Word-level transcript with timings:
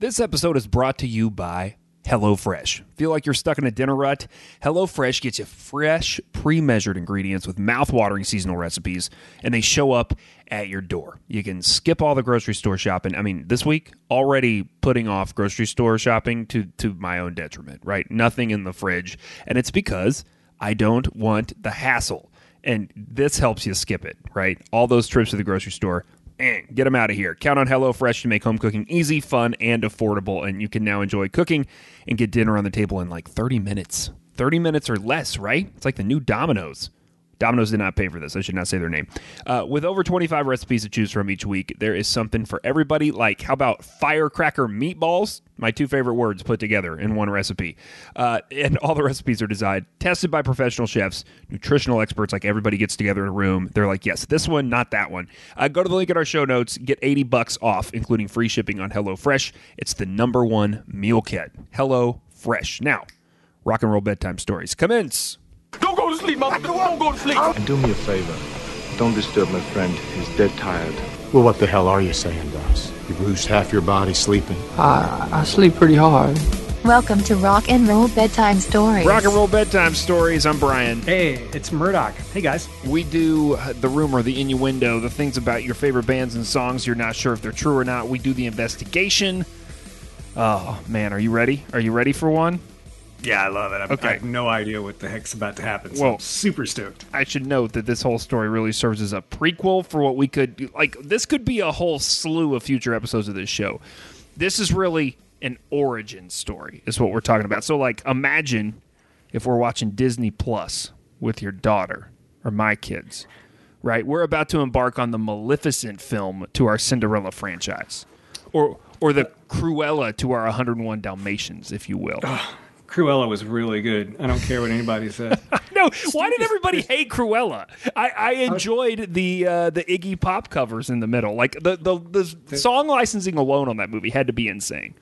This 0.00 0.20
episode 0.20 0.56
is 0.56 0.68
brought 0.68 0.98
to 0.98 1.08
you 1.08 1.28
by 1.28 1.74
HelloFresh. 2.04 2.84
Feel 2.94 3.10
like 3.10 3.26
you're 3.26 3.34
stuck 3.34 3.58
in 3.58 3.66
a 3.66 3.72
dinner 3.72 3.96
rut? 3.96 4.28
HelloFresh 4.62 5.20
gets 5.20 5.40
you 5.40 5.44
fresh, 5.44 6.20
pre 6.32 6.60
measured 6.60 6.96
ingredients 6.96 7.48
with 7.48 7.58
mouth-watering 7.58 8.22
seasonal 8.22 8.56
recipes, 8.56 9.10
and 9.42 9.52
they 9.52 9.60
show 9.60 9.90
up 9.90 10.14
at 10.52 10.68
your 10.68 10.82
door. 10.82 11.18
You 11.26 11.42
can 11.42 11.62
skip 11.62 12.00
all 12.00 12.14
the 12.14 12.22
grocery 12.22 12.54
store 12.54 12.78
shopping. 12.78 13.16
I 13.16 13.22
mean, 13.22 13.48
this 13.48 13.66
week, 13.66 13.90
already 14.08 14.62
putting 14.82 15.08
off 15.08 15.34
grocery 15.34 15.66
store 15.66 15.98
shopping 15.98 16.46
to, 16.46 16.66
to 16.76 16.94
my 16.94 17.18
own 17.18 17.34
detriment, 17.34 17.80
right? 17.84 18.08
Nothing 18.08 18.52
in 18.52 18.62
the 18.62 18.72
fridge. 18.72 19.18
And 19.48 19.58
it's 19.58 19.72
because 19.72 20.24
I 20.60 20.74
don't 20.74 21.16
want 21.16 21.60
the 21.60 21.72
hassle. 21.72 22.30
And 22.62 22.92
this 22.94 23.40
helps 23.40 23.66
you 23.66 23.74
skip 23.74 24.04
it, 24.04 24.16
right? 24.32 24.60
All 24.70 24.86
those 24.86 25.08
trips 25.08 25.30
to 25.30 25.36
the 25.36 25.42
grocery 25.42 25.72
store 25.72 26.04
eh, 26.38 26.62
get 26.74 26.84
them 26.84 26.94
out 26.94 27.10
of 27.10 27.16
here. 27.16 27.34
Count 27.34 27.58
on 27.58 27.66
HelloFresh 27.66 28.22
to 28.22 28.28
make 28.28 28.44
home 28.44 28.58
cooking 28.58 28.86
easy, 28.88 29.20
fun, 29.20 29.54
and 29.60 29.82
affordable. 29.82 30.48
And 30.48 30.60
you 30.60 30.68
can 30.68 30.84
now 30.84 31.00
enjoy 31.00 31.28
cooking 31.28 31.66
and 32.06 32.18
get 32.18 32.30
dinner 32.30 32.56
on 32.56 32.64
the 32.64 32.70
table 32.70 33.00
in 33.00 33.08
like 33.08 33.28
30 33.28 33.58
minutes. 33.58 34.10
30 34.34 34.58
minutes 34.58 34.88
or 34.88 34.96
less, 34.96 35.36
right? 35.36 35.70
It's 35.76 35.84
like 35.84 35.96
the 35.96 36.04
new 36.04 36.20
Domino's. 36.20 36.90
Domino's 37.38 37.70
did 37.70 37.78
not 37.78 37.96
pay 37.96 38.08
for 38.08 38.18
this. 38.18 38.36
I 38.36 38.40
should 38.40 38.54
not 38.54 38.68
say 38.68 38.78
their 38.78 38.88
name. 38.88 39.06
Uh, 39.46 39.64
with 39.68 39.84
over 39.84 40.02
25 40.02 40.46
recipes 40.46 40.82
to 40.82 40.88
choose 40.88 41.10
from 41.10 41.30
each 41.30 41.46
week, 41.46 41.74
there 41.78 41.94
is 41.94 42.08
something 42.08 42.44
for 42.44 42.60
everybody. 42.64 43.10
Like, 43.10 43.42
how 43.42 43.52
about 43.52 43.84
firecracker 43.84 44.68
meatballs? 44.68 45.40
My 45.56 45.70
two 45.70 45.88
favorite 45.88 46.14
words 46.14 46.42
put 46.42 46.60
together 46.60 46.96
in 46.96 47.14
one 47.14 47.30
recipe. 47.30 47.76
Uh, 48.14 48.40
and 48.52 48.76
all 48.78 48.94
the 48.94 49.02
recipes 49.02 49.42
are 49.42 49.46
designed, 49.46 49.86
tested 49.98 50.30
by 50.30 50.42
professional 50.42 50.86
chefs, 50.86 51.24
nutritional 51.50 52.00
experts. 52.00 52.32
Like, 52.32 52.44
everybody 52.44 52.76
gets 52.76 52.96
together 52.96 53.22
in 53.22 53.28
a 53.28 53.32
room. 53.32 53.70
They're 53.74 53.86
like, 53.86 54.06
yes, 54.06 54.26
this 54.26 54.48
one, 54.48 54.68
not 54.68 54.90
that 54.92 55.10
one. 55.10 55.28
Uh, 55.56 55.68
go 55.68 55.82
to 55.82 55.88
the 55.88 55.94
link 55.94 56.10
in 56.10 56.16
our 56.16 56.24
show 56.24 56.44
notes, 56.44 56.78
get 56.78 56.98
80 57.02 57.24
bucks 57.24 57.58
off, 57.60 57.92
including 57.92 58.28
free 58.28 58.48
shipping 58.48 58.80
on 58.80 58.90
HelloFresh. 58.90 59.52
It's 59.76 59.94
the 59.94 60.06
number 60.06 60.44
one 60.44 60.84
meal 60.86 61.22
kit. 61.22 61.52
Hello 61.72 62.20
Fresh. 62.30 62.80
Now, 62.80 63.04
rock 63.64 63.82
and 63.82 63.90
roll 63.90 64.00
bedtime 64.00 64.38
stories 64.38 64.74
commence. 64.74 65.38
Don't 65.72 65.96
go 65.96 66.10
to 66.10 66.16
sleep, 66.16 66.38
mother. 66.38 66.58
Don't 66.60 66.98
go 66.98 67.12
to 67.12 67.18
sleep. 67.18 67.38
And 67.38 67.66
do 67.66 67.76
me 67.76 67.90
a 67.90 67.94
favor. 67.94 68.34
Don't 68.98 69.14
disturb 69.14 69.50
my 69.50 69.60
friend. 69.60 69.92
He's 69.92 70.28
dead 70.36 70.50
tired. 70.58 70.94
Well, 71.32 71.44
what 71.44 71.58
the 71.58 71.66
hell 71.66 71.88
are 71.88 72.00
you 72.00 72.12
saying 72.12 72.50
to 72.50 72.58
us? 72.70 72.92
You 73.08 73.14
bruised 73.14 73.46
half 73.46 73.72
your 73.72 73.82
body 73.82 74.14
sleeping. 74.14 74.56
I, 74.78 75.28
I 75.30 75.44
sleep 75.44 75.74
pretty 75.74 75.94
hard. 75.94 76.38
Welcome 76.84 77.20
to 77.24 77.36
Rock 77.36 77.68
and 77.68 77.86
Roll 77.86 78.08
Bedtime 78.08 78.60
Stories. 78.60 79.06
Rock 79.06 79.24
and 79.24 79.34
roll 79.34 79.48
bedtime 79.48 79.94
stories. 79.94 80.46
I'm 80.46 80.58
Brian. 80.58 81.02
Hey, 81.02 81.34
it's 81.52 81.70
Murdoch. 81.70 82.14
Hey, 82.14 82.40
guys. 82.40 82.68
We 82.86 83.04
do 83.04 83.54
uh, 83.54 83.74
the 83.74 83.88
rumor, 83.88 84.22
the 84.22 84.40
innuendo, 84.40 85.00
the 85.00 85.10
things 85.10 85.36
about 85.36 85.64
your 85.64 85.74
favorite 85.74 86.06
bands 86.06 86.34
and 86.34 86.46
songs 86.46 86.86
you're 86.86 86.96
not 86.96 87.14
sure 87.14 87.32
if 87.32 87.42
they're 87.42 87.52
true 87.52 87.76
or 87.76 87.84
not. 87.84 88.08
We 88.08 88.18
do 88.18 88.32
the 88.32 88.46
investigation. 88.46 89.44
Oh 90.36 90.80
man, 90.88 91.12
are 91.12 91.18
you 91.18 91.30
ready? 91.30 91.64
Are 91.72 91.80
you 91.80 91.90
ready 91.92 92.12
for 92.12 92.30
one? 92.30 92.60
Yeah, 93.22 93.42
I 93.44 93.48
love 93.48 93.72
it. 93.72 93.76
I'm, 93.76 93.90
Okay. 93.92 94.08
I 94.08 94.12
have 94.14 94.24
no 94.24 94.48
idea 94.48 94.80
what 94.80 95.00
the 95.00 95.08
heck's 95.08 95.34
about 95.34 95.56
to 95.56 95.62
happen. 95.62 95.94
So 95.96 96.02
Well- 96.02 96.12
I'm 96.14 96.20
super 96.20 96.66
stoked. 96.66 97.04
I 97.12 97.24
should 97.24 97.46
note 97.46 97.72
that 97.72 97.86
this 97.86 98.02
whole 98.02 98.18
story 98.18 98.48
really 98.48 98.72
serves 98.72 99.00
as 99.02 99.12
a 99.12 99.22
prequel 99.22 99.84
for 99.84 100.02
what 100.02 100.16
we 100.16 100.28
could. 100.28 100.70
Like, 100.74 100.96
this 101.02 101.26
could 101.26 101.44
be 101.44 101.60
a 101.60 101.72
whole 101.72 101.98
slew 101.98 102.54
of 102.54 102.62
future 102.62 102.94
episodes 102.94 103.28
of 103.28 103.34
this 103.34 103.48
show. 103.48 103.80
This 104.36 104.58
is 104.60 104.72
really 104.72 105.16
an 105.42 105.58
origin 105.70 106.30
story, 106.30 106.82
is 106.86 106.98
what 107.00 107.10
we're 107.10 107.20
talking 107.20 107.44
about. 107.44 107.64
So, 107.64 107.76
like, 107.76 108.02
imagine 108.06 108.80
if 109.32 109.46
we're 109.46 109.56
watching 109.58 109.90
Disney 109.90 110.30
Plus 110.30 110.92
with 111.20 111.42
your 111.42 111.52
daughter 111.52 112.10
or 112.44 112.50
my 112.52 112.76
kids, 112.76 113.26
right? 113.82 114.06
We're 114.06 114.22
about 114.22 114.48
to 114.50 114.60
embark 114.60 114.98
on 114.98 115.10
the 115.10 115.18
Maleficent 115.18 116.00
film 116.00 116.46
to 116.54 116.66
our 116.66 116.78
Cinderella 116.78 117.32
franchise, 117.32 118.06
or 118.52 118.78
or 119.00 119.12
the 119.12 119.30
Cruella 119.48 120.16
to 120.16 120.32
our 120.32 120.44
101 120.44 121.00
Dalmatians, 121.00 121.70
if 121.70 121.88
you 121.88 121.96
will. 121.96 122.20
Cruella 122.88 123.28
was 123.28 123.44
really 123.44 123.82
good. 123.82 124.16
I 124.18 124.26
don't 124.26 124.40
care 124.40 124.60
what 124.60 124.70
anybody 124.70 125.10
said. 125.10 125.40
No, 125.78 125.90
why 126.10 126.28
did 126.28 126.42
everybody 126.42 126.80
hate 126.80 127.08
Cruella? 127.08 127.68
I, 127.94 128.08
I 128.08 128.32
enjoyed 128.32 129.14
the 129.14 129.46
uh, 129.46 129.70
the 129.70 129.84
Iggy 129.84 130.20
Pop 130.20 130.50
covers 130.50 130.90
in 130.90 130.98
the 130.98 131.06
middle. 131.06 131.34
Like 131.36 131.52
the, 131.62 131.76
the 131.76 132.00
the 132.48 132.56
song 132.58 132.88
licensing 132.88 133.36
alone 133.36 133.68
on 133.68 133.76
that 133.76 133.88
movie 133.88 134.10
had 134.10 134.26
to 134.26 134.32
be 134.32 134.48
insane. 134.48 134.94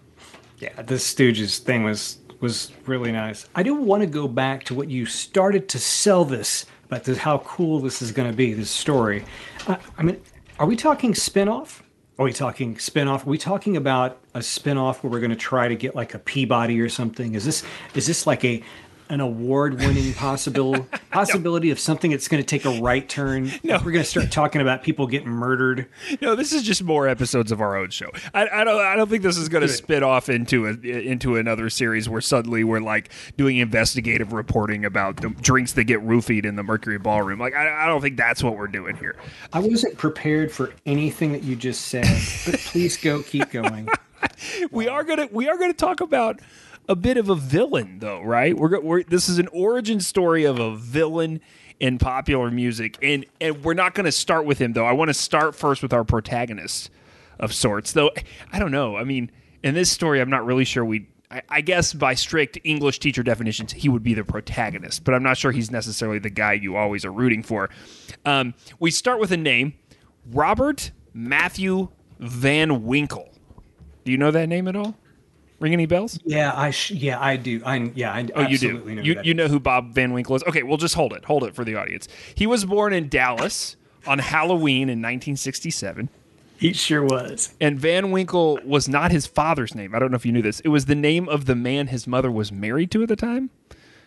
yeah, 0.59 0.83
this 0.83 1.15
Stooges 1.15 1.61
thing 1.61 1.83
was 1.83 2.19
was 2.41 2.73
really 2.85 3.11
nice. 3.11 3.47
I 3.55 3.63
do 3.63 3.75
want 3.75 4.03
to 4.03 4.07
go 4.07 4.29
back 4.29 4.65
to 4.65 4.75
what 4.75 4.91
you 4.91 5.07
started 5.07 5.67
to 5.71 5.79
sell 5.79 6.27
this 6.27 6.67
about 6.85 7.05
this, 7.05 7.17
how 7.17 7.39
cool 7.39 7.81
this 7.81 8.03
is 8.03 8.13
going 8.13 8.31
to 8.31 8.37
be. 8.37 8.53
This 8.53 8.69
story. 8.71 9.25
I, 9.67 9.79
I 9.97 10.03
mean, 10.03 10.21
are 10.59 10.67
we 10.67 10.77
talking 10.77 11.15
spin-off? 11.15 11.83
Are 12.19 12.25
we 12.25 12.33
talking 12.33 12.79
spin-off? 12.79 13.27
Are 13.27 13.31
we 13.31 13.37
talking 13.37 13.77
about 13.77 14.19
a 14.33 14.43
spin-off 14.43 15.03
where 15.03 15.11
we're 15.11 15.21
going 15.21 15.31
to 15.31 15.37
try 15.37 15.69
to 15.69 15.77
get 15.77 15.95
like 15.95 16.15
a 16.15 16.19
Peabody 16.19 16.81
or 16.81 16.89
something? 16.89 17.35
Is 17.35 17.45
this 17.45 17.63
is 17.95 18.07
this 18.07 18.27
like 18.27 18.43
a 18.43 18.63
an 19.09 19.21
award-winning 19.21 20.15
possible 20.15 20.87
possibility 21.11 21.71
of 21.71 21.79
something 21.79 22.11
that's 22.11 22.29
going 22.29 22.43
to 22.43 22.47
take 22.47 22.65
a 22.65 22.81
right 22.81 23.09
turn? 23.09 23.51
No. 23.63 23.77
We're 23.77 23.93
going 23.93 24.05
to 24.05 24.05
start 24.05 24.31
talking 24.31 24.61
about 24.61 24.83
people 24.83 25.07
getting 25.07 25.29
murdered. 25.29 25.89
No, 26.21 26.35
this 26.35 26.53
is 26.53 26.63
just 26.63 26.83
more 26.83 27.09
episodes 27.09 27.53
of 27.53 27.61
our 27.61 27.77
own 27.77 27.91
show. 27.91 28.11
I, 28.35 28.49
I 28.49 28.65
don't 28.65 28.81
I 28.81 28.97
don't 28.97 29.09
think 29.09 29.23
this 29.23 29.37
is 29.37 29.49
going 29.49 29.63
to 29.63 29.69
spit 29.69 30.03
off 30.03 30.29
into 30.29 30.67
a 30.67 30.71
into 30.71 31.37
another 31.37 31.71
series 31.71 32.09
where 32.09 32.21
suddenly 32.21 32.65
we're 32.65 32.81
like 32.81 33.11
doing 33.37 33.59
investigative 33.59 34.33
reporting 34.33 34.85
about 34.85 35.17
the 35.19 35.31
drinks 35.31 35.73
that 35.75 35.85
get 35.85 36.01
roofied 36.01 36.45
in 36.45 36.57
the 36.57 36.63
Mercury 36.63 36.99
Ballroom. 36.99 37.39
Like 37.39 37.55
I, 37.55 37.85
I 37.85 37.87
don't 37.87 38.01
think 38.01 38.17
that's 38.17 38.43
what 38.43 38.57
we're 38.57 38.67
doing 38.67 38.97
here. 38.97 39.17
I 39.53 39.61
wasn't 39.61 39.97
prepared 39.99 40.53
for 40.53 40.73
anything 40.85 41.33
that 41.33 41.43
you 41.43 41.57
just 41.57 41.87
said, 41.87 42.07
but 42.45 42.61
please 42.61 42.97
go, 42.97 43.23
keep 43.23 43.51
going. 43.51 43.89
we 44.71 44.89
are 44.89 45.05
gonna 45.05 45.29
we 45.31 45.49
are 45.49 45.57
gonna 45.59 45.73
talk 45.73 46.01
about 46.01 46.41
a 46.89 46.97
bit 46.97 47.17
of 47.17 47.29
a 47.29 47.35
villain 47.35 47.99
though 47.99 48.21
right 48.23 48.57
we're, 48.57 48.81
we're 48.81 49.03
this 49.05 49.29
is 49.29 49.39
an 49.39 49.49
origin 49.49 50.01
story 50.01 50.45
of 50.45 50.59
a 50.59 50.77
villain 50.77 51.41
in 51.81 51.99
popular 51.99 52.51
music 52.51 52.97
and 53.03 53.27
and 53.41 53.65
we're 53.65 53.75
not 53.75 53.95
gonna 53.95 54.13
start 54.13 54.45
with 54.45 54.59
him 54.59 54.73
though 54.73 54.87
i 54.87 54.93
want 54.93 55.09
to 55.09 55.15
start 55.15 55.55
first 55.55 55.83
with 55.83 55.93
our 55.93 56.05
protagonist 56.05 56.91
of 57.39 57.53
sorts 57.53 57.93
though 57.93 58.11
i 58.53 58.59
don't 58.59 58.71
know 58.71 58.97
i 58.97 59.05
mean 59.05 59.31
in 59.63 59.75
this 59.75 59.91
story 59.91 60.21
i'm 60.21 60.31
not 60.31 60.45
really 60.45 60.65
sure 60.65 60.85
we 60.85 61.07
I, 61.31 61.43
I 61.49 61.61
guess 61.61 61.93
by 61.93 62.15
strict 62.15 62.59
English 62.65 63.01
teacher 63.01 63.23
definitions, 63.23 63.73
he 63.73 63.89
would 63.89 64.03
be 64.03 64.15
the 64.15 64.25
protagonist, 64.25 65.05
but 65.05 65.15
I'm 65.15 65.23
not 65.23 65.37
sure 65.37 65.51
he's 65.51 65.71
necessarily 65.71 66.19
the 66.19 66.31
guy 66.31 66.53
you 66.53 66.77
always 66.77 67.05
are 67.05 67.13
rooting 67.13 67.43
for. 67.43 67.69
Um, 68.25 68.55
we 68.79 68.91
start 68.91 69.19
with 69.19 69.33
a 69.33 69.37
name 69.37 69.75
Robert 70.31 70.93
Matthew 71.13 71.89
Van 72.19 72.85
Winkle. 72.85 73.29
Do 74.05 74.13
you 74.13 74.19
know 74.19 74.31
that 74.31 74.49
name 74.49 74.69
at 74.69 74.77
all? 74.77 74.97
Ring 75.59 75.73
any 75.73 75.87
bells? 75.87 76.19
Yeah, 76.25 76.53
I 76.55 76.71
sh- 76.71 76.91
yeah 76.93 77.19
I 77.21 77.37
do. 77.37 77.63
I 77.65 77.91
yeah 77.95 78.13
I 78.13 78.29
Oh, 78.35 78.43
you 78.43 78.59
do. 78.59 78.79
know 78.85 79.03
You, 79.03 79.21
you 79.25 79.35
know 79.35 79.49
who 79.49 79.59
Bob 79.59 79.95
Van 79.95 80.13
Winkle 80.13 80.37
is? 80.37 80.43
Okay, 80.45 80.63
well, 80.63 80.77
just 80.77 80.95
hold 80.95 81.13
it. 81.15 81.25
Hold 81.25 81.45
it 81.45 81.55
for 81.55 81.65
the 81.65 81.75
audience. 81.77 82.09
He 82.35 82.47
was 82.47 82.65
born 82.67 82.93
in 82.93 83.09
Dallas 83.09 83.77
on 84.07 84.19
Halloween 84.19 84.89
in 84.91 85.01
1967. 85.01 86.09
he 86.59 86.73
sure 86.73 87.03
was. 87.05 87.55
And 87.61 87.79
Van 87.79 88.11
Winkle 88.11 88.59
was 88.65 88.89
not 88.89 89.11
his 89.13 89.27
father's 89.27 89.75
name. 89.75 89.95
I 89.95 89.99
don't 89.99 90.11
know 90.11 90.17
if 90.17 90.27
you 90.27 90.33
knew 90.33 90.43
this. 90.43 90.61
It 90.61 90.69
was 90.69 90.85
the 90.87 90.95
name 90.95 91.29
of 91.29 91.47
the 91.47 91.55
man 91.57 91.87
his 91.89 92.07
mother 92.07 92.31
was 92.31 92.53
married 92.53 92.91
to 92.93 93.03
at 93.03 93.09
the 93.09 93.17
time. 93.17 93.51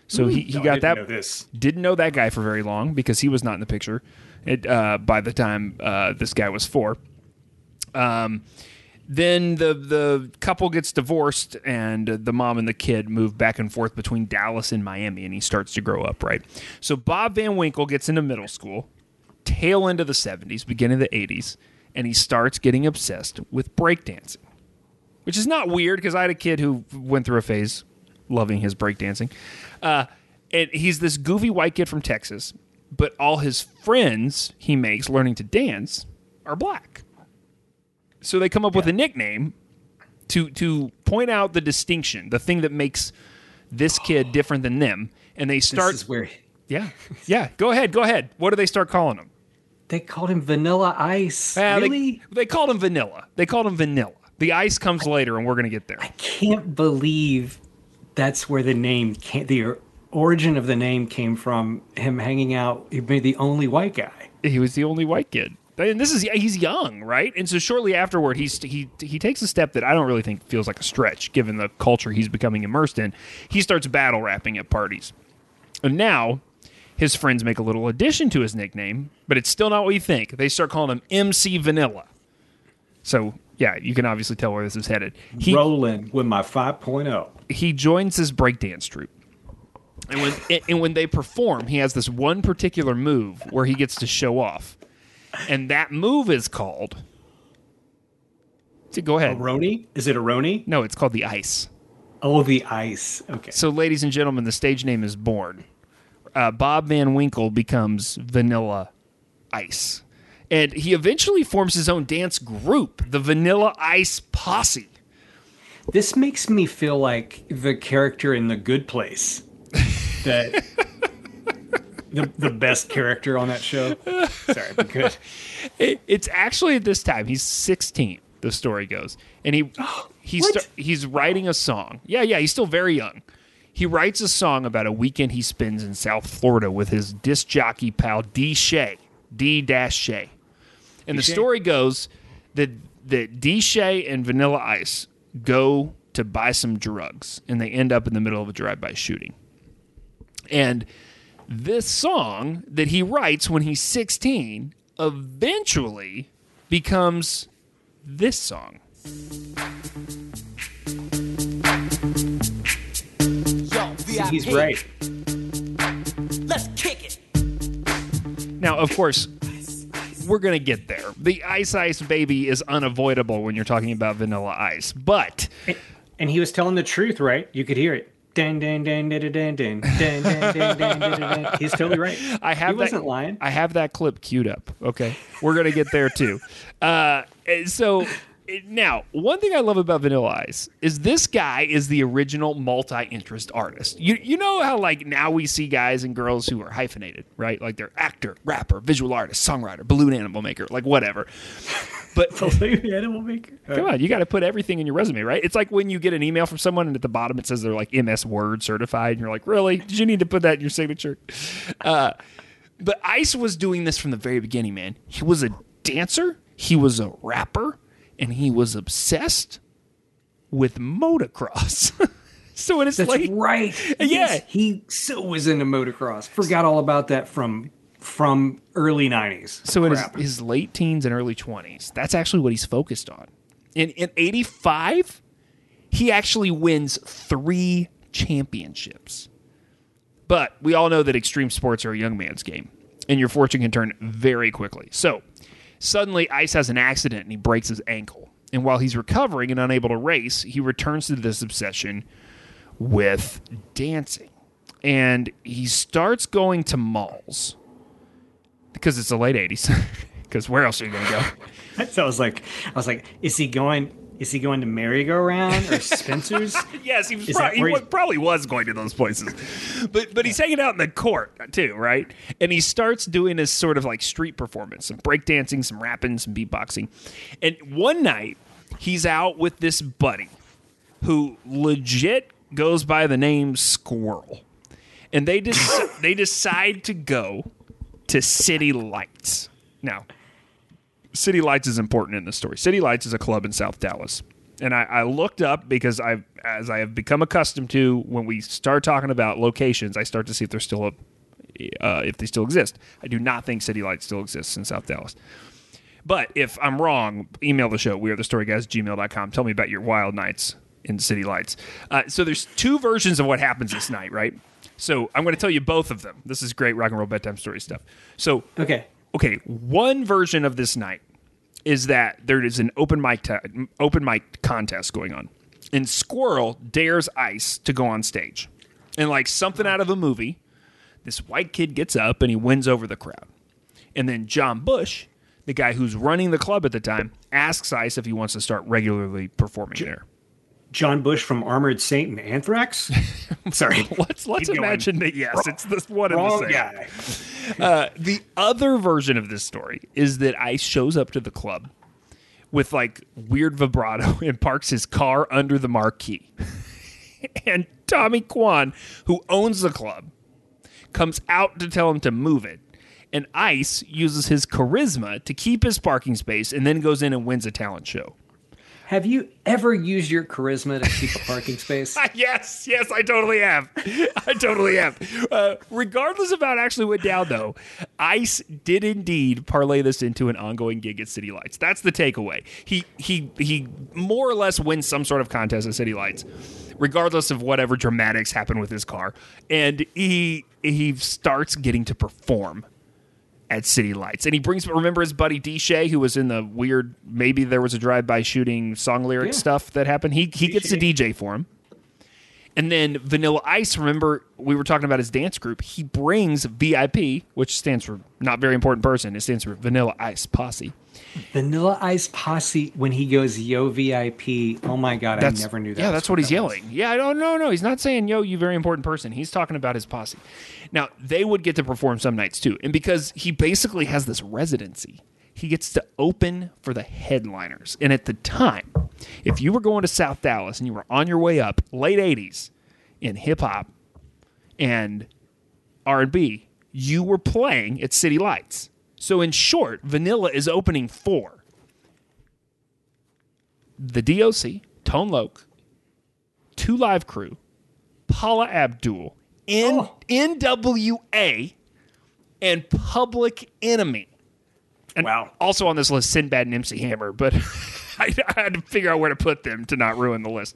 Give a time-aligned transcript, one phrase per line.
[0.07, 0.95] So he, he No, got didn't that.
[0.97, 1.45] know this.
[1.57, 4.01] Didn't know that guy for very long because he was not in the picture
[4.45, 6.97] it, uh, by the time uh, this guy was four.
[7.93, 8.43] Um,
[9.11, 13.73] then the the couple gets divorced, and the mom and the kid move back and
[13.73, 16.23] forth between Dallas and Miami, and he starts to grow up.
[16.23, 16.43] Right.
[16.79, 18.87] So Bob Van Winkle gets into middle school,
[19.45, 21.57] tail end of the '70s, beginning of the '80s,
[21.95, 24.37] and he starts getting obsessed with breakdancing,
[25.23, 27.83] which is not weird because I had a kid who went through a phase
[28.29, 29.31] loving his breakdancing.
[29.81, 30.05] Uh,
[30.51, 32.53] and he's this goofy white kid from Texas,
[32.95, 36.05] but all his friends he makes learning to dance
[36.45, 37.01] are black.
[38.21, 39.53] So they come up with a nickname
[40.29, 43.11] to to point out the distinction, the thing that makes
[43.71, 45.93] this kid different than them, and they start.
[45.93, 46.29] This is where
[46.67, 46.89] yeah,
[47.25, 47.49] yeah.
[47.57, 48.29] Go ahead, go ahead.
[48.37, 49.29] What do they start calling him?
[49.89, 51.57] they called him Vanilla Ice.
[51.57, 52.21] Uh, they- really?
[52.31, 53.27] They, called him Vanilla.
[53.35, 54.13] They called him Vanilla.
[54.37, 55.97] The ice comes later, and we're gonna get there.
[55.99, 57.59] I can't believe
[58.15, 59.47] that's where the name came.
[59.47, 59.75] The
[60.11, 62.87] origin of the name came from him hanging out.
[62.89, 64.29] He made the only white guy.
[64.41, 65.57] He was the only white kid.
[65.79, 67.31] And this is he's young, right?
[67.37, 70.43] And so shortly afterward, he's he he takes a step that I don't really think
[70.45, 73.13] feels like a stretch, given the culture he's becoming immersed in.
[73.47, 75.13] He starts battle rapping at parties,
[75.81, 76.41] and now
[76.97, 80.01] his friends make a little addition to his nickname, but it's still not what you
[80.01, 80.35] think.
[80.35, 82.05] They start calling him MC Vanilla.
[83.03, 85.13] So yeah, you can obviously tell where this is headed.
[85.37, 86.43] He Rolling with my oh.
[86.43, 87.29] 5.0.
[87.47, 89.09] he joins his breakdance troupe.
[90.09, 90.33] And when
[90.67, 94.39] and when they perform, he has this one particular move where he gets to show
[94.39, 94.77] off.
[95.47, 96.97] And that move is called
[98.91, 99.37] So go ahead.
[99.37, 99.85] Roni?
[99.95, 100.65] Is it a Roni?
[100.67, 101.69] No, it's called the ice.
[102.21, 103.23] Oh, the ice.
[103.29, 103.51] Okay.
[103.51, 105.63] So, ladies and gentlemen, the stage name is born.
[106.35, 108.89] Uh, Bob Van Winkle becomes Vanilla
[109.53, 110.03] Ice.
[110.51, 114.89] And he eventually forms his own dance group, the Vanilla Ice Posse.
[115.93, 119.43] This makes me feel like the character in The Good Place.
[120.25, 120.65] That
[122.11, 123.95] the the best character on that show.
[124.51, 125.15] Sorry, but good.
[125.77, 128.19] It, it's actually at this time he's 16.
[128.41, 129.71] The story goes, and he
[130.21, 132.01] he's sta- he's writing a song.
[132.05, 133.21] Yeah, yeah, he's still very young.
[133.71, 137.47] He writes a song about a weekend he spends in South Florida with his disc
[137.47, 138.97] jockey pal D Shay,
[139.35, 140.29] D Dash Shay.
[141.07, 142.09] And the story goes
[142.55, 142.69] that
[143.05, 145.07] that D Shay and Vanilla Ice
[145.43, 148.93] go to buy some drugs, and they end up in the middle of a drive-by
[148.93, 149.33] shooting.
[150.51, 150.85] And
[151.49, 156.29] this song that he writes when he's 16 eventually
[156.69, 157.47] becomes
[158.05, 158.79] this song.
[163.71, 163.95] Yo,
[164.29, 164.85] He's right.
[166.47, 167.19] Let's kick it.
[168.61, 169.27] Now, of course,
[170.27, 171.13] we're going to get there.
[171.17, 175.49] The Ice Ice Baby is unavoidable when you're talking about Vanilla Ice, but
[176.19, 177.49] And he was telling the truth, right?
[177.53, 178.13] You could hear it.
[178.39, 181.57] Dun, dun, dun, dun, dun, dun, dun, dun.
[181.59, 182.17] He's totally right.
[182.41, 183.37] I have he that, wasn't lying.
[183.41, 184.71] I have that clip queued up.
[184.81, 186.39] Okay, we're gonna get there too.
[186.81, 187.23] Uh,
[187.65, 188.07] so
[188.65, 193.51] now, one thing I love about Vanilla Ice is this guy is the original multi-interest
[193.53, 193.99] artist.
[193.99, 197.61] You you know how like now we see guys and girls who are hyphenated, right?
[197.61, 201.27] Like they're actor, rapper, visual artist, songwriter, balloon animal maker, like whatever.
[202.15, 203.53] But Animal maker.
[203.67, 205.43] Come on, you got to put everything in your resume, right?
[205.43, 207.61] It's like when you get an email from someone and at the bottom it says
[207.61, 209.77] they're like MS Word certified, and you're like, really?
[209.77, 211.17] Did you need to put that in your signature?
[211.81, 212.13] Uh,
[212.79, 214.95] but Ice was doing this from the very beginning, man.
[215.07, 215.49] He was a
[215.83, 217.77] dancer, he was a rapper,
[218.19, 219.59] and he was obsessed
[220.51, 221.91] with motocross.
[222.53, 223.73] so in his That's late, right.
[223.99, 224.05] Yeah.
[224.05, 226.27] Yes, he so was into motocross.
[226.27, 229.65] Forgot all about that from from early '90s.
[229.67, 233.27] So in his, his late teens and early 20s, that's actually what he's focused on.
[233.75, 235.21] In in 85,
[235.89, 239.29] he actually wins 3 championships.
[240.27, 242.69] But we all know that extreme sports are a young man's game,
[243.07, 244.87] and your fortune can turn very quickly.
[244.91, 245.23] So,
[245.79, 248.29] suddenly Ice has an accident and he breaks his ankle.
[248.51, 252.03] And while he's recovering and unable to race, he returns to this obsession
[252.79, 253.41] with
[253.73, 254.29] dancing.
[254.83, 257.57] And he starts going to malls
[258.73, 259.69] because it's the late 80s.
[260.23, 261.21] Because where else are you going to go?
[261.91, 263.89] So I was like, I was like, is he going?
[264.19, 266.55] Is he going to merry-go-round or Spencer's?
[266.83, 269.33] yes, he, was Is prob- he probably was going to those places.
[269.91, 272.05] But but he's hanging out in the court too, right?
[272.41, 276.33] And he starts doing this sort of like street performance, some breakdancing, some rapping, some
[276.33, 276.89] beatboxing.
[277.41, 278.37] And one night,
[278.77, 280.29] he's out with this buddy
[281.05, 284.41] who legit goes by the name Squirrel.
[285.13, 287.49] And they dec- they decide to go
[288.07, 289.49] to City Lights.
[289.81, 290.05] Now,
[291.19, 292.57] City Lights is important in this story.
[292.57, 294.23] City Lights is a club in South Dallas.
[294.61, 298.39] And I, I looked up because I've, as I have become accustomed to, when we
[298.41, 302.25] start talking about locations, I start to see if they're still, a, uh, if they
[302.25, 302.79] still exist.
[303.03, 305.15] I do not think City Lights still exists in South Dallas.
[306.05, 309.31] But if I'm wrong, email the show, we are the story guys, gmail.com.
[309.31, 311.57] Tell me about your wild nights in City Lights.
[311.91, 314.33] Uh, so there's two versions of what happens this night, right?
[314.77, 316.21] So I'm going to tell you both of them.
[316.25, 317.81] This is great rock and roll bedtime story stuff.
[318.15, 318.87] So Okay.
[319.13, 321.01] okay, one version of this night
[321.69, 323.39] is that there is an open mic ta-
[323.79, 325.29] open mic contest going on,
[325.71, 328.49] and Squirrel dares Ice to go on stage,
[328.97, 330.39] and like something out of a movie,
[331.03, 333.27] this white kid gets up and he wins over the crowd,
[333.95, 335.05] and then John Bush,
[335.45, 338.41] the guy who's running the club at the time, asks Ice if he wants to
[338.41, 340.05] start regularly performing there.
[340.71, 342.91] John Bush from Armored Saint and Anthrax.
[343.51, 343.87] Sorry.
[343.97, 344.69] Let's let's Keep going.
[344.69, 346.51] imagine that yes, it's this one and the Wrong same.
[346.51, 346.87] guy.
[347.59, 351.69] Uh, the other version of this story is that Ice shows up to the club
[352.51, 356.31] with like weird vibrato and parks his car under the marquee.
[357.45, 358.73] and Tommy Quon,
[359.05, 360.05] who owns the club,
[360.93, 362.59] comes out to tell him to move it.
[363.11, 367.25] And Ice uses his charisma to keep his parking space and then goes in and
[367.25, 368.15] wins a talent show.
[368.89, 371.95] Have you ever used your charisma to keep a parking space?
[372.15, 373.69] yes, yes, I totally have.
[373.77, 374.97] I totally have.
[375.31, 377.53] Uh, regardless of how it actually went down, though,
[377.99, 381.55] Ice did indeed parlay this into an ongoing gig at City Lights.
[381.57, 382.43] That's the takeaway.
[382.65, 386.25] He he he more or less wins some sort of contest at City Lights,
[386.79, 389.13] regardless of whatever dramatics happen with his car,
[389.51, 392.65] and he he starts getting to perform
[393.49, 394.25] at City Lights.
[394.25, 397.61] And he brings, remember his buddy D Shay, who was in the weird, maybe there
[397.61, 399.37] was a drive by shooting song lyric Yeah.
[399.39, 400.13] stuff that happened?
[400.13, 401.45] He, he gets to DJ for him.
[402.55, 405.61] And then Vanilla Ice, remember we were talking about his dance group.
[405.61, 409.15] He brings VIP, which stands for not very important person.
[409.15, 410.73] It stands for Vanilla Ice Posse.
[411.31, 414.63] Vanilla Ice Posse when he goes yo VIP.
[414.63, 415.81] Oh my god, I never knew that.
[415.81, 416.57] Yeah, that's what he's that was.
[416.57, 416.71] yelling.
[416.71, 417.49] Yeah, I don't no no.
[417.49, 419.11] He's not saying yo, you very important person.
[419.11, 420.17] He's talking about his posse.
[420.71, 424.21] Now they would get to perform some nights too, and because he basically has this
[424.21, 425.01] residency,
[425.33, 427.77] he gets to open for the headliners.
[427.81, 428.71] And at the time,
[429.23, 431.99] if you were going to South Dallas and you were on your way up, late
[431.99, 432.51] '80s,
[433.01, 433.67] in hip hop
[434.57, 435.07] and
[435.85, 438.69] R and B, you were playing at City Lights.
[438.99, 441.43] So in short, Vanilla is opening for
[443.77, 445.45] the DOC, Tone Loc,
[446.55, 447.37] Two Live Crew,
[448.07, 449.15] Paula Abdul,
[449.47, 449.95] N- Oh.
[450.09, 451.53] NWA,
[452.41, 454.07] and Public Enemy.
[454.95, 455.31] And Wow.
[455.39, 457.33] also on this list, Sinbad and MC Hammer, but
[457.99, 460.55] I, I had to figure out where to put them to not ruin the list.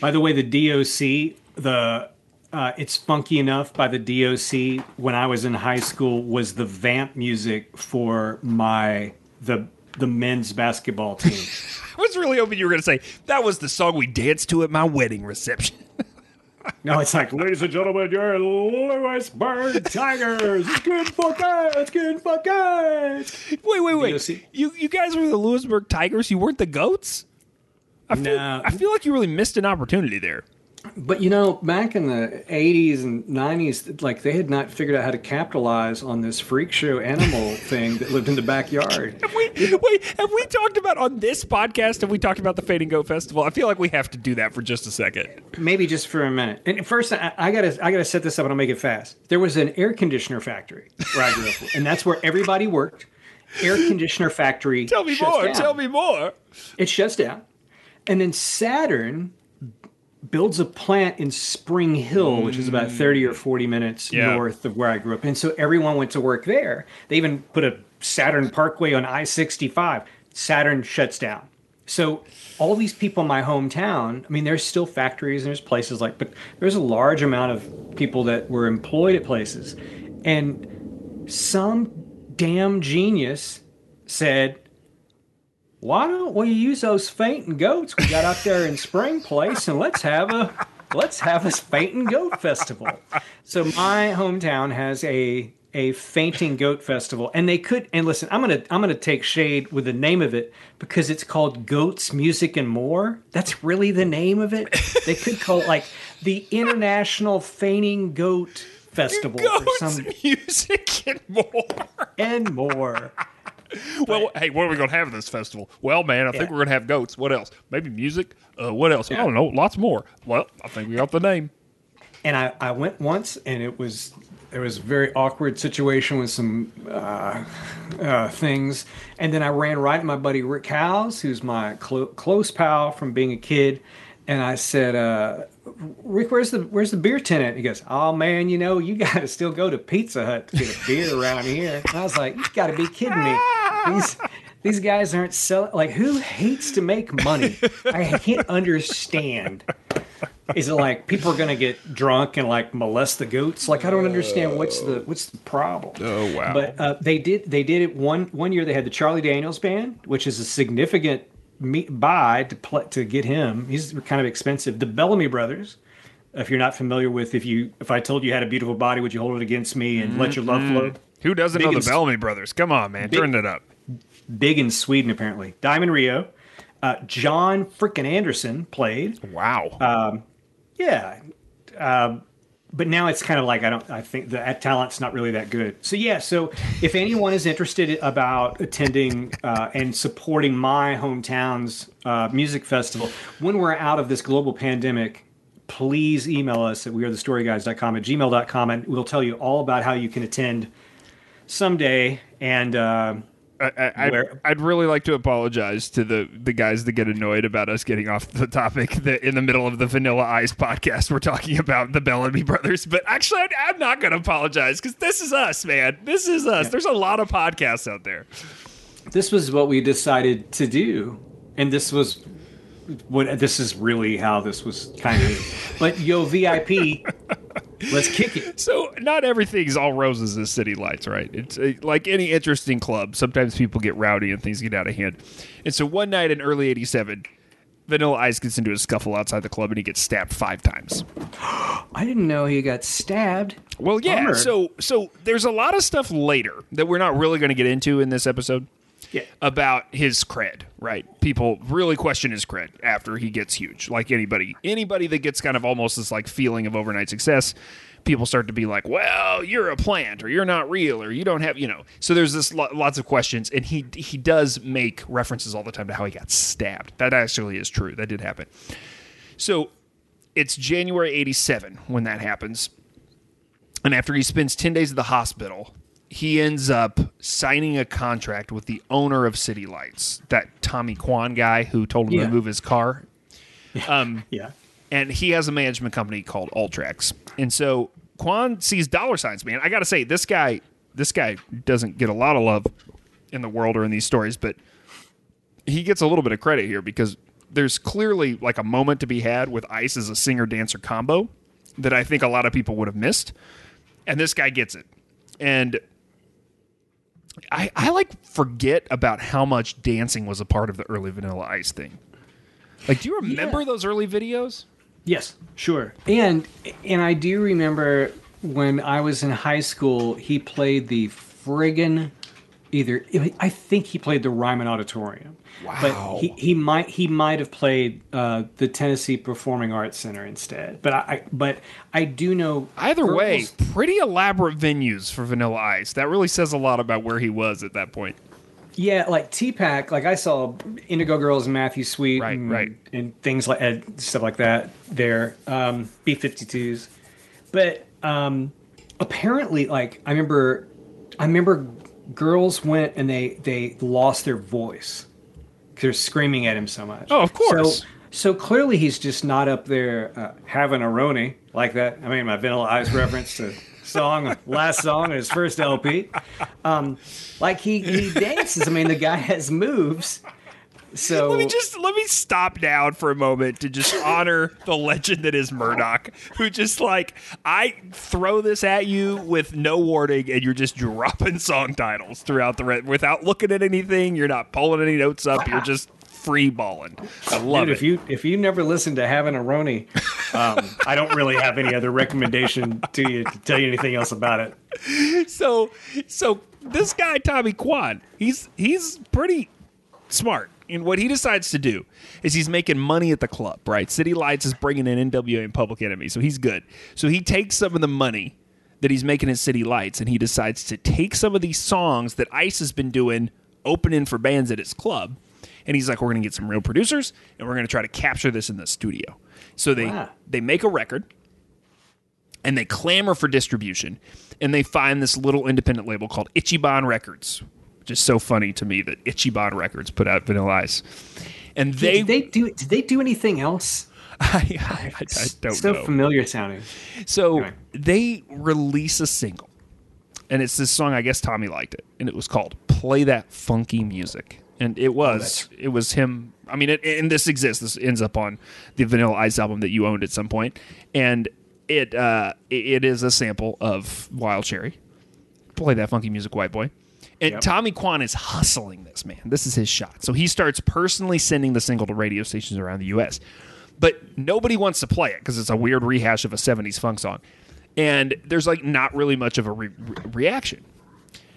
[0.00, 2.10] By the way, the DOC, the
[2.56, 6.64] uh, it's funky enough by the DOC when I was in high school was the
[6.64, 9.66] vamp music for my the
[9.98, 11.32] the men's basketball team.
[11.98, 14.48] I was really hoping you were going to say that was the song we danced
[14.50, 15.76] to at my wedding reception.
[16.84, 20.66] no, it's like, ladies and gentlemen, your Lewisburg Tigers.
[20.66, 21.72] It's good for guys.
[21.76, 23.54] It's good for guys.
[23.64, 24.12] wait, wait, wait.
[24.12, 24.40] DOC.
[24.52, 26.30] You you guys were the Lewisburg Tigers.
[26.30, 27.26] You weren't the Goats.
[28.08, 28.62] I feel, No.
[28.64, 30.44] I feel like you really missed an opportunity there.
[30.96, 35.04] But you know, back in the '80s and '90s, like they had not figured out
[35.04, 39.18] how to capitalize on this freak show animal thing that lived in the backyard.
[39.22, 42.00] Have we, wait, have we talked about on this podcast?
[42.00, 43.42] Have we talked about the Fainting Goat Festival?
[43.42, 45.28] I feel like we have to do that for just a second.
[45.58, 46.62] Maybe just for a minute.
[46.66, 49.28] And first, I, I gotta I gotta set this up and I'll make it fast.
[49.28, 53.06] There was an air conditioner factory where I grew up, and that's where everybody worked.
[53.62, 54.86] Air conditioner factory.
[54.86, 55.44] Tell me more.
[55.44, 55.54] down.
[55.54, 56.34] Tell me more.
[56.78, 57.42] It shuts down,
[58.06, 59.32] and then Saturn
[60.30, 63.36] builds a plant in Spring Hill, which is about thirty or mm.
[63.36, 64.34] forty minutes Yeah.
[64.34, 66.86] north of where I grew up, and so everyone went to work there.
[67.08, 70.02] They even put a Saturn Parkway on I sixty five.
[70.32, 71.48] Saturn shuts down.
[71.86, 72.24] So
[72.58, 76.18] all these people in my hometown, I mean, there's still factories and there's places like,
[76.18, 79.76] but there's a large amount of people that were employed at places,
[80.24, 81.92] and some
[82.34, 83.60] damn genius
[84.06, 84.58] said,
[85.86, 89.78] why don't we use those fainting goats we got out there in Spring Place and
[89.78, 92.88] let's have a let's have a fainting goat festival.
[93.44, 98.40] So my hometown has a a fainting goat festival and they could and listen i'm
[98.40, 102.56] gonna i'm gonna take shade with the name of it because it's called goats music
[102.56, 104.74] and more that's really the name of it
[105.04, 105.84] they could call it like
[106.22, 111.52] the international fainting goat festival or Goats, some music, and more.
[112.16, 113.12] and more
[114.08, 115.68] Well, hey, what are we going to have at this festival?
[115.82, 116.50] Well, man, I think Yeah.
[116.50, 117.16] we're going to have goats.
[117.18, 117.50] What else?
[117.70, 118.34] Maybe music.
[118.62, 119.10] Uh, what else?
[119.10, 119.46] I don't know.
[119.46, 120.04] Lots more.
[120.24, 121.50] Well, I think we got the name.
[122.24, 124.12] and I, I went once and it was
[124.50, 127.44] there was a very awkward situation with some uh,
[128.00, 128.86] uh, things
[129.18, 132.90] and then i ran right at my buddy rick howes who's my clo- close pal
[132.92, 133.82] from being a kid
[134.28, 135.42] and i said uh,
[136.04, 137.56] rick where's the where's the beer tent at?
[137.56, 140.68] he goes oh man you know you gotta still go to pizza hut to get
[140.74, 143.36] a beer around here and i was like you gotta be kidding me
[143.86, 144.16] these
[144.62, 149.64] these guys aren't selling like who hates to make money i can't understand
[150.54, 153.68] is it like people are gonna get drunk and like molest the goats?
[153.68, 155.94] Like I don't understand what's the what's the problem.
[156.00, 156.54] Oh, wow.
[156.54, 158.64] But uh, they did they did it one one year.
[158.64, 161.22] They had the Charlie Daniels band, which is a significant
[161.58, 163.66] me- buy to to get him.
[163.68, 164.78] He's kind of expensive.
[164.78, 165.78] The Bellamy Brothers.
[166.32, 169.00] If you're not familiar with, if you if I told you had a beautiful body,
[169.00, 170.92] would you hold it against me and let your love flow?
[171.22, 172.52] Who doesn't Big know the Bellamy Brothers?
[172.52, 173.08] Come on, man.
[173.08, 173.62] Big- Turn it up.
[174.38, 175.54] Big in Sweden, apparently.
[175.60, 176.28] Diamond Rio.
[176.82, 179.22] Uh, John frickin' Anderson played.
[179.32, 180.22] Wow.
[180.78, 181.20] Yeah.
[181.78, 182.22] Um,
[182.72, 183.88] but now it's kind of like I don't.
[183.90, 185.76] I think the talent's not really that good.
[185.84, 186.18] So yeah.
[186.18, 186.52] So
[186.82, 193.58] if anyone is interested about attending uh, and supporting my hometown's uh, music festival when
[193.58, 195.24] we're out of this global pandemic,
[195.68, 200.08] please email us at wearethestoryguys.com at gmail.com and we'll tell you all about how you
[200.08, 200.70] can attend
[201.46, 202.20] someday.
[202.40, 203.14] And uh,
[203.60, 207.68] I, I, I'd, really like to apologize to the, the guys that get annoyed about
[207.68, 211.18] us getting off the topic that in the middle of the Vanilla Ice podcast we're
[211.18, 212.84] talking about the Bellamy brothers.
[212.84, 215.98] But actually, I, I'm not going to apologize because this is us, man.
[216.04, 216.68] This is us.
[216.68, 218.26] There's a lot of podcasts out there.
[219.12, 221.18] this was what we decided to do,
[221.56, 222.24] and this was
[223.08, 225.76] what this is really how this was kind of.
[225.78, 227.06] but yo, VIP,
[227.92, 228.60] let's kick it.
[228.60, 231.30] So not everything's all roses as city lights, right?
[231.32, 233.16] It's uh, like any interesting club.
[233.16, 235.16] Sometimes people get rowdy and things get out of hand.
[235.64, 237.24] And so one night in early '87,
[237.88, 241.04] Vanilla Ice gets into a scuffle outside the club and he gets stabbed five times.
[241.40, 243.56] I didn't know he got stabbed.
[243.78, 244.16] Well, yeah.
[244.16, 244.34] Bummer.
[244.34, 247.66] So so there's a lot of stuff later that we're not really going to get
[247.66, 248.66] into in this episode
[249.16, 249.22] Yeah.
[249.42, 251.04] about his cred, right?
[251.20, 253.88] People really question his cred after he gets huge.
[253.90, 257.54] Like anybody, anybody that gets kind of almost this like feeling of overnight success,
[258.04, 261.24] people start to be like, "Well, you're a plant, or you're not real, or you
[261.24, 261.82] don't have," you know.
[262.00, 265.72] So there's this lo- lots of questions, and he he does make references all the
[265.72, 266.92] time to how he got stabbed.
[266.98, 267.94] That actually is true.
[267.96, 268.46] That did happen.
[269.36, 269.70] So
[270.34, 272.70] it's January '87 when that happens.
[273.84, 275.72] And after he spends 10 days at the hospital,
[276.08, 281.34] he ends up signing a contract with the owner of City Lights, that Tommy Quon
[281.34, 282.26] guy who told him Yeah.
[282.26, 283.02] to move his car.
[283.88, 284.50] Um, yeah.
[284.90, 287.12] And he has a management company called Ultrax.
[287.38, 289.60] And so Quon sees dollar signs, man.
[289.62, 290.60] I got to say, this guy,
[290.94, 292.66] this guy doesn't get a lot of love
[293.32, 294.54] in the world or in these stories, but
[295.66, 297.16] he gets a little bit of credit here because
[297.50, 301.28] there's clearly like a moment to be had with Ice as a singer dancer combo
[301.78, 303.32] that I think a lot of people would have missed.
[304.06, 304.86] And this guy gets it.
[305.40, 305.80] And
[307.52, 311.44] I, I like forget about how much dancing was a part of the early Vanilla
[311.48, 311.98] Ice thing.
[312.88, 313.66] Like, do you remember Yeah.
[313.66, 314.64] those early videos?
[315.04, 315.94] Yes, sure.
[316.06, 316.46] And
[316.84, 318.10] and I do remember
[318.42, 322.10] when I was in high school, he played the friggin'
[322.72, 323.04] either
[323.40, 325.36] I think he played the Ryman Auditorium.
[325.64, 325.78] Wow.
[325.80, 330.82] But he, he might he might have played uh, the Tennessee Performing Arts Center instead.
[330.82, 331.58] But I, I but
[331.94, 335.94] I do know Either way, pretty elaborate venues for Vanilla Ice.
[335.94, 338.16] That really says a lot about where he was at that point.
[338.74, 340.54] Yeah, like TPAC, like I saw
[340.88, 342.72] Indigo Girls and Matthew Sweet, Right, and, right.
[342.92, 344.68] and things like and stuff like that.
[344.88, 346.88] There, um, B 52s,
[347.52, 348.52] but um,
[349.00, 350.68] apparently, like I remember,
[351.18, 351.66] I remember
[352.14, 355.05] girls went and they they lost their voice because
[355.80, 357.08] they're screaming at him so much.
[357.10, 357.80] Oh, of course.
[357.80, 361.98] So, so clearly, he's just not up there uh, having a Roni like that.
[362.02, 366.10] I mean, my Vanilla Ice reference to song, last song on his first LP.
[366.64, 366.98] Um,
[367.40, 368.66] like he he dances.
[368.66, 370.22] I mean, the guy has moves.
[370.94, 374.76] So Let me just let me stop down for a moment to just honor the
[374.76, 380.30] legend that is Murdoch, who just like I throw this at you with no warning,
[380.30, 384.16] and you're just dropping song titles throughout the re- without looking at anything.
[384.16, 385.46] You're not pulling any notes up.
[385.48, 386.96] You're just free balling.
[387.28, 387.72] I love Dude, it.
[387.72, 389.86] if you if you never listened to having a Roni,
[390.34, 394.12] um, I don't really have any other recommendation to you to tell you anything else
[394.12, 395.30] about it.
[395.30, 395.70] so
[396.06, 399.50] so this guy Tommy Quon, he's he's pretty
[400.08, 400.50] smart.
[400.68, 401.86] And what he decides to do
[402.22, 403.90] is he's making money at the club, right?
[403.90, 406.64] City Lights is bringing in NWA and Public Enemy, so he's good.
[406.94, 408.36] So he takes some of the money
[408.80, 412.14] that he's making at City Lights and he decides to take some of these songs
[412.14, 413.30] that Ice has been doing
[413.64, 415.16] opening for bands at his club.
[415.66, 417.82] And he's like, we're going to get some real producers and we're going to try
[417.82, 419.16] to capture this in the studio.
[419.56, 420.10] So they Wow.
[420.28, 421.04] they make a record
[422.44, 423.98] and they clamor for distribution
[424.40, 427.42] and they find this little independent label called Ichiban Records,
[427.90, 430.82] is so funny to me that Ichiban Records put out Vanilla Ice.
[431.54, 433.86] And they, did they do did they do anything else?
[434.20, 435.50] I, I, I don't know.
[435.52, 435.84] so know.
[435.84, 436.62] familiar sounding.
[437.06, 437.52] So Anyway.
[437.72, 439.50] they release a single,
[440.30, 440.92] and it's this song.
[440.94, 444.94] I guess Tommy liked it, and it was called "Play That Funky Music." And it
[444.94, 446.32] was it was him.
[446.48, 447.62] I mean, it, and this exists.
[447.62, 448.38] This ends up on
[448.76, 450.58] the Vanilla Ice album that you owned at some point,
[450.94, 451.28] and
[451.68, 454.78] it uh, it, it is a sample of Wild Cherry.
[455.56, 456.70] Play that funky music, white boy.
[457.20, 457.40] And Yep.
[457.40, 459.20] Tommy Quon is hustling this man.
[459.24, 460.02] This is his shot.
[460.04, 463.20] So he starts personally sending the single to radio stations around the U.S.
[463.78, 466.98] But nobody wants to play it because it's a weird rehash of a '70s funk
[466.98, 467.20] song,
[467.76, 470.64] and there's like not really much of a re- re- reaction.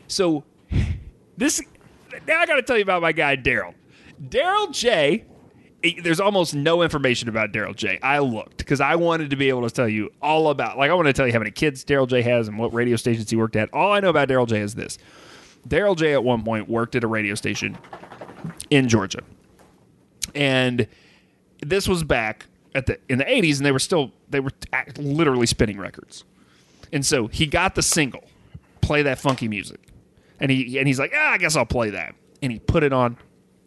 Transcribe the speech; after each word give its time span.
So 0.07 0.43
this 1.37 1.61
now 2.27 2.39
I 2.39 2.45
got 2.45 2.55
to 2.55 2.61
tell 2.61 2.75
you 2.77 2.83
about 2.83 3.01
my 3.01 3.11
guy 3.11 3.35
Daryl. 3.37 3.73
Daryl 4.21 4.71
J. 4.73 5.23
eh, 5.83 5.91
There's 6.03 6.19
almost 6.19 6.53
no 6.53 6.81
information 6.81 7.29
about 7.29 7.51
Daryl 7.53 7.75
J. 7.75 7.99
I 8.03 8.19
looked 8.19 8.57
because 8.57 8.81
I 8.81 8.95
wanted 8.95 9.29
to 9.29 9.35
be 9.37 9.47
able 9.49 9.61
to 9.67 9.73
tell 9.73 9.87
you 9.87 10.09
all 10.21 10.49
about. 10.49 10.77
Like 10.77 10.91
I 10.91 10.93
want 10.93 11.07
to 11.07 11.13
tell 11.13 11.25
you 11.27 11.33
how 11.33 11.39
many 11.39 11.51
kids 11.51 11.85
Daryl 11.85 12.07
J 12.07 12.21
has 12.23 12.47
and 12.49 12.57
what 12.57 12.73
radio 12.73 12.95
stations 12.97 13.29
he 13.29 13.35
worked 13.37 13.55
at. 13.55 13.73
All 13.73 13.91
I 13.93 13.99
know 14.01 14.09
about 14.09 14.27
Daryl 14.29 14.47
J 14.47 14.59
is 14.59 14.75
this: 14.75 14.97
Daryl 15.67 15.95
J. 15.95 16.13
at 16.13 16.23
one 16.23 16.43
point 16.43 16.69
worked 16.69 16.95
at 16.95 17.03
a 17.03 17.07
radio 17.07 17.35
station 17.35 17.77
in 18.69 18.87
Georgia, 18.87 19.21
and 20.33 20.87
this 21.61 21.87
was 21.87 22.03
back 22.03 22.45
at 22.75 22.85
the 22.85 22.99
in 23.09 23.17
the 23.17 23.25
80s, 23.25 23.57
and 23.57 23.65
they 23.65 23.71
were 23.71 23.79
still 23.79 24.11
they 24.29 24.39
were 24.39 24.51
literally 24.97 25.45
spinning 25.45 25.77
records. 25.77 26.23
And 26.91 27.05
so 27.05 27.27
he 27.27 27.45
got 27.45 27.75
the 27.75 27.83
single, 27.83 28.23
play 28.81 29.03
that 29.03 29.19
funky 29.19 29.47
music. 29.47 29.79
And 30.39 30.49
he 30.49 30.77
and 30.79 30.87
he's 30.87 30.99
like, 30.99 31.11
ah, 31.15 31.31
I 31.31 31.37
guess 31.37 31.55
I'll 31.55 31.65
play 31.65 31.91
that. 31.91 32.15
And 32.41 32.51
he 32.51 32.59
put 32.59 32.83
it 32.83 32.93
on 32.93 33.17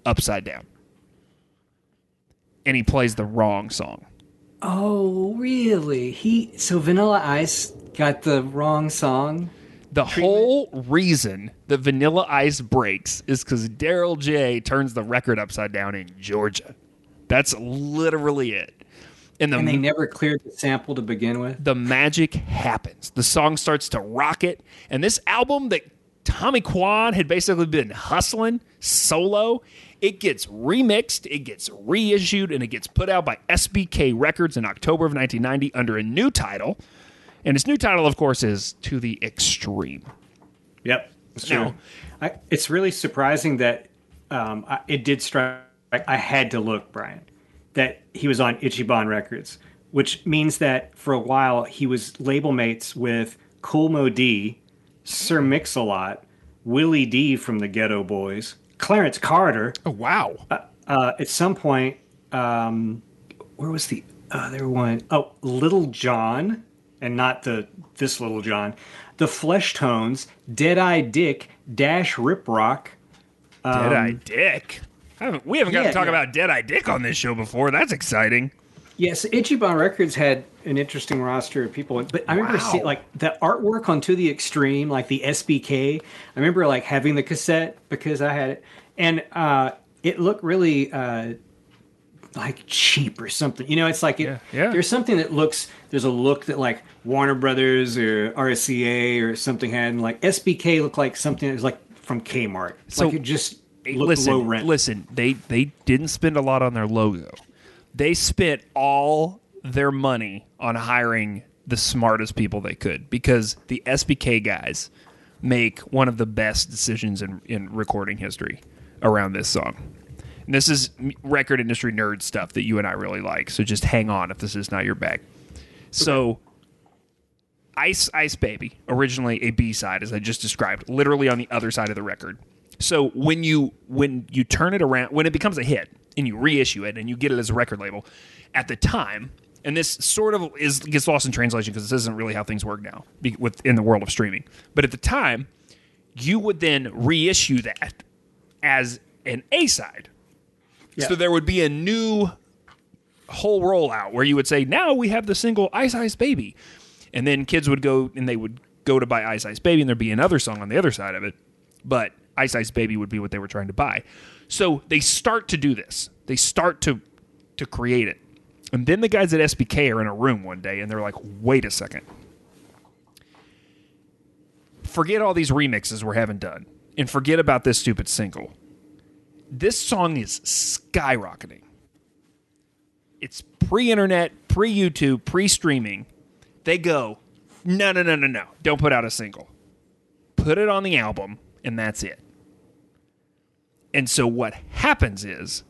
upside 0.06 0.44
down. 0.44 0.66
And 2.64 2.76
he 2.76 2.82
plays 2.82 3.14
the 3.14 3.24
wrong 3.24 3.70
song. 3.70 4.06
Oh, 4.62 5.34
really? 5.34 6.12
He 6.12 6.56
so 6.56 6.78
Vanilla 6.78 7.20
Ice 7.24 7.72
got 7.94 8.22
the 8.22 8.42
wrong 8.42 8.88
song. 8.88 9.50
The 9.90 10.04
whole 10.04 10.70
reason 10.88 11.50
that 11.72 11.80
Vanilla 11.80 12.26
Ice 12.28 12.60
breaks 12.60 13.22
is 13.26 13.42
because 13.42 13.66
Daryl 13.66 14.18
J 14.18 14.60
turns 14.60 14.92
the 14.92 15.02
record 15.02 15.38
upside 15.38 15.72
down 15.72 15.94
in 15.94 16.10
Georgia. 16.20 16.74
That's 17.28 17.54
literally 17.58 18.52
it. 18.52 18.74
And 19.40 19.50
the 19.50 19.56
And 19.56 19.66
they 19.66 19.78
never 19.78 20.06
cleared 20.06 20.42
the 20.44 20.50
sample 20.50 20.94
to 20.94 21.00
begin 21.00 21.40
with. 21.40 21.64
the 21.64 21.74
magic 21.74 22.34
happens. 22.34 23.08
The 23.08 23.22
song 23.22 23.56
starts 23.56 23.88
to 23.90 24.00
rocket, 24.00 24.60
and 24.90 25.02
this 25.02 25.18
album 25.26 25.70
that 25.70 25.82
Tommy 26.24 26.60
Quon 26.60 27.14
had 27.14 27.26
basically 27.26 27.64
been 27.64 27.88
hustling 27.88 28.60
solo, 28.78 29.62
it 30.02 30.20
gets 30.20 30.44
remixed, 30.46 31.26
it 31.30 31.40
gets 31.40 31.70
reissued, 31.70 32.52
and 32.52 32.62
it 32.62 32.66
gets 32.66 32.86
put 32.86 33.08
out 33.08 33.24
by 33.24 33.38
SBK 33.48 34.12
Records 34.14 34.58
in 34.58 34.66
October 34.66 35.06
of 35.06 35.14
1990 35.14 35.72
under 35.74 35.96
a 35.96 36.02
new 36.02 36.30
title. 36.30 36.76
And 37.46 37.56
its 37.56 37.66
new 37.66 37.78
title, 37.78 38.06
of 38.06 38.16
course, 38.16 38.42
is 38.42 38.74
To 38.82 39.00
the 39.00 39.18
Extreme. 39.22 40.02
Yep, 40.84 41.11
it's 41.34 41.48
Now- 41.50 41.74
I, 42.20 42.32
it's 42.50 42.70
really 42.70 42.90
surprising 42.90 43.56
that 43.58 43.88
um, 44.30 44.64
I, 44.68 44.80
it 44.88 45.04
did 45.04 45.20
strike. 45.20 45.58
I 45.92 46.16
had 46.16 46.50
to 46.52 46.60
look, 46.60 46.90
Brian, 46.92 47.20
that 47.74 48.02
he 48.14 48.28
was 48.28 48.40
on 48.40 48.56
Ichiban 48.56 49.08
Records, 49.08 49.58
which 49.90 50.24
means 50.24 50.58
that 50.58 50.96
for 50.96 51.12
a 51.12 51.18
while 51.18 51.64
he 51.64 51.86
was 51.86 52.18
label 52.18 52.52
mates 52.52 52.96
with 52.96 53.36
Kool 53.60 53.90
Moe 53.90 54.08
Dee, 54.08 54.58
Sir 55.04 55.42
Mix-a-Lot, 55.42 56.24
Willie 56.64 57.04
D 57.06 57.36
from 57.36 57.58
the 57.58 57.68
Geto 57.68 58.06
Boys, 58.06 58.54
Clarence 58.78 59.18
Carter. 59.18 59.74
Oh, 59.84 59.90
wow. 59.90 60.34
Uh, 60.86 61.12
at 61.18 61.28
some 61.28 61.54
point, 61.54 61.96
um, 62.32 63.02
where 63.56 63.70
was 63.70 63.88
the 63.88 64.02
other 64.30 64.68
one? 64.68 65.02
Oh, 65.10 65.32
Little 65.42 65.86
John, 65.86 66.64
and 67.02 67.16
not 67.16 67.42
the 67.42 67.66
this 67.96 68.20
Little 68.20 68.40
John. 68.40 68.74
The 69.18 69.26
Fleshtones, 69.26 70.28
Deadeye 70.52 71.02
Dick, 71.02 71.50
Dash 71.74 72.16
Rip 72.16 72.48
Rock. 72.48 72.92
Deadeye 73.62 74.12
Dick. 74.12 74.80
Haven't, 75.20 75.46
we 75.46 75.58
haven't 75.58 75.72
got 75.74 75.80
Um, 75.80 75.84
yeah, 75.84 75.90
to 75.90 75.94
talk 75.94 76.04
yeah. 76.06 76.10
about 76.10 76.32
Deadeye 76.32 76.62
Dick 76.62 76.88
on 76.88 77.02
this 77.02 77.16
show 77.16 77.34
before. 77.34 77.70
That's 77.70 77.92
exciting. 77.92 78.50
Yes, 78.96 79.24
Ichiban 79.32 79.78
Records 79.78 80.14
had 80.14 80.44
an 80.64 80.76
interesting 80.78 81.20
roster 81.22 81.64
of 81.64 81.72
people, 81.72 82.02
but 82.04 82.24
I 82.28 82.34
remember 82.34 82.58
Wow. 82.58 82.70
seeing 82.72 82.84
like 82.84 83.00
the 83.18 83.36
artwork 83.42 83.88
on 83.88 84.00
To 84.02 84.14
the 84.16 84.28
Extreme, 84.30 84.88
like 84.90 85.08
the 85.08 85.22
SBK. 85.24 86.00
I 86.00 86.40
remember 86.40 86.66
like 86.66 86.84
having 86.84 87.14
the 87.14 87.22
cassette 87.22 87.78
because 87.88 88.20
I 88.20 88.32
had 88.32 88.50
it, 88.50 88.64
and 88.98 89.22
uh, 89.32 89.72
it 90.02 90.18
looked 90.20 90.42
really 90.44 90.92
uh, 90.92 91.34
like 92.36 92.64
cheap 92.66 93.20
or 93.20 93.28
something. 93.28 93.68
You 93.68 93.76
know, 93.76 93.86
it's 93.86 94.02
like 94.02 94.20
it, 94.20 94.24
Yeah, 94.24 94.38
yeah. 94.52 94.70
there's 94.70 94.88
something 94.88 95.16
that 95.18 95.32
looks. 95.32 95.68
There's 95.90 96.04
a 96.04 96.10
look 96.10 96.46
that 96.46 96.58
like 96.58 96.82
Warner 97.04 97.34
Brothers 97.34 97.96
or 97.98 98.32
RCA 98.32 99.22
or 99.22 99.36
something 99.36 99.70
had, 99.70 99.90
and 99.90 100.02
like 100.02 100.20
SBK 100.20 100.80
looked 100.82 100.98
like 100.98 101.16
something 101.16 101.48
that 101.48 101.54
was 101.54 101.64
like 101.64 101.78
from 101.96 102.20
Kmart. 102.20 102.74
So, 102.88 103.06
like 103.06 103.14
it 103.14 103.22
just 103.22 103.60
eh, 103.86 103.94
looked 103.96 104.08
listen, 104.08 104.32
low 104.32 104.42
rent. 104.42 104.66
listen. 104.66 105.06
They 105.12 105.34
they 105.34 105.66
didn't 105.84 106.08
spend 106.08 106.36
a 106.36 106.42
lot 106.42 106.62
on 106.62 106.74
their 106.74 106.86
logo. 106.86 107.30
They 107.94 108.14
spent 108.14 108.62
all 108.74 109.40
their 109.62 109.92
money 109.92 110.46
on 110.58 110.74
hiring 110.74 111.42
the 111.66 111.76
smartest 111.76 112.34
people 112.34 112.60
they 112.60 112.74
could 112.74 113.08
because 113.10 113.56
the 113.68 113.82
SBK 113.86 114.42
guys 114.42 114.90
make 115.40 115.80
one 115.80 116.08
of 116.08 116.16
the 116.18 116.26
best 116.26 116.70
decisions 116.70 117.22
in, 117.22 117.40
in 117.44 117.72
recording 117.72 118.16
history 118.16 118.60
around 119.02 119.32
this 119.32 119.48
song. 119.48 119.76
And 120.46 120.54
this 120.54 120.68
is 120.68 120.90
record 121.22 121.60
industry 121.60 121.92
nerd 121.92 122.22
stuff 122.22 122.52
that 122.52 122.64
you 122.64 122.78
and 122.78 122.86
I 122.86 122.92
really 122.92 123.20
like. 123.20 123.50
So 123.50 123.62
just 123.62 123.84
hang 123.84 124.10
on 124.10 124.30
if 124.30 124.38
this 124.38 124.56
is 124.56 124.70
not 124.70 124.84
your 124.84 124.94
bag. 124.94 125.20
So 125.90 126.38
Ice 127.76 128.10
Ice 128.12 128.36
Baby, 128.36 128.78
originally 128.88 129.42
a 129.42 129.50
B 129.50 129.72
side, 129.72 130.02
as 130.02 130.12
I 130.12 130.18
just 130.18 130.40
described, 130.40 130.88
literally 130.88 131.28
on 131.28 131.38
the 131.38 131.48
other 131.50 131.70
side 131.70 131.88
of 131.88 131.94
the 131.94 132.02
record. 132.02 132.38
So 132.78 133.10
when 133.10 133.44
you 133.44 133.72
when 133.88 134.26
you 134.30 134.44
turn 134.44 134.74
it 134.74 134.82
around, 134.82 135.12
when 135.12 135.26
it 135.26 135.32
becomes 135.32 135.58
a 135.58 135.62
hit 135.62 135.90
and 136.16 136.26
you 136.26 136.36
reissue 136.36 136.84
it 136.84 136.98
and 136.98 137.08
you 137.08 137.16
get 137.16 137.32
it 137.32 137.38
as 137.38 137.50
a 137.50 137.54
record 137.54 137.80
label, 137.80 138.04
at 138.54 138.68
the 138.68 138.76
time, 138.76 139.30
and 139.64 139.76
this 139.76 139.90
sort 139.90 140.34
of 140.34 140.50
is 140.58 140.80
gets 140.80 141.06
lost 141.08 141.24
in 141.24 141.32
translation 141.32 141.72
because 141.72 141.88
this 141.88 142.02
isn't 142.02 142.16
really 142.16 142.34
how 142.34 142.44
things 142.44 142.64
work 142.64 142.82
now 142.82 143.04
be- 143.20 143.36
with 143.38 143.64
in 143.64 143.76
the 143.76 143.82
world 143.82 144.02
of 144.02 144.10
streaming. 144.10 144.44
But 144.74 144.84
at 144.84 144.90
the 144.90 144.96
time, 144.96 145.48
you 146.14 146.38
would 146.38 146.60
then 146.60 146.90
reissue 146.92 147.62
that 147.62 148.02
as 148.62 149.00
an 149.24 149.42
A 149.52 149.66
side. 149.66 150.08
So 150.98 151.14
there 151.14 151.30
would 151.30 151.46
be 151.46 151.62
a 151.62 151.68
new 151.68 152.30
whole 153.28 153.62
rollout 153.62 154.12
where 154.12 154.24
you 154.24 154.36
would 154.36 154.46
say, 154.46 154.64
now 154.64 154.92
we 154.92 155.08
have 155.08 155.26
the 155.26 155.34
single 155.34 155.68
Ice 155.72 155.94
Ice 155.94 156.14
Baby. 156.14 156.54
And 157.14 157.26
then 157.26 157.44
kids 157.44 157.68
would 157.68 157.82
go 157.82 158.10
and 158.14 158.28
they 158.28 158.36
would 158.36 158.60
go 158.84 158.98
to 158.98 159.06
buy 159.06 159.24
Ice 159.24 159.44
Ice 159.46 159.58
Baby 159.58 159.82
and 159.82 159.88
there'd 159.88 159.98
be 159.98 160.10
another 160.10 160.38
song 160.38 160.60
on 160.60 160.68
the 160.68 160.76
other 160.76 160.90
side 160.90 161.14
of 161.14 161.24
it. 161.24 161.34
But 161.84 162.12
Ice 162.36 162.54
Ice 162.54 162.70
Baby 162.70 162.96
would 162.96 163.08
be 163.08 163.18
what 163.18 163.30
they 163.30 163.38
were 163.38 163.48
trying 163.48 163.68
to 163.68 163.72
buy. 163.72 164.02
So 164.48 164.82
they 164.88 165.00
start 165.00 165.48
to 165.48 165.56
do 165.56 165.74
this. 165.74 166.10
They 166.26 166.36
start 166.36 166.80
to 166.82 167.00
to 167.56 167.66
create 167.66 168.08
it. 168.08 168.18
And 168.72 168.86
then 168.86 169.00
the 169.00 169.08
guys 169.08 169.34
at 169.34 169.40
SBK 169.40 169.94
are 169.94 170.00
in 170.00 170.06
a 170.06 170.14
room 170.14 170.44
one 170.44 170.60
day 170.60 170.80
and 170.80 170.90
they're 170.90 171.00
like, 171.00 171.14
wait 171.40 171.64
a 171.64 171.70
second. 171.70 172.06
Forget 174.82 175.22
all 175.22 175.34
these 175.34 175.50
remixes 175.50 176.02
we're 176.02 176.14
having 176.14 176.38
done 176.38 176.66
and 176.96 177.08
forget 177.08 177.38
about 177.38 177.64
this 177.64 177.78
stupid 177.78 178.08
single. 178.08 178.52
This 179.52 179.78
song 179.78 180.16
is 180.16 180.40
skyrocketing 180.40 181.62
it's 183.22 183.40
pre-internet, 183.40 184.48
pre-YouTube, 184.48 185.24
pre-streaming. 185.24 186.06
They 186.64 186.76
go, 186.76 187.20
no, 187.64 187.92
no, 187.92 188.02
no, 188.02 188.16
no, 188.16 188.26
no. 188.26 188.46
Don't 188.62 188.80
put 188.80 188.92
out 188.92 189.04
a 189.04 189.10
single. 189.10 189.48
Put 190.34 190.58
it 190.58 190.68
on 190.68 190.82
the 190.82 190.98
album, 190.98 191.38
and 191.64 191.78
that's 191.78 192.02
it. 192.02 192.18
And 193.94 194.10
so 194.10 194.26
what 194.26 194.54
happens 194.70 195.24
is 195.24 195.62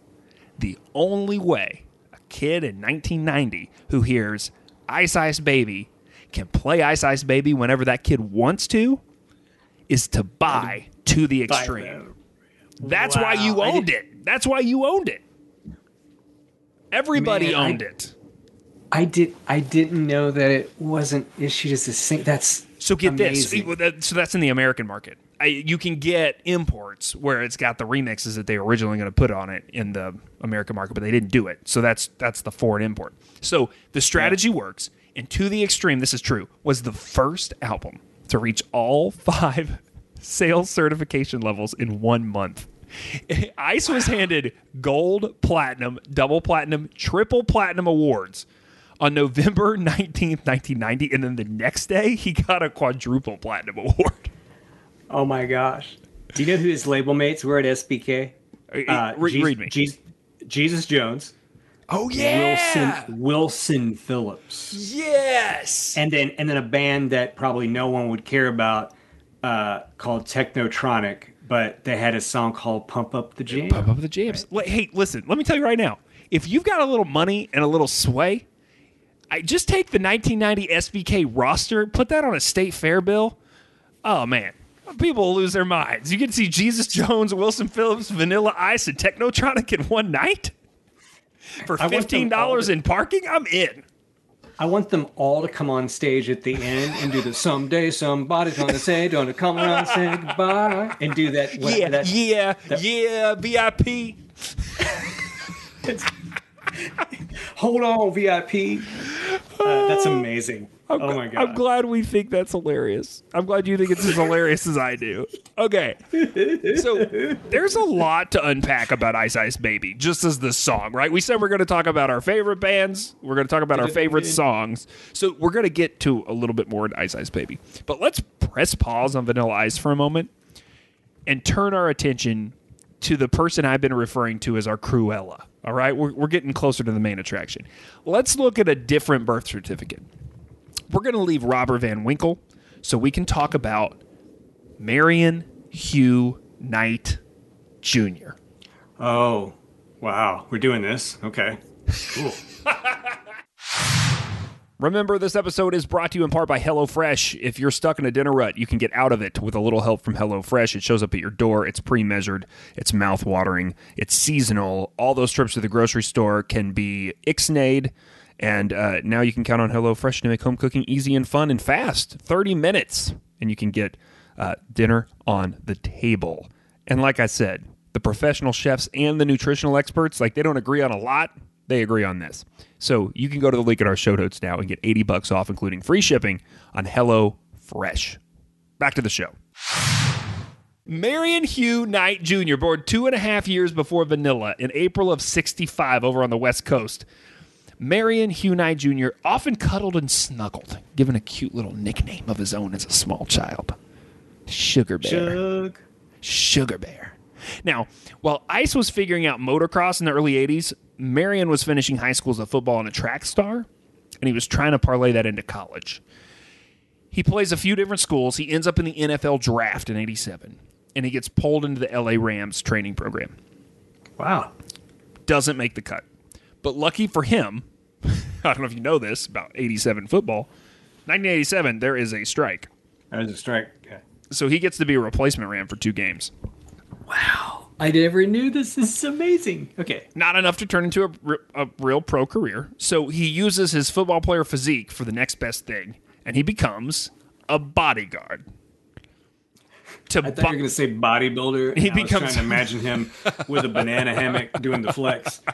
the 0.59 0.79
only 0.95 1.38
way 1.38 1.85
a 2.14 2.16
kid 2.31 2.64
in 2.64 2.81
1990 2.81 3.71
who 3.90 4.01
hears 4.01 4.51
Ice 4.88 5.14
Ice 5.14 5.38
Baby 5.38 5.90
can 6.33 6.47
play 6.47 6.83
Ice 6.83 7.05
Ice 7.05 7.23
Baby 7.23 7.53
whenever 7.53 7.85
that 7.85 8.03
kid 8.03 8.21
wants 8.21 8.66
to 8.68 8.99
is 9.90 10.09
to 10.09 10.25
buy 10.25 10.88
to 11.05 11.27
the 11.27 11.42
extreme. 11.42 12.14
That's 12.83 13.16
why 13.16 13.35
you 13.35 13.62
owned 13.62 13.88
it. 13.90 14.25
That's 14.25 14.47
why 14.47 14.61
you 14.61 14.85
owned 14.87 15.09
it. 15.09 15.23
Everybody 16.90 17.47
Man, 17.53 17.55
I- 17.55 17.68
owned 17.68 17.83
it. 17.83 18.14
I 18.95 19.07
did. 19.07 19.35
I 19.49 19.61
didn't 19.61 20.07
know 20.07 20.31
that 20.31 20.51
it 20.51 20.71
wasn't 20.79 21.27
issued 21.38 21.73
as 21.73 21.88
a 21.88 21.95
sing. 21.95 22.25
That's 22.25 22.66
So 22.79 22.95
get 22.95 23.14
amazing. 23.14 23.75
this. 23.77 24.05
So 24.07 24.14
that's 24.14 24.35
in 24.35 24.42
the 24.42 24.51
American 24.51 24.87
market. 24.87 25.16
I, 25.40 25.47
you 25.47 25.79
can 25.79 25.97
get 25.97 26.40
imports 26.45 27.16
where 27.16 27.40
it's 27.42 27.57
got 27.57 27.79
the 27.79 27.87
remixes 27.87 28.37
that 28.37 28.47
they 28.47 28.59
were 28.59 28.64
originally 28.66 28.99
going 28.99 29.09
to 29.09 29.14
put 29.14 29.31
on 29.31 29.49
it 29.49 29.64
in 29.73 29.95
the 29.95 30.14
American 30.42 30.77
market, 30.77 30.92
but 30.92 31.03
they 31.03 31.11
didn't 31.11 31.31
do 31.33 31.47
it. 31.49 31.61
So 31.66 31.81
that's 31.81 32.09
that's 32.18 32.42
the 32.42 32.53
foreign 32.53 32.83
import. 32.83 33.14
So 33.40 33.71
the 33.92 34.03
strategy 34.03 34.51
works. 34.51 34.90
And 35.16 35.29
to 35.31 35.49
the 35.49 35.62
extreme, 35.64 35.99
this 36.01 36.12
is 36.12 36.21
true. 36.21 36.49
Was 36.62 36.83
the 36.83 36.92
first 36.92 37.55
album 37.62 37.99
to 38.29 38.38
reach 38.38 38.62
all 38.73 39.11
five 39.11 39.79
sales 40.21 40.68
certification 40.68 41.40
levels 41.40 41.73
in 41.75 42.03
one 42.03 42.27
month. 42.27 42.68
Ice 43.59 43.88
was 43.88 44.07
handed 44.07 44.52
gold, 44.81 45.40
platinum, 45.40 45.98
double 46.12 46.40
platinum, 46.40 46.90
triple 46.94 47.44
platinum 47.44 47.87
awards 47.87 48.46
on 49.00 49.14
November 49.14 49.76
19th, 49.78 50.46
1990. 50.46 51.11
And 51.12 51.24
then 51.24 51.37
the 51.37 51.44
next 51.44 51.87
day, 51.87 52.14
he 52.14 52.33
got 52.33 52.62
a 52.62 52.70
quadruple 52.70 53.37
platinum 53.38 53.78
award. 53.78 54.12
Oh 55.14 55.26
my 55.26 55.44
gosh! 55.44 55.98
Do 56.35 56.42
you 56.42 56.50
know 56.50 56.57
who 56.62 56.70
his 56.70 56.87
label 56.87 57.12
mates 57.12 57.44
were 57.44 57.59
at 57.59 57.66
SBK? 57.66 58.33
Uh, 58.88 59.12
re- 59.18 59.31
Jes- 59.31 59.44
read 59.44 59.59
me. 59.59 59.68
Jes- 59.70 59.98
Jesus 60.46 60.87
Jones, 60.87 61.35
Oh, 61.90 62.07
Wilson 62.07 63.20
Wilson 63.20 63.94
Phillips, 63.94 64.72
Yes. 64.94 65.98
and 65.98 66.11
then 66.11 66.31
and 66.38 66.48
then 66.48 66.57
a 66.57 66.62
band 66.62 67.11
that 67.11 67.37
probably 67.37 67.66
no 67.68 67.90
one 67.90 68.09
would 68.09 68.24
care 68.24 68.46
about 68.46 68.94
uh, 69.44 69.81
called 69.98 70.24
Technotronic, 70.24 71.24
but 71.53 71.85
they 71.85 71.99
had 71.99 72.15
a 72.15 72.21
song 72.23 72.55
called 72.55 72.88
"Pump 72.88 73.15
Up 73.15 73.35
the 73.35 73.45
Jam." 73.45 73.69
Pump 73.69 73.87
up 73.87 74.01
the 74.01 74.09
jams. 74.09 74.47
Hey, 74.65 74.88
listen, 74.95 75.23
let 75.27 75.37
me 75.37 75.45
tell 75.45 75.55
you 75.55 75.62
right 75.62 75.77
now. 75.77 75.99
If 76.31 76.49
you've 76.49 76.65
got 76.65 76.81
a 76.81 76.87
little 76.87 77.05
money 77.05 77.51
and 77.53 77.62
a 77.62 77.67
little 77.67 77.87
sway, 77.88 78.47
I 79.31 79.43
just 79.43 79.69
take 79.69 79.91
the 79.91 79.99
1990 79.99 80.69
SBK 80.69 81.31
roster, 81.31 81.87
put 81.87 82.09
that 82.09 82.25
on 82.25 82.35
a 82.35 82.41
state 82.41 82.73
fair 82.73 83.03
bill. 83.03 83.37
Oh 84.03 84.25
man, 84.25 84.55
people 84.99 85.25
will 85.25 85.35
lose 85.35 85.53
their 85.53 85.67
minds. 85.67 86.11
You 86.11 86.19
can 86.19 86.33
see 86.33 86.49
Jesus 86.49 86.87
Jones, 86.87 87.35
Wilson 87.35 87.69
Phillips, 87.69 88.09
Vanilla 88.09 88.55
Ice, 88.57 88.88
and 88.88 88.97
Technotronic 88.97 89.75
in 89.79 89.85
one 89.88 90.11
night 90.11 90.53
for 91.67 91.79
I 91.79 91.83
want 91.85 91.91
them 91.93 92.01
fifteen 92.01 92.29
dollars 92.31 92.69
to- 92.69 92.73
in 92.73 92.83
parking. 92.83 93.25
I'm 93.29 93.45
in. 93.49 93.85
I 94.62 94.64
want 94.64 94.90
them 94.90 95.09
all 95.16 95.42
to 95.42 95.48
come 95.48 95.68
on 95.68 95.88
stage 95.88 96.31
at 96.31 96.42
the 96.44 96.55
end 96.55 96.94
and 97.03 97.11
do 97.11 97.20
the 97.20 97.35
someday 97.35 97.90
somebody's 97.90 98.57
gonna 98.57 98.79
say, 98.79 99.09
gonna 99.09 99.35
come 99.35 99.57
around 99.59 99.79
and 99.79 99.88
say 99.88 100.16
goodbye 100.16 100.96
and 101.01 101.12
do 101.16 101.33
that. 101.33 101.57
what- 101.59 101.77
Yeah, 101.77 101.88
that- 101.88 102.07
yeah, 102.07 102.55
yeah, 102.79 103.35
VIP. 103.35 104.14
Hold 107.57 107.83
on, 107.83 108.14
VIP. 108.14 108.81
Uh, 109.59 109.88
that's 109.88 110.07
amazing. 110.07 110.68
Oh 110.90 110.99
my 111.14 111.29
god. 111.29 111.49
I'm 111.49 111.55
glad 111.55 111.85
we 111.85 112.03
think 112.03 112.31
that's 112.31 112.53
hilarious. 112.53 113.23
I'm 113.33 113.47
glad 113.47 113.66
you 113.66 113.77
think 113.77 113.90
it's 113.90 114.05
as 114.05 114.14
hilarious 114.14 114.66
as 114.66 114.77
I 114.77 114.97
do. 114.97 115.27
Okay. 115.57 115.97
So 116.77 117.05
there's 117.51 117.75
a 117.75 117.85
lot 117.85 118.33
to 118.33 118.47
unpack 118.47 118.90
about 118.90 119.14
Ice 119.14 119.37
Ice 119.37 119.57
Baby, 119.57 119.95
just 119.95 120.25
as 120.25 120.38
this 120.38 120.57
song, 120.57 120.92
right? 120.92 121.11
We 121.11 121.21
said 121.21 121.40
we're 121.40 121.49
going 121.49 121.61
to 121.61 121.64
talk 121.64 121.87
about 121.87 122.11
our 122.11 122.21
favorite 122.21 122.61
bands, 122.61 123.14
we're 123.23 123.35
going 123.35 123.47
to 123.47 123.51
talk 123.51 123.62
about 123.62 123.81
our 123.81 123.88
favorite 123.88 124.27
songs. 124.27 124.87
So 125.12 125.35
we're 125.38 125.51
going 125.51 125.64
to 125.64 125.71
get 125.71 126.01
to 126.01 126.25
a 126.27 126.33
little 126.33 126.55
bit 126.55 126.68
more 126.68 126.87
into 126.87 126.99
Ice 126.99 127.14
Ice 127.14 127.31
Baby. 127.31 127.59
But 127.87 128.01
let's 128.01 128.21
press 128.40 128.75
pause 128.75 129.16
on 129.16 129.25
Vanilla 129.25 129.53
Ice 129.53 129.79
for 129.79 129.92
a 129.92 129.97
moment 129.97 130.31
and 131.27 131.45
turn 131.45 131.75
our 131.75 131.88
attention 131.88 132.53
to 133.01 133.16
the 133.16 133.29
person 133.29 133.64
I've 133.64 133.81
been 133.81 133.95
referring 133.95 134.38
to 134.40 134.57
as 134.57 134.66
our 134.66 134.79
Cruella. 134.79 135.45
All 135.64 135.73
right, 135.73 135.97
we're, 135.97 136.12
we're 136.12 136.27
getting 136.29 136.53
closer 136.53 136.83
to 136.83 136.90
the 136.90 137.01
main 137.01 137.18
attraction. 137.18 137.66
Let's 138.05 138.37
look 138.37 138.59
at 138.59 138.68
a 138.68 138.75
different 138.75 139.27
birth 139.27 139.47
certificate. 139.47 140.03
We're 140.92 141.00
going 141.00 141.14
to 141.14 141.22
leave 141.22 141.42
Robert 141.42 141.78
Van 141.78 142.05
Winkle 142.05 142.38
so 142.83 142.98
we 142.98 143.11
can 143.11 143.24
talk 143.24 143.55
about 143.55 144.02
Marion 144.78 145.44
Hugh 145.70 146.42
Knight 146.61 147.18
Jr. 147.81 148.33
oh, 149.00 149.55
wow. 150.00 150.46
We're 150.50 150.59
doing 150.59 150.83
this. 150.83 151.18
Okay. 151.24 151.59
Cool. 152.14 152.33
Remember, 154.78 155.16
this 155.16 155.37
episode 155.37 155.74
is 155.76 155.87
brought 155.87 156.11
to 156.11 156.18
you 156.18 156.24
in 156.24 156.31
part 156.31 156.48
by 156.48 156.59
HelloFresh. 156.59 157.38
If 157.40 157.61
you're 157.61 157.70
stuck 157.70 158.00
in 158.00 158.05
a 158.05 158.11
dinner 158.11 158.33
rut, 158.33 158.59
you 158.59 158.66
can 158.66 158.78
get 158.78 158.92
out 158.92 159.12
of 159.12 159.22
it 159.22 159.40
with 159.40 159.55
a 159.55 159.61
little 159.61 159.81
help 159.81 160.02
from 160.02 160.16
HelloFresh. 160.16 160.74
It 160.74 160.83
shows 160.83 161.05
up 161.05 161.14
at 161.14 161.20
your 161.20 161.31
door. 161.31 161.64
It's 161.64 161.78
pre-measured. 161.78 162.46
It's 162.76 162.92
mouth-watering. 162.92 163.74
It's 163.96 164.12
seasonal. 164.12 164.92
All 164.98 165.14
those 165.14 165.31
trips 165.31 165.55
to 165.55 165.61
the 165.61 165.68
grocery 165.68 166.02
store 166.02 166.42
can 166.42 166.72
be 166.72 167.14
ixnayed. 167.26 167.92
And 168.42 168.72
uh, 168.72 169.00
now 169.05 169.20
you 169.20 169.33
can 169.33 169.44
count 169.44 169.62
on 169.62 169.70
HelloFresh 169.70 170.20
to 170.22 170.28
make 170.28 170.42
home 170.42 170.57
cooking 170.57 170.85
easy 170.88 171.14
and 171.14 171.26
fun 171.26 171.48
and 171.48 171.62
fast. 171.62 172.18
30 172.18 172.57
minutes, 172.57 173.14
and 173.40 173.48
you 173.48 173.55
can 173.55 173.70
get 173.70 173.96
uh, 174.37 174.57
dinner 174.72 175.07
on 175.28 175.57
the 175.64 175.76
table. 175.76 176.48
And 176.88 177.00
like 177.00 177.20
I 177.20 177.26
said, 177.26 177.64
the 177.92 178.00
professional 178.00 178.52
chefs 178.52 178.88
and 178.94 179.20
the 179.20 179.24
nutritional 179.24 179.76
experts, 179.76 180.20
like 180.20 180.35
they 180.35 180.42
don't 180.42 180.57
agree 180.57 180.83
on 180.83 180.90
a 180.90 180.98
lot. 180.98 181.31
They 181.68 181.83
agree 181.83 182.02
on 182.02 182.18
this. 182.18 182.44
So 182.81 183.12
you 183.14 183.28
can 183.28 183.38
go 183.38 183.48
to 183.48 183.57
the 183.57 183.62
link 183.62 183.81
in 183.81 183.87
our 183.87 183.96
show 183.96 184.16
notes 184.16 184.42
now 184.42 184.59
and 184.59 184.66
get 184.66 184.81
80 184.83 185.05
bucks 185.05 185.31
off, 185.31 185.48
including 185.48 185.81
free 185.81 186.00
shipping 186.00 186.42
on 186.74 186.85
Hello 186.85 187.38
Fresh. 187.61 188.18
Back 188.81 188.94
to 188.94 189.02
the 189.02 189.09
show. 189.09 189.28
Marion 190.85 191.44
Hugh 191.44 191.87
Knight 191.87 192.24
Jr., 192.24 192.57
born 192.57 192.83
two 192.85 193.07
and 193.07 193.14
a 193.14 193.18
half 193.18 193.46
years 193.46 193.70
before 193.70 194.05
Vanilla 194.05 194.57
in 194.59 194.72
April 194.74 195.12
of 195.12 195.22
65 195.22 196.02
over 196.02 196.24
on 196.24 196.31
the 196.31 196.37
West 196.37 196.64
Coast. 196.64 197.05
Marion 197.83 198.31
Hugh 198.31 198.55
Knight 198.55 198.79
Jr. 198.79 199.09
often 199.25 199.57
cuddled 199.57 199.97
and 199.97 200.09
snuggled, 200.09 200.79
given 200.95 201.16
a 201.16 201.21
cute 201.21 201.53
little 201.53 201.75
nickname 201.75 202.23
of 202.29 202.37
his 202.37 202.55
own 202.55 202.77
as 202.77 202.87
a 202.87 202.90
small 202.90 203.27
child 203.27 203.75
Sugar 204.47 204.99
Bear. 204.99 205.73
Sugar 206.21 206.79
Bear. 206.79 207.18
Now, 207.64 207.88
while 208.21 208.45
Ice 208.49 208.77
was 208.77 208.88
figuring 208.88 209.27
out 209.27 209.40
motocross 209.40 209.99
in 209.99 210.07
the 210.07 210.12
early 210.12 210.35
80s, 210.35 210.73
Marion 210.97 211.49
was 211.49 211.64
finishing 211.64 211.97
high 211.97 212.12
school 212.12 212.31
as 212.31 212.38
a 212.38 212.47
football 212.47 212.79
and 212.79 212.87
a 212.87 212.92
track 212.92 213.25
star, 213.25 213.66
and 214.21 214.29
he 214.29 214.33
was 214.33 214.47
trying 214.47 214.71
to 214.71 214.79
parlay 214.79 215.11
that 215.11 215.27
into 215.27 215.42
college. 215.42 216.01
He 217.11 217.25
plays 217.25 217.51
a 217.51 217.57
few 217.57 217.75
different 217.75 217.99
schools. 217.99 218.37
He 218.37 218.49
ends 218.49 218.68
up 218.68 218.79
in 218.79 218.85
the 218.85 218.95
NFL 218.95 219.40
draft 219.40 219.90
in 219.90 219.97
87, 219.97 220.57
and 220.95 221.05
he 221.05 221.11
gets 221.11 221.29
pulled 221.29 221.64
into 221.64 221.81
the 221.81 221.88
LA 221.88 222.12
Rams 222.16 222.62
training 222.62 222.95
program. 222.95 223.37
Wow. 224.18 224.53
Doesn't 225.27 225.57
make 225.57 225.75
the 225.75 225.83
cut. 225.83 226.05
But 226.62 226.77
lucky 226.77 227.09
for 227.09 227.25
him, 227.25 227.64
I 228.44 228.52
don't 228.55 228.61
know 228.61 228.66
if 228.66 228.74
you 228.74 228.81
know 228.81 228.98
this 228.98 229.26
about 229.26 229.52
87 229.55 230.07
football, 230.09 230.48
1987, 231.07 231.78
there 231.81 231.96
is 231.96 232.12
a 232.12 232.24
strike. 232.24 232.68
That 233.11 233.20
was 233.20 233.31
a 233.33 233.37
strike. 233.37 233.68
Okay. 233.87 233.98
So 234.31 234.48
he 234.48 234.59
gets 234.59 234.78
to 234.78 234.87
be 234.87 234.94
a 234.94 235.00
replacement 235.00 235.50
Ram 235.50 235.66
for 235.68 235.76
two 235.76 235.92
games. 235.92 236.33
Wow. 237.07 237.68
I 237.81 237.90
never 237.90 238.24
knew 238.26 238.48
this. 238.50 238.74
This 238.76 238.96
is 238.96 239.05
amazing. 239.05 239.70
Okay. 239.78 240.07
not 240.14 240.37
enough 240.37 240.57
to 240.59 240.66
turn 240.66 240.85
into 240.85 241.05
a, 241.05 241.62
a 241.64 241.68
real 241.81 242.00
pro 242.00 242.24
career. 242.26 242.70
So 242.78 243.09
he 243.09 243.26
uses 243.26 243.72
his 243.72 243.90
football 243.90 244.20
player 244.20 244.44
physique 244.44 244.92
for 244.92 245.05
the 245.05 245.12
next 245.12 245.37
best 245.37 245.66
thing, 245.66 245.96
and 246.24 246.37
he 246.37 246.42
becomes 246.42 247.11
a 247.48 247.59
bodyguard. 247.59 248.44
To 250.11 250.20
I 250.20 250.31
thought 250.31 250.37
you 250.38 250.42
were 250.44 250.52
going 250.55 250.62
to 250.64 250.68
say 250.68 250.92
bodybuilder. 250.92 251.76
He 251.76 251.88
and 251.88 251.98
I 251.98 252.02
was 252.02 252.11
becomes- 252.11 252.33
trying 252.35 252.35
to 252.35 252.40
imagine 252.40 252.81
him 252.81 253.11
with 253.48 253.64
a 253.64 253.68
banana 253.68 254.14
hammock 254.14 254.52
doing 254.62 254.83
the 254.83 254.92
flex. 254.92 255.40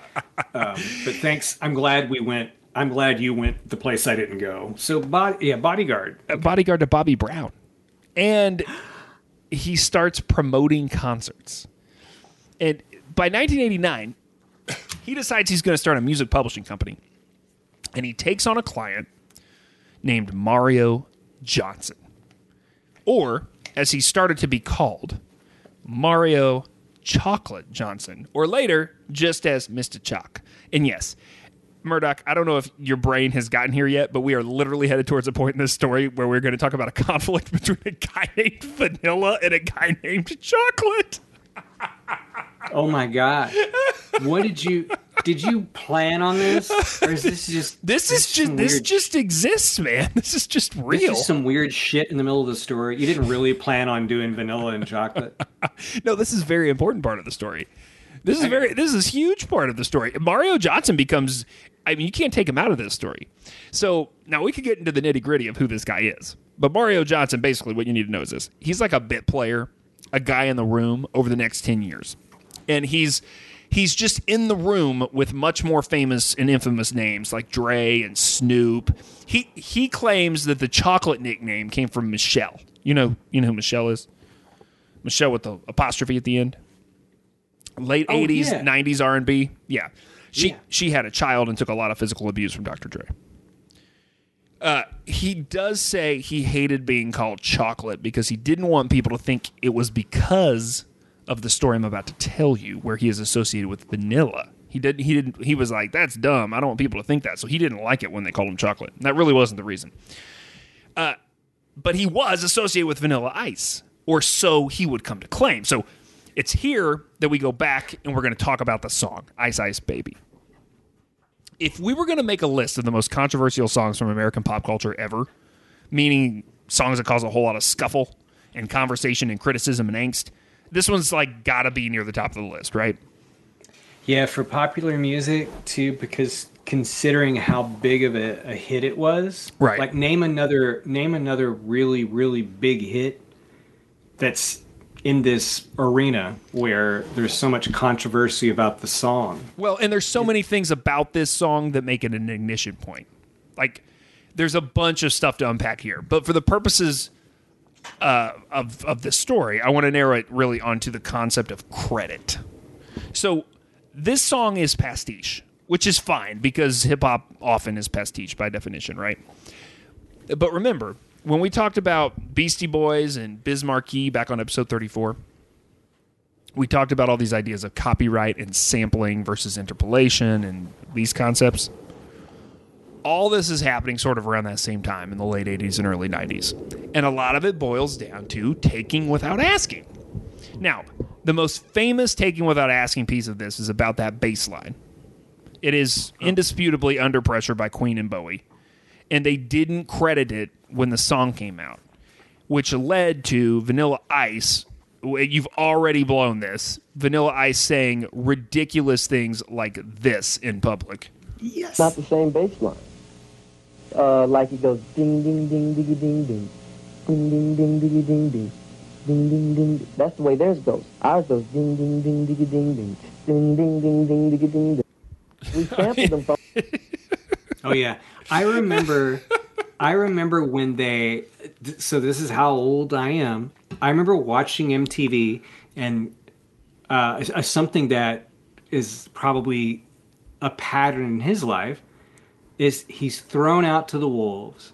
Um, 0.55 0.75
but 1.05 1.15
thanks. 1.17 1.59
I'm 1.61 1.75
glad 1.75 2.09
we 2.09 2.21
went. 2.21 2.51
I'm 2.79 2.91
glad 2.91 3.19
you 3.19 3.35
went 3.35 3.69
the 3.69 3.77
place 3.77 4.07
I 4.07 4.15
didn't 4.15 4.39
go. 4.39 4.73
So, 4.77 5.01
yeah, 5.41 5.57
bodyguard. 5.57 6.21
a 6.29 6.37
bodyguard 6.37 6.79
to 6.79 6.87
Bobby 6.87 7.17
Brown, 7.17 7.51
and 8.17 8.65
he 9.51 9.75
starts 9.75 10.21
promoting 10.21 10.89
concerts. 10.89 11.67
And 12.61 12.81
by 13.17 13.25
1989, 13.25 14.15
he 15.03 15.15
decides 15.15 15.51
he's 15.51 15.61
going 15.61 15.75
to 15.75 15.79
start 15.79 15.97
a 15.97 16.01
music 16.01 16.31
publishing 16.31 16.63
company, 16.63 16.99
and 17.95 18.07
he 18.07 18.13
takes 18.13 18.47
on 18.47 18.57
a 18.57 18.63
client 18.63 19.09
named 20.05 20.33
Mario 20.33 21.09
Johnson, 21.43 21.97
or 23.05 23.49
as 23.75 23.91
he 23.91 24.01
started 24.01 24.39
to 24.39 24.47
be 24.47 24.61
called, 24.61 25.19
Mario 25.85 26.65
Chocolate 27.03 27.73
Johnson, 27.73 28.29
or 28.33 28.47
later 28.47 28.95
just 29.11 29.47
as 29.47 29.67
Mr. 29.67 30.01
Chalk. 30.01 30.43
And 30.73 30.87
yes, 30.87 31.17
Murdoch, 31.89 32.23
I 32.27 32.35
don't 32.35 32.47
know 32.47 32.59
if 32.59 32.71
your 32.79 32.97
brain 32.97 33.33
has 33.33 33.49
gotten 33.49 33.73
here 33.73 33.87
yet, 33.87 34.13
but 34.13 34.21
we 34.21 34.35
are 34.35 34.43
literally 34.43 34.87
headed 34.89 35.07
towards 35.07 35.27
a 35.29 35.33
point 35.33 35.55
in 35.55 35.59
this 35.59 35.73
story 35.73 36.09
where 36.09 36.29
we're 36.29 36.41
going 36.41 36.53
to 36.53 36.59
talk 36.59 36.73
about 36.75 36.89
a 36.89 36.93
conflict 37.05 37.51
between 37.51 37.79
a 37.87 37.91
guy 37.93 38.29
named 38.37 38.63
Vanilla 38.63 39.39
and 39.43 39.53
a 39.55 39.59
guy 39.61 39.97
named 40.03 40.39
Chocolate. 40.41 41.21
Oh 42.73 42.89
my 42.91 43.07
god! 43.07 43.53
What 44.23 44.43
did 44.43 44.63
you? 44.63 44.89
Did 45.25 45.43
you 45.43 45.63
plan 45.73 46.23
on 46.23 46.37
this, 46.39 46.71
or 47.03 47.11
is 47.11 47.23
this 47.23 47.47
just? 47.47 47.85
This 47.85 48.11
is 48.11 48.31
just 48.31 48.57
this 48.57 48.73
weird- 48.75 48.85
just 48.85 49.15
exists, 49.15 49.79
man. 49.79 50.11
This 50.15 50.35
is 50.35 50.47
just 50.47 50.73
This 50.75 50.83
real. 50.85 51.13
is 51.13 51.25
some 51.27 51.45
weird 51.45 51.73
shit 51.73 52.11
in 52.11 52.17
the 52.19 52.25
middle 52.25 52.41
of 52.41 52.47
the 52.47 52.55
story. 52.57 52.99
You 53.01 53.07
didn't 53.07 53.27
really 53.29 53.55
plan 53.55 53.89
on 53.89 54.07
doing 54.07 54.35
vanilla 54.35 54.73
and 54.75 54.87
chocolate. 54.87 55.41
No, 56.05 56.15
this 56.15 56.33
is 56.33 56.43
very 56.45 56.69
important 56.71 57.03
part 57.03 57.19
of 57.19 57.25
the 57.25 57.31
story. 57.33 57.67
This 58.29 58.41
is 58.41 58.47
very 58.47 58.75
this 58.75 58.93
is 58.93 59.07
a 59.07 59.11
huge 59.11 59.49
part 59.49 59.71
of 59.71 59.77
the 59.77 59.85
story. 59.85 60.13
Mario 60.21 60.59
Johnson 60.59 60.97
becomes 60.97 61.45
I 61.87 61.95
mean, 61.95 62.07
you 62.07 62.13
can't 62.13 62.33
take 62.33 62.49
him 62.49 62.59
out 62.59 62.71
of 62.71 62.77
this 62.77 62.93
story. 62.93 63.29
So 63.71 64.11
now 64.27 64.43
we 64.43 64.53
could 64.53 64.65
get 64.65 64.79
into 64.79 64.93
the 64.93 65.01
nitty 65.01 65.23
gritty 65.23 65.49
of 65.49 65.57
who 65.57 65.67
this 65.67 65.85
guy 65.87 66.13
is. 66.19 66.37
But 66.59 66.73
Mario 66.73 67.03
Johnson, 67.03 67.41
basically, 67.41 67.73
what 67.73 67.87
you 67.87 67.95
need 67.95 68.05
to 68.05 68.13
know 68.13 68.21
is 68.21 68.31
this: 68.31 68.51
he's 68.61 68.81
like 68.81 68.93
a 68.93 69.01
bit 69.01 69.27
player, 69.27 69.71
a 70.13 70.21
guy 70.21 70.45
in 70.45 70.57
the 70.57 70.65
room 70.65 71.07
over 71.15 71.31
the 71.31 71.37
next 71.37 71.63
ten 71.63 71.81
years, 71.81 72.17
and 72.69 72.85
he's 72.85 73.23
he's 73.71 73.95
just 73.95 74.21
in 74.27 74.49
the 74.49 74.57
room 74.57 75.07
with 75.13 75.33
much 75.33 75.65
more 75.65 75.83
famous 75.83 76.35
and 76.35 76.51
infamous 76.51 76.93
names 76.93 77.33
like 77.33 77.51
Dre 77.51 78.03
and 78.03 78.19
Snoop. 78.19 78.95
He 79.25 79.51
he 79.55 79.89
claims 79.89 80.45
that 80.45 80.59
the 80.59 80.69
chocolate 80.69 81.23
nickname 81.23 81.71
came 81.71 81.89
from 81.89 82.13
Michel'le. 82.13 82.61
You 82.83 82.93
know, 82.93 83.17
you 83.31 83.41
know 83.41 83.49
who 83.49 83.55
Michel'le 83.55 83.93
is. 83.93 84.09
Michel'le 85.05 85.33
with 85.33 85.45
the 85.45 85.59
apostrophe 85.69 86.19
at 86.19 86.25
the 86.25 86.37
end. 86.37 86.57
Late 87.79 88.07
Oh, 88.09 88.15
eighties, 88.17 88.51
yeah. 88.51 88.63
nineties 88.63 89.01
R 89.01 89.17
and 89.17 89.25
B. 89.27 89.51
Yeah, 89.67 89.89
she 90.31 90.51
Yeah. 90.51 90.57
she 90.69 90.91
had 90.91 91.07
a 91.07 91.11
child 91.11 91.49
and 91.49 91.57
took 91.59 91.69
a 91.69 91.75
lot 91.75 91.91
of 91.91 91.99
physical 91.99 92.29
abuse 92.29 92.53
from 92.53 92.65
Dr. 92.65 92.89
Dre. 92.89 93.05
Uh, 94.61 94.83
he 95.07 95.35
does 95.35 95.81
say 95.81 96.19
he 96.19 96.43
hated 96.43 96.85
being 96.85 97.13
called 97.13 97.41
chocolate 97.41 98.03
because 98.03 98.29
he 98.29 98.37
didn't 98.37 98.67
want 98.67 98.91
people 98.91 99.17
to 99.17 99.23
think 99.23 99.51
it 99.63 99.69
was 99.73 99.89
because 99.91 100.85
of 101.29 101.43
the 101.43 101.51
story 101.51 101.77
I'm 101.77 101.85
about 101.85 102.07
to 102.09 102.15
tell 102.15 102.57
you, 102.57 102.79
where 102.79 102.97
he 102.97 103.09
is 103.09 103.21
associated 103.21 103.69
with 103.69 103.85
vanilla. 103.89 104.49
He 104.69 104.79
didn't. 104.81 105.05
He 105.05 105.15
didn't. 105.15 105.45
He 105.45 105.55
was 105.55 105.71
like, 105.71 105.93
"That's 105.93 106.15
dumb. 106.15 106.53
I 106.53 106.61
don't 106.61 106.69
want 106.71 106.79
people 106.79 107.01
to 107.01 107.07
think 107.07 107.23
that." 107.23 107.39
So 107.39 107.47
he 107.47 107.57
didn't 107.57 107.83
like 107.83 108.03
it 108.03 108.11
when 108.11 108.25
they 108.25 108.33
called 108.33 108.49
him 108.49 108.57
chocolate. 108.57 108.93
And 108.97 109.03
that 109.05 109.15
really 109.15 109.33
wasn't 109.33 109.57
the 109.59 109.65
reason. 109.65 109.93
Uh, 110.97 111.15
but 111.77 111.95
he 111.95 112.05
was 112.07 112.43
associated 112.43 112.87
with 112.87 112.99
Vanilla 112.99 113.31
Ice, 113.35 113.83
or 114.07 114.21
so 114.21 114.67
he 114.69 114.85
would 114.85 115.05
come 115.05 115.21
to 115.21 115.29
claim. 115.29 115.65
So 115.65 115.85
it's 116.39 116.53
here 116.53 117.03
that 117.19 117.31
we 117.31 117.37
go 117.37 117.51
back 117.51 117.97
and 118.05 118.15
we're 118.15 118.23
going 118.23 118.33
to 118.33 118.45
talk 118.45 118.61
about 118.61 118.81
the 118.83 118.89
song 118.89 119.27
Ice 119.39 119.59
Ice 119.59 119.81
Baby. 119.81 120.17
If 121.59 121.81
we 121.81 121.93
were 121.93 122.07
going 122.07 122.19
to 122.19 122.25
make 122.25 122.43
a 122.43 122.47
list 122.47 122.79
of 122.79 122.85
the 122.85 122.93
most 122.93 123.11
controversial 123.11 123.67
songs 123.67 123.99
from 123.99 124.09
American 124.09 124.45
pop 124.45 124.65
culture 124.65 124.95
ever, 125.01 125.27
meaning 125.91 126.45
songs 126.69 126.99
that 126.99 127.05
cause 127.05 127.25
a 127.25 127.31
whole 127.31 127.43
lot 127.43 127.57
of 127.57 127.65
scuffle 127.65 128.15
and 128.55 128.71
conversation 128.71 129.31
and 129.31 129.41
criticism 129.41 129.89
and 129.89 129.97
angst, 129.97 130.31
this 130.71 130.89
one's 130.89 131.13
like 131.13 131.43
got 131.43 131.65
to 131.65 131.73
be 131.73 131.89
near 131.89 132.05
the 132.05 132.13
top 132.13 132.31
of 132.31 132.37
the 132.37 132.49
list, 132.49 132.73
right? 132.77 132.97
Yeah, 134.07 134.27
for 134.27 134.45
popular 134.45 134.97
music 134.97 135.49
too, 135.65 135.95
because 135.95 136.47
considering 136.67 137.35
how 137.35 137.65
big 137.65 138.05
of 138.05 138.15
a, 138.15 138.49
a 138.49 138.55
hit 138.55 138.85
it 138.85 138.97
was. 138.97 139.51
Right. 139.59 139.81
Like 139.81 139.93
name 139.93 140.23
another 140.23 140.83
name 140.85 141.15
another 141.15 141.51
really 141.51 142.05
really 142.05 142.43
big 142.43 142.81
hit 142.81 143.21
that's 144.19 144.63
in 145.05 145.23
this 145.23 145.67
arena 145.79 146.37
where 146.53 147.03
there's 147.15 147.33
so 147.33 147.49
much 147.49 147.73
controversy 147.73 148.51
about 148.51 148.81
the 148.81 148.87
song. 148.87 149.45
Well, 149.57 149.77
and 149.77 149.93
there's 149.93 150.07
so 150.07 150.25
many 150.25 150.43
things 150.43 150.71
about 150.71 151.13
this 151.13 151.31
song 151.31 151.73
that 151.73 151.85
make 151.85 152.05
it 152.05 152.13
an 152.15 152.29
ignition 152.29 152.77
point. 152.77 153.07
Like, 153.57 153.85
there's 154.35 154.55
a 154.55 154.61
bunch 154.61 155.03
of 155.03 155.13
stuff 155.13 155.37
to 155.39 155.49
unpack 155.49 155.81
here, 155.81 156.03
but 156.03 156.27
for 156.27 156.33
the 156.33 156.43
purposes 156.43 157.11
uh, 158.01 158.33
of 158.51 158.85
of 158.85 159.03
the 159.03 159.13
story, 159.13 159.61
I 159.61 159.71
want 159.71 159.85
to 159.85 159.91
narrow 159.91 160.17
it 160.17 160.27
really 160.31 160.61
onto 160.61 160.91
the 160.91 161.01
concept 161.01 161.51
of 161.51 161.69
credit. 161.71 162.39
So, 163.13 163.45
this 163.95 164.23
song 164.23 164.57
is 164.57 164.77
pastiche, 164.77 165.43
which 165.67 165.87
is 165.87 165.99
fine 165.99 166.39
because 166.39 166.85
hip 166.85 167.03
hop 167.03 167.27
often 167.41 167.77
is 167.77 167.89
pastiche 167.89 168.37
by 168.37 168.49
definition, 168.49 168.97
right? 168.97 169.19
But 170.37 170.53
remember, 170.53 170.97
when 171.29 171.41
we 171.41 171.51
talked 171.51 171.77
about 171.77 172.35
Beastie 172.35 172.67
Boys 172.67 173.17
and 173.17 173.45
Biz 173.45 173.63
Markie 173.63 174.09
back 174.09 174.31
on 174.31 174.41
episode 174.41 174.71
34, 174.71 175.17
we 176.55 176.67
talked 176.67 176.91
about 176.91 177.11
all 177.11 177.19
these 177.19 177.35
ideas 177.35 177.65
of 177.65 177.75
copyright 177.75 178.39
and 178.39 178.57
sampling 178.57 179.25
versus 179.25 179.59
interpolation 179.59 180.43
and 180.43 180.73
these 180.95 181.13
concepts. 181.13 181.69
All 183.03 183.29
this 183.29 183.51
is 183.51 183.61
happening 183.61 183.99
sort 183.99 184.17
of 184.17 184.27
around 184.27 184.45
that 184.45 184.59
same 184.59 184.83
time 184.83 185.13
in 185.13 185.19
the 185.19 185.25
late 185.25 185.47
80s 185.47 185.79
and 185.79 185.87
early 185.87 186.09
90s. 186.09 186.55
And 186.95 187.05
a 187.05 187.11
lot 187.11 187.37
of 187.37 187.45
it 187.45 187.59
boils 187.59 187.99
down 187.99 188.27
to 188.29 188.55
taking 188.55 189.11
without 189.11 189.39
asking. 189.39 189.85
Now, 190.59 190.85
the 191.25 191.35
most 191.35 191.63
famous 191.67 192.15
taking 192.15 192.47
without 192.47 192.71
asking 192.71 193.05
piece 193.05 193.29
of 193.29 193.37
this 193.37 193.61
is 193.61 193.69
about 193.69 193.99
that 193.99 194.19
bass 194.19 194.49
line. 194.49 194.75
It 195.61 195.75
is 195.75 196.13
indisputably 196.21 196.99
under 196.99 197.21
pressure 197.21 197.55
by 197.55 197.69
Queen 197.69 197.99
and 197.99 198.09
Bowie. 198.09 198.45
And 199.11 199.27
they 199.27 199.37
didn't 199.37 199.87
credit 199.87 200.33
it 200.33 200.51
when 200.71 200.91
the 200.91 200.99
song 200.99 201.33
came 201.33 201.59
out, 201.61 201.81
which 202.47 202.73
led 202.73 203.25
to 203.27 203.63
Vanilla 203.63 204.01
Ice. 204.11 204.65
You've 205.03 205.47
already 205.57 206.03
blown 206.05 206.41
this. 206.41 206.81
Vanilla 206.97 207.33
Ice 207.33 207.59
saying 207.59 208.09
ridiculous 208.13 209.07
things 209.07 209.43
like 209.49 209.79
this 210.01 210.37
in 210.39 210.61
public. 210.61 211.11
Yes. 211.41 211.79
not 211.79 211.95
the 211.95 212.03
same 212.03 212.31
bass 212.31 212.61
line. 212.61 212.77
Uh, 213.95 214.27
like 214.27 214.53
it 214.53 214.61
goes 214.61 214.81
ding 214.95 215.23
ding 215.23 215.49
ding 215.49 215.75
diggy 215.75 215.99
ding 215.99 216.25
ding, 216.25 216.49
ding 217.07 217.31
ding 217.31 217.57
ding 217.57 217.81
diggy 217.81 218.07
ding 218.07 218.31
ding, 218.31 218.53
ding 219.07 219.29
ding 219.31 219.55
ding. 219.55 219.87
That's 219.97 220.17
the 220.17 220.23
way 220.23 220.35
theirs 220.35 220.59
goes. 220.59 220.85
Ours 221.01 221.27
goes 221.27 221.43
ding 221.45 221.77
ding 221.77 222.03
ding 222.03 222.27
diggy 222.27 222.51
ding 222.51 222.75
ding, 222.75 222.97
ding 223.27 223.57
ding 223.57 223.81
ding 223.81 224.07
ding 224.07 224.31
diggy 224.31 224.53
ding 224.53 224.77
ding. 224.77 224.85
We 225.55 225.65
sampled 225.77 226.11
them 226.11 226.23
from. 226.25 226.37
Oh 227.65 227.73
yeah, 227.73 227.97
I 228.31 228.43
remember. 228.43 229.23
I 229.81 229.93
remember 229.93 230.43
when 230.43 230.77
they. 230.77 231.25
So 231.79 232.01
this 232.01 232.21
is 232.21 232.31
how 232.31 232.51
old 232.51 232.93
I 232.95 233.11
am. 233.11 233.53
I 233.81 233.91
remember 233.91 234.17
watching 234.17 234.69
MTV 234.71 235.43
and 235.77 236.15
uh, 236.91 237.23
something 237.43 237.89
that 237.89 238.29
is 238.71 239.09
probably 239.15 239.85
a 240.43 240.51
pattern 240.51 241.05
in 241.05 241.21
his 241.21 241.45
life 241.45 241.81
is 242.59 242.85
he's 242.89 243.21
thrown 243.21 243.65
out 243.65 243.89
to 243.89 243.99
the 243.99 244.09
wolves, 244.09 244.73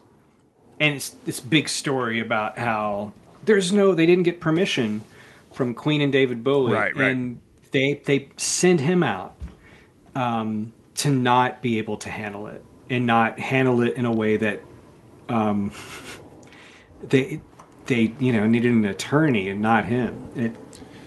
and 0.81 0.95
it's 0.97 1.11
this 1.11 1.41
big 1.41 1.69
story 1.69 2.21
about 2.21 2.59
how 2.59 3.13
there's 3.45 3.73
no 3.73 3.95
they 3.95 4.07
didn't 4.07 4.25
get 4.25 4.41
permission 4.41 5.03
from 5.53 5.75
Queen 5.75 6.01
and 6.01 6.13
David 6.13 6.43
Bowie, 6.43 6.73
Right, 6.73 6.97
right. 6.97 7.11
and 7.11 7.41
they 7.73 8.01
they 8.07 8.31
send 8.39 8.81
him 8.81 9.03
out 9.03 9.37
um, 10.15 10.73
to 10.97 11.11
not 11.11 11.61
be 11.61 11.79
able 11.79 11.99
to 11.99 12.09
handle 12.09 12.47
it 12.47 12.65
and 12.89 13.07
not 13.07 13.39
handle 13.39 13.83
it 13.83 13.95
in 13.97 14.05
a 14.07 14.13
way 14.13 14.37
that 14.39 14.63
um, 15.29 15.73
they 17.03 17.41
they 17.87 18.15
you 18.19 18.33
know 18.33 18.47
needed 18.47 18.73
an 18.73 18.85
attorney 18.85 19.49
and 19.49 19.61
not 19.61 19.85
him. 19.87 20.31
And 20.35 20.47
it 20.47 20.57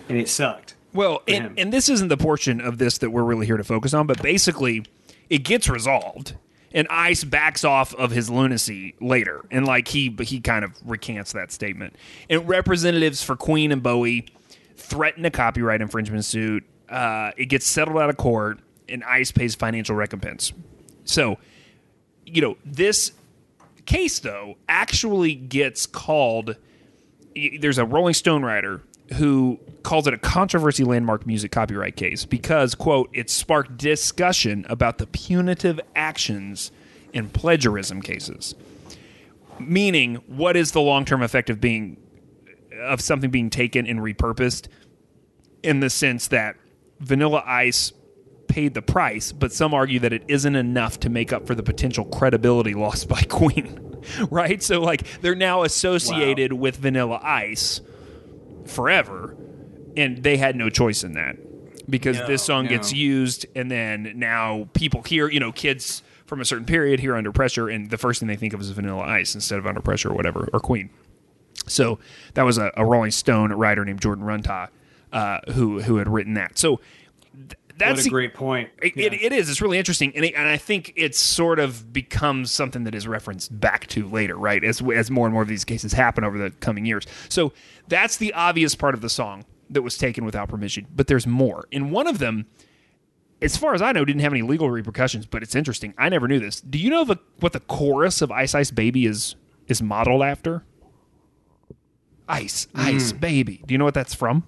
and 0.09 0.17
it 0.17 0.29
sucked. 0.29 0.75
Well, 0.93 1.21
and, 1.27 1.59
and 1.59 1.71
this 1.71 1.89
isn't 1.89 2.07
the 2.07 2.17
portion 2.17 2.59
of 2.59 2.77
this 2.79 2.97
that 2.99 3.11
we're 3.11 3.23
really 3.23 3.45
here 3.45 3.57
to 3.57 3.63
focus 3.63 3.93
on, 3.93 4.07
but 4.07 4.21
basically, 4.21 4.83
it 5.29 5.39
gets 5.39 5.69
resolved, 5.69 6.35
and 6.71 6.87
Ice 6.89 7.23
backs 7.23 7.63
off 7.63 7.93
of 7.95 8.11
his 8.11 8.29
lunacy 8.29 8.95
later, 8.99 9.45
and 9.51 9.65
like 9.65 9.89
he 9.89 10.15
he 10.21 10.39
kind 10.39 10.65
of 10.65 10.71
recants 10.85 11.33
that 11.33 11.51
statement. 11.51 11.95
And 12.29 12.47
representatives 12.47 13.21
for 13.21 13.35
Queen 13.35 13.71
and 13.71 13.83
Bowie 13.83 14.27
threaten 14.75 15.25
a 15.25 15.31
copyright 15.31 15.81
infringement 15.81 16.25
suit. 16.25 16.63
Uh, 16.89 17.31
it 17.37 17.45
gets 17.45 17.67
settled 17.67 17.97
out 17.97 18.09
of 18.09 18.17
court, 18.17 18.59
and 18.87 19.03
Ice 19.03 19.31
pays 19.31 19.55
financial 19.55 19.95
recompense. 19.95 20.53
So, 21.03 21.37
you 22.25 22.41
know, 22.41 22.57
this 22.65 23.11
case 23.87 24.19
though 24.19 24.57
actually 24.69 25.33
gets 25.33 25.85
called 25.85 26.57
there's 27.59 27.77
a 27.77 27.85
Rolling 27.85 28.13
Stone 28.13 28.43
writer 28.43 28.81
who 29.13 29.59
calls 29.83 30.05
it 30.05 30.13
a 30.13 30.17
controversy 30.17 30.83
landmark 30.83 31.25
music 31.25 31.51
copyright 31.51 31.95
case 31.95 32.25
because 32.25 32.75
quote 32.75 33.09
it 33.13 33.29
sparked 33.29 33.77
discussion 33.77 34.65
about 34.69 34.97
the 34.97 35.07
punitive 35.07 35.79
actions 35.95 36.71
in 37.13 37.29
plagiarism 37.29 38.01
cases. 38.01 38.53
Meaning 39.59 40.15
what 40.27 40.55
is 40.57 40.71
the 40.71 40.81
long-term 40.81 41.23
effect 41.23 41.49
of 41.49 41.61
being 41.61 41.97
of 42.81 43.01
something 43.01 43.31
being 43.31 43.49
taken 43.49 43.87
and 43.87 43.99
repurposed 43.99 44.67
in 45.63 45.79
the 45.79 45.89
sense 45.89 46.27
that 46.27 46.55
vanilla 46.99 47.43
ice 47.45 47.91
paid 48.57 48.73
the 48.73 48.81
price 48.81 49.31
but 49.31 49.51
some 49.51 49.71
argue 49.71 49.99
that 49.99 50.11
it 50.11 50.23
isn't 50.27 50.55
enough 50.55 50.99
to 50.99 51.09
make 51.09 51.31
up 51.31 51.45
for 51.45 51.53
the 51.53 51.61
potential 51.61 52.03
credibility 52.05 52.73
lost 52.73 53.07
by 53.07 53.21
queen 53.29 53.83
right? 54.31 54.63
So 54.63 54.79
like 54.81 55.03
they're 55.21 55.35
now 55.35 55.63
associated 55.63 56.53
with 56.53 56.77
vanilla 56.77 57.19
ice 57.21 57.81
forever 58.65 59.35
and 59.95 60.23
they 60.23 60.37
had 60.37 60.55
no 60.55 60.69
choice 60.69 61.03
in 61.03 61.13
that 61.13 61.37
because 61.89 62.17
No, 62.17 62.27
this 62.27 62.41
song 62.43 62.65
no. 62.65 62.69
gets 62.71 62.93
used 62.93 63.45
and 63.55 63.69
then 63.69 64.13
now 64.15 64.67
people 64.73 65.03
hear 65.03 65.29
you 65.29 65.39
know 65.39 65.51
kids 65.51 66.01
from 66.25 66.41
a 66.41 66.45
certain 66.45 66.65
period 66.65 66.99
hear 66.99 67.15
under 67.15 67.31
pressure 67.31 67.69
and 67.69 67.89
the 67.89 67.97
first 67.97 68.19
thing 68.19 68.27
they 68.27 68.35
think 68.35 68.53
of 68.53 68.61
is 68.61 68.69
vanilla 68.71 69.03
ice 69.03 69.35
instead 69.35 69.59
of 69.59 69.67
under 69.67 69.81
pressure 69.81 70.09
or 70.09 70.15
whatever 70.15 70.49
or 70.53 70.59
queen. 70.59 70.89
So 71.67 71.99
that 72.33 72.43
was 72.43 72.57
a, 72.57 72.71
a 72.75 72.85
rolling 72.85 73.11
stone 73.11 73.51
writer 73.53 73.83
named 73.85 74.01
jordan 74.01 74.25
runtagh 74.25 74.69
uh, 75.11 75.39
who 75.53 75.81
who 75.81 75.97
had 75.97 76.07
written 76.07 76.33
that. 76.33 76.57
So 76.57 76.79
that's 77.77 77.99
what 77.99 78.07
a 78.07 78.09
great 78.09 78.33
point. 78.33 78.69
it, 78.81 78.97
it, 78.97 79.13
it 79.13 79.33
is. 79.33 79.49
It's 79.49 79.61
really 79.61 79.77
interesting, 79.77 80.11
and, 80.15 80.25
it, 80.25 80.33
and 80.35 80.47
I 80.47 80.57
think 80.57 80.93
it's 80.95 81.19
sort 81.19 81.59
of 81.59 81.93
becomes 81.93 82.51
something 82.51 82.83
that 82.85 82.95
is 82.95 83.07
referenced 83.07 83.59
back 83.59 83.87
to 83.87 84.07
later, 84.07 84.35
right? 84.35 84.63
As 84.63 84.81
as 84.81 85.11
more 85.11 85.27
and 85.27 85.33
more 85.33 85.43
of 85.43 85.47
these 85.47 85.63
cases 85.63 85.93
happen 85.93 86.23
over 86.23 86.37
the 86.37 86.51
coming 86.51 86.85
years. 86.85 87.05
So 87.29 87.53
that's 87.87 88.17
the 88.17 88.33
obvious 88.33 88.75
part 88.75 88.93
of 88.93 89.01
the 89.01 89.09
song 89.09 89.45
that 89.69 89.81
was 89.81 89.97
taken 89.97 90.25
without 90.25 90.49
permission. 90.49 90.87
But 90.95 91.07
there's 91.07 91.27
more. 91.27 91.67
In 91.71 91.91
one 91.91 92.07
of 92.07 92.19
them, 92.19 92.47
as 93.41 93.57
far 93.57 93.73
as 93.73 93.81
I 93.81 93.91
know, 93.91 94.05
didn't 94.05 94.21
have 94.21 94.33
any 94.33 94.41
legal 94.41 94.69
repercussions. 94.69 95.25
But 95.25 95.43
it's 95.43 95.55
interesting. 95.55 95.93
I 95.97 96.09
never 96.09 96.27
knew 96.27 96.39
this. 96.39 96.61
Do 96.61 96.77
you 96.77 96.89
know 96.89 97.05
the, 97.05 97.17
what 97.39 97.53
the 97.53 97.59
chorus 97.59 98.21
of 98.21 98.31
Ice 98.31 98.55
Ice 98.55 98.71
Baby 98.71 99.05
is 99.05 99.35
is 99.67 99.81
modeled 99.81 100.23
after? 100.23 100.63
Ice 102.27 102.67
Ice 102.75 103.11
hmm. 103.11 103.17
Baby. 103.17 103.63
Do 103.65 103.73
you 103.73 103.77
know 103.77 103.85
what 103.85 103.93
that's 103.93 104.13
from? 104.13 104.43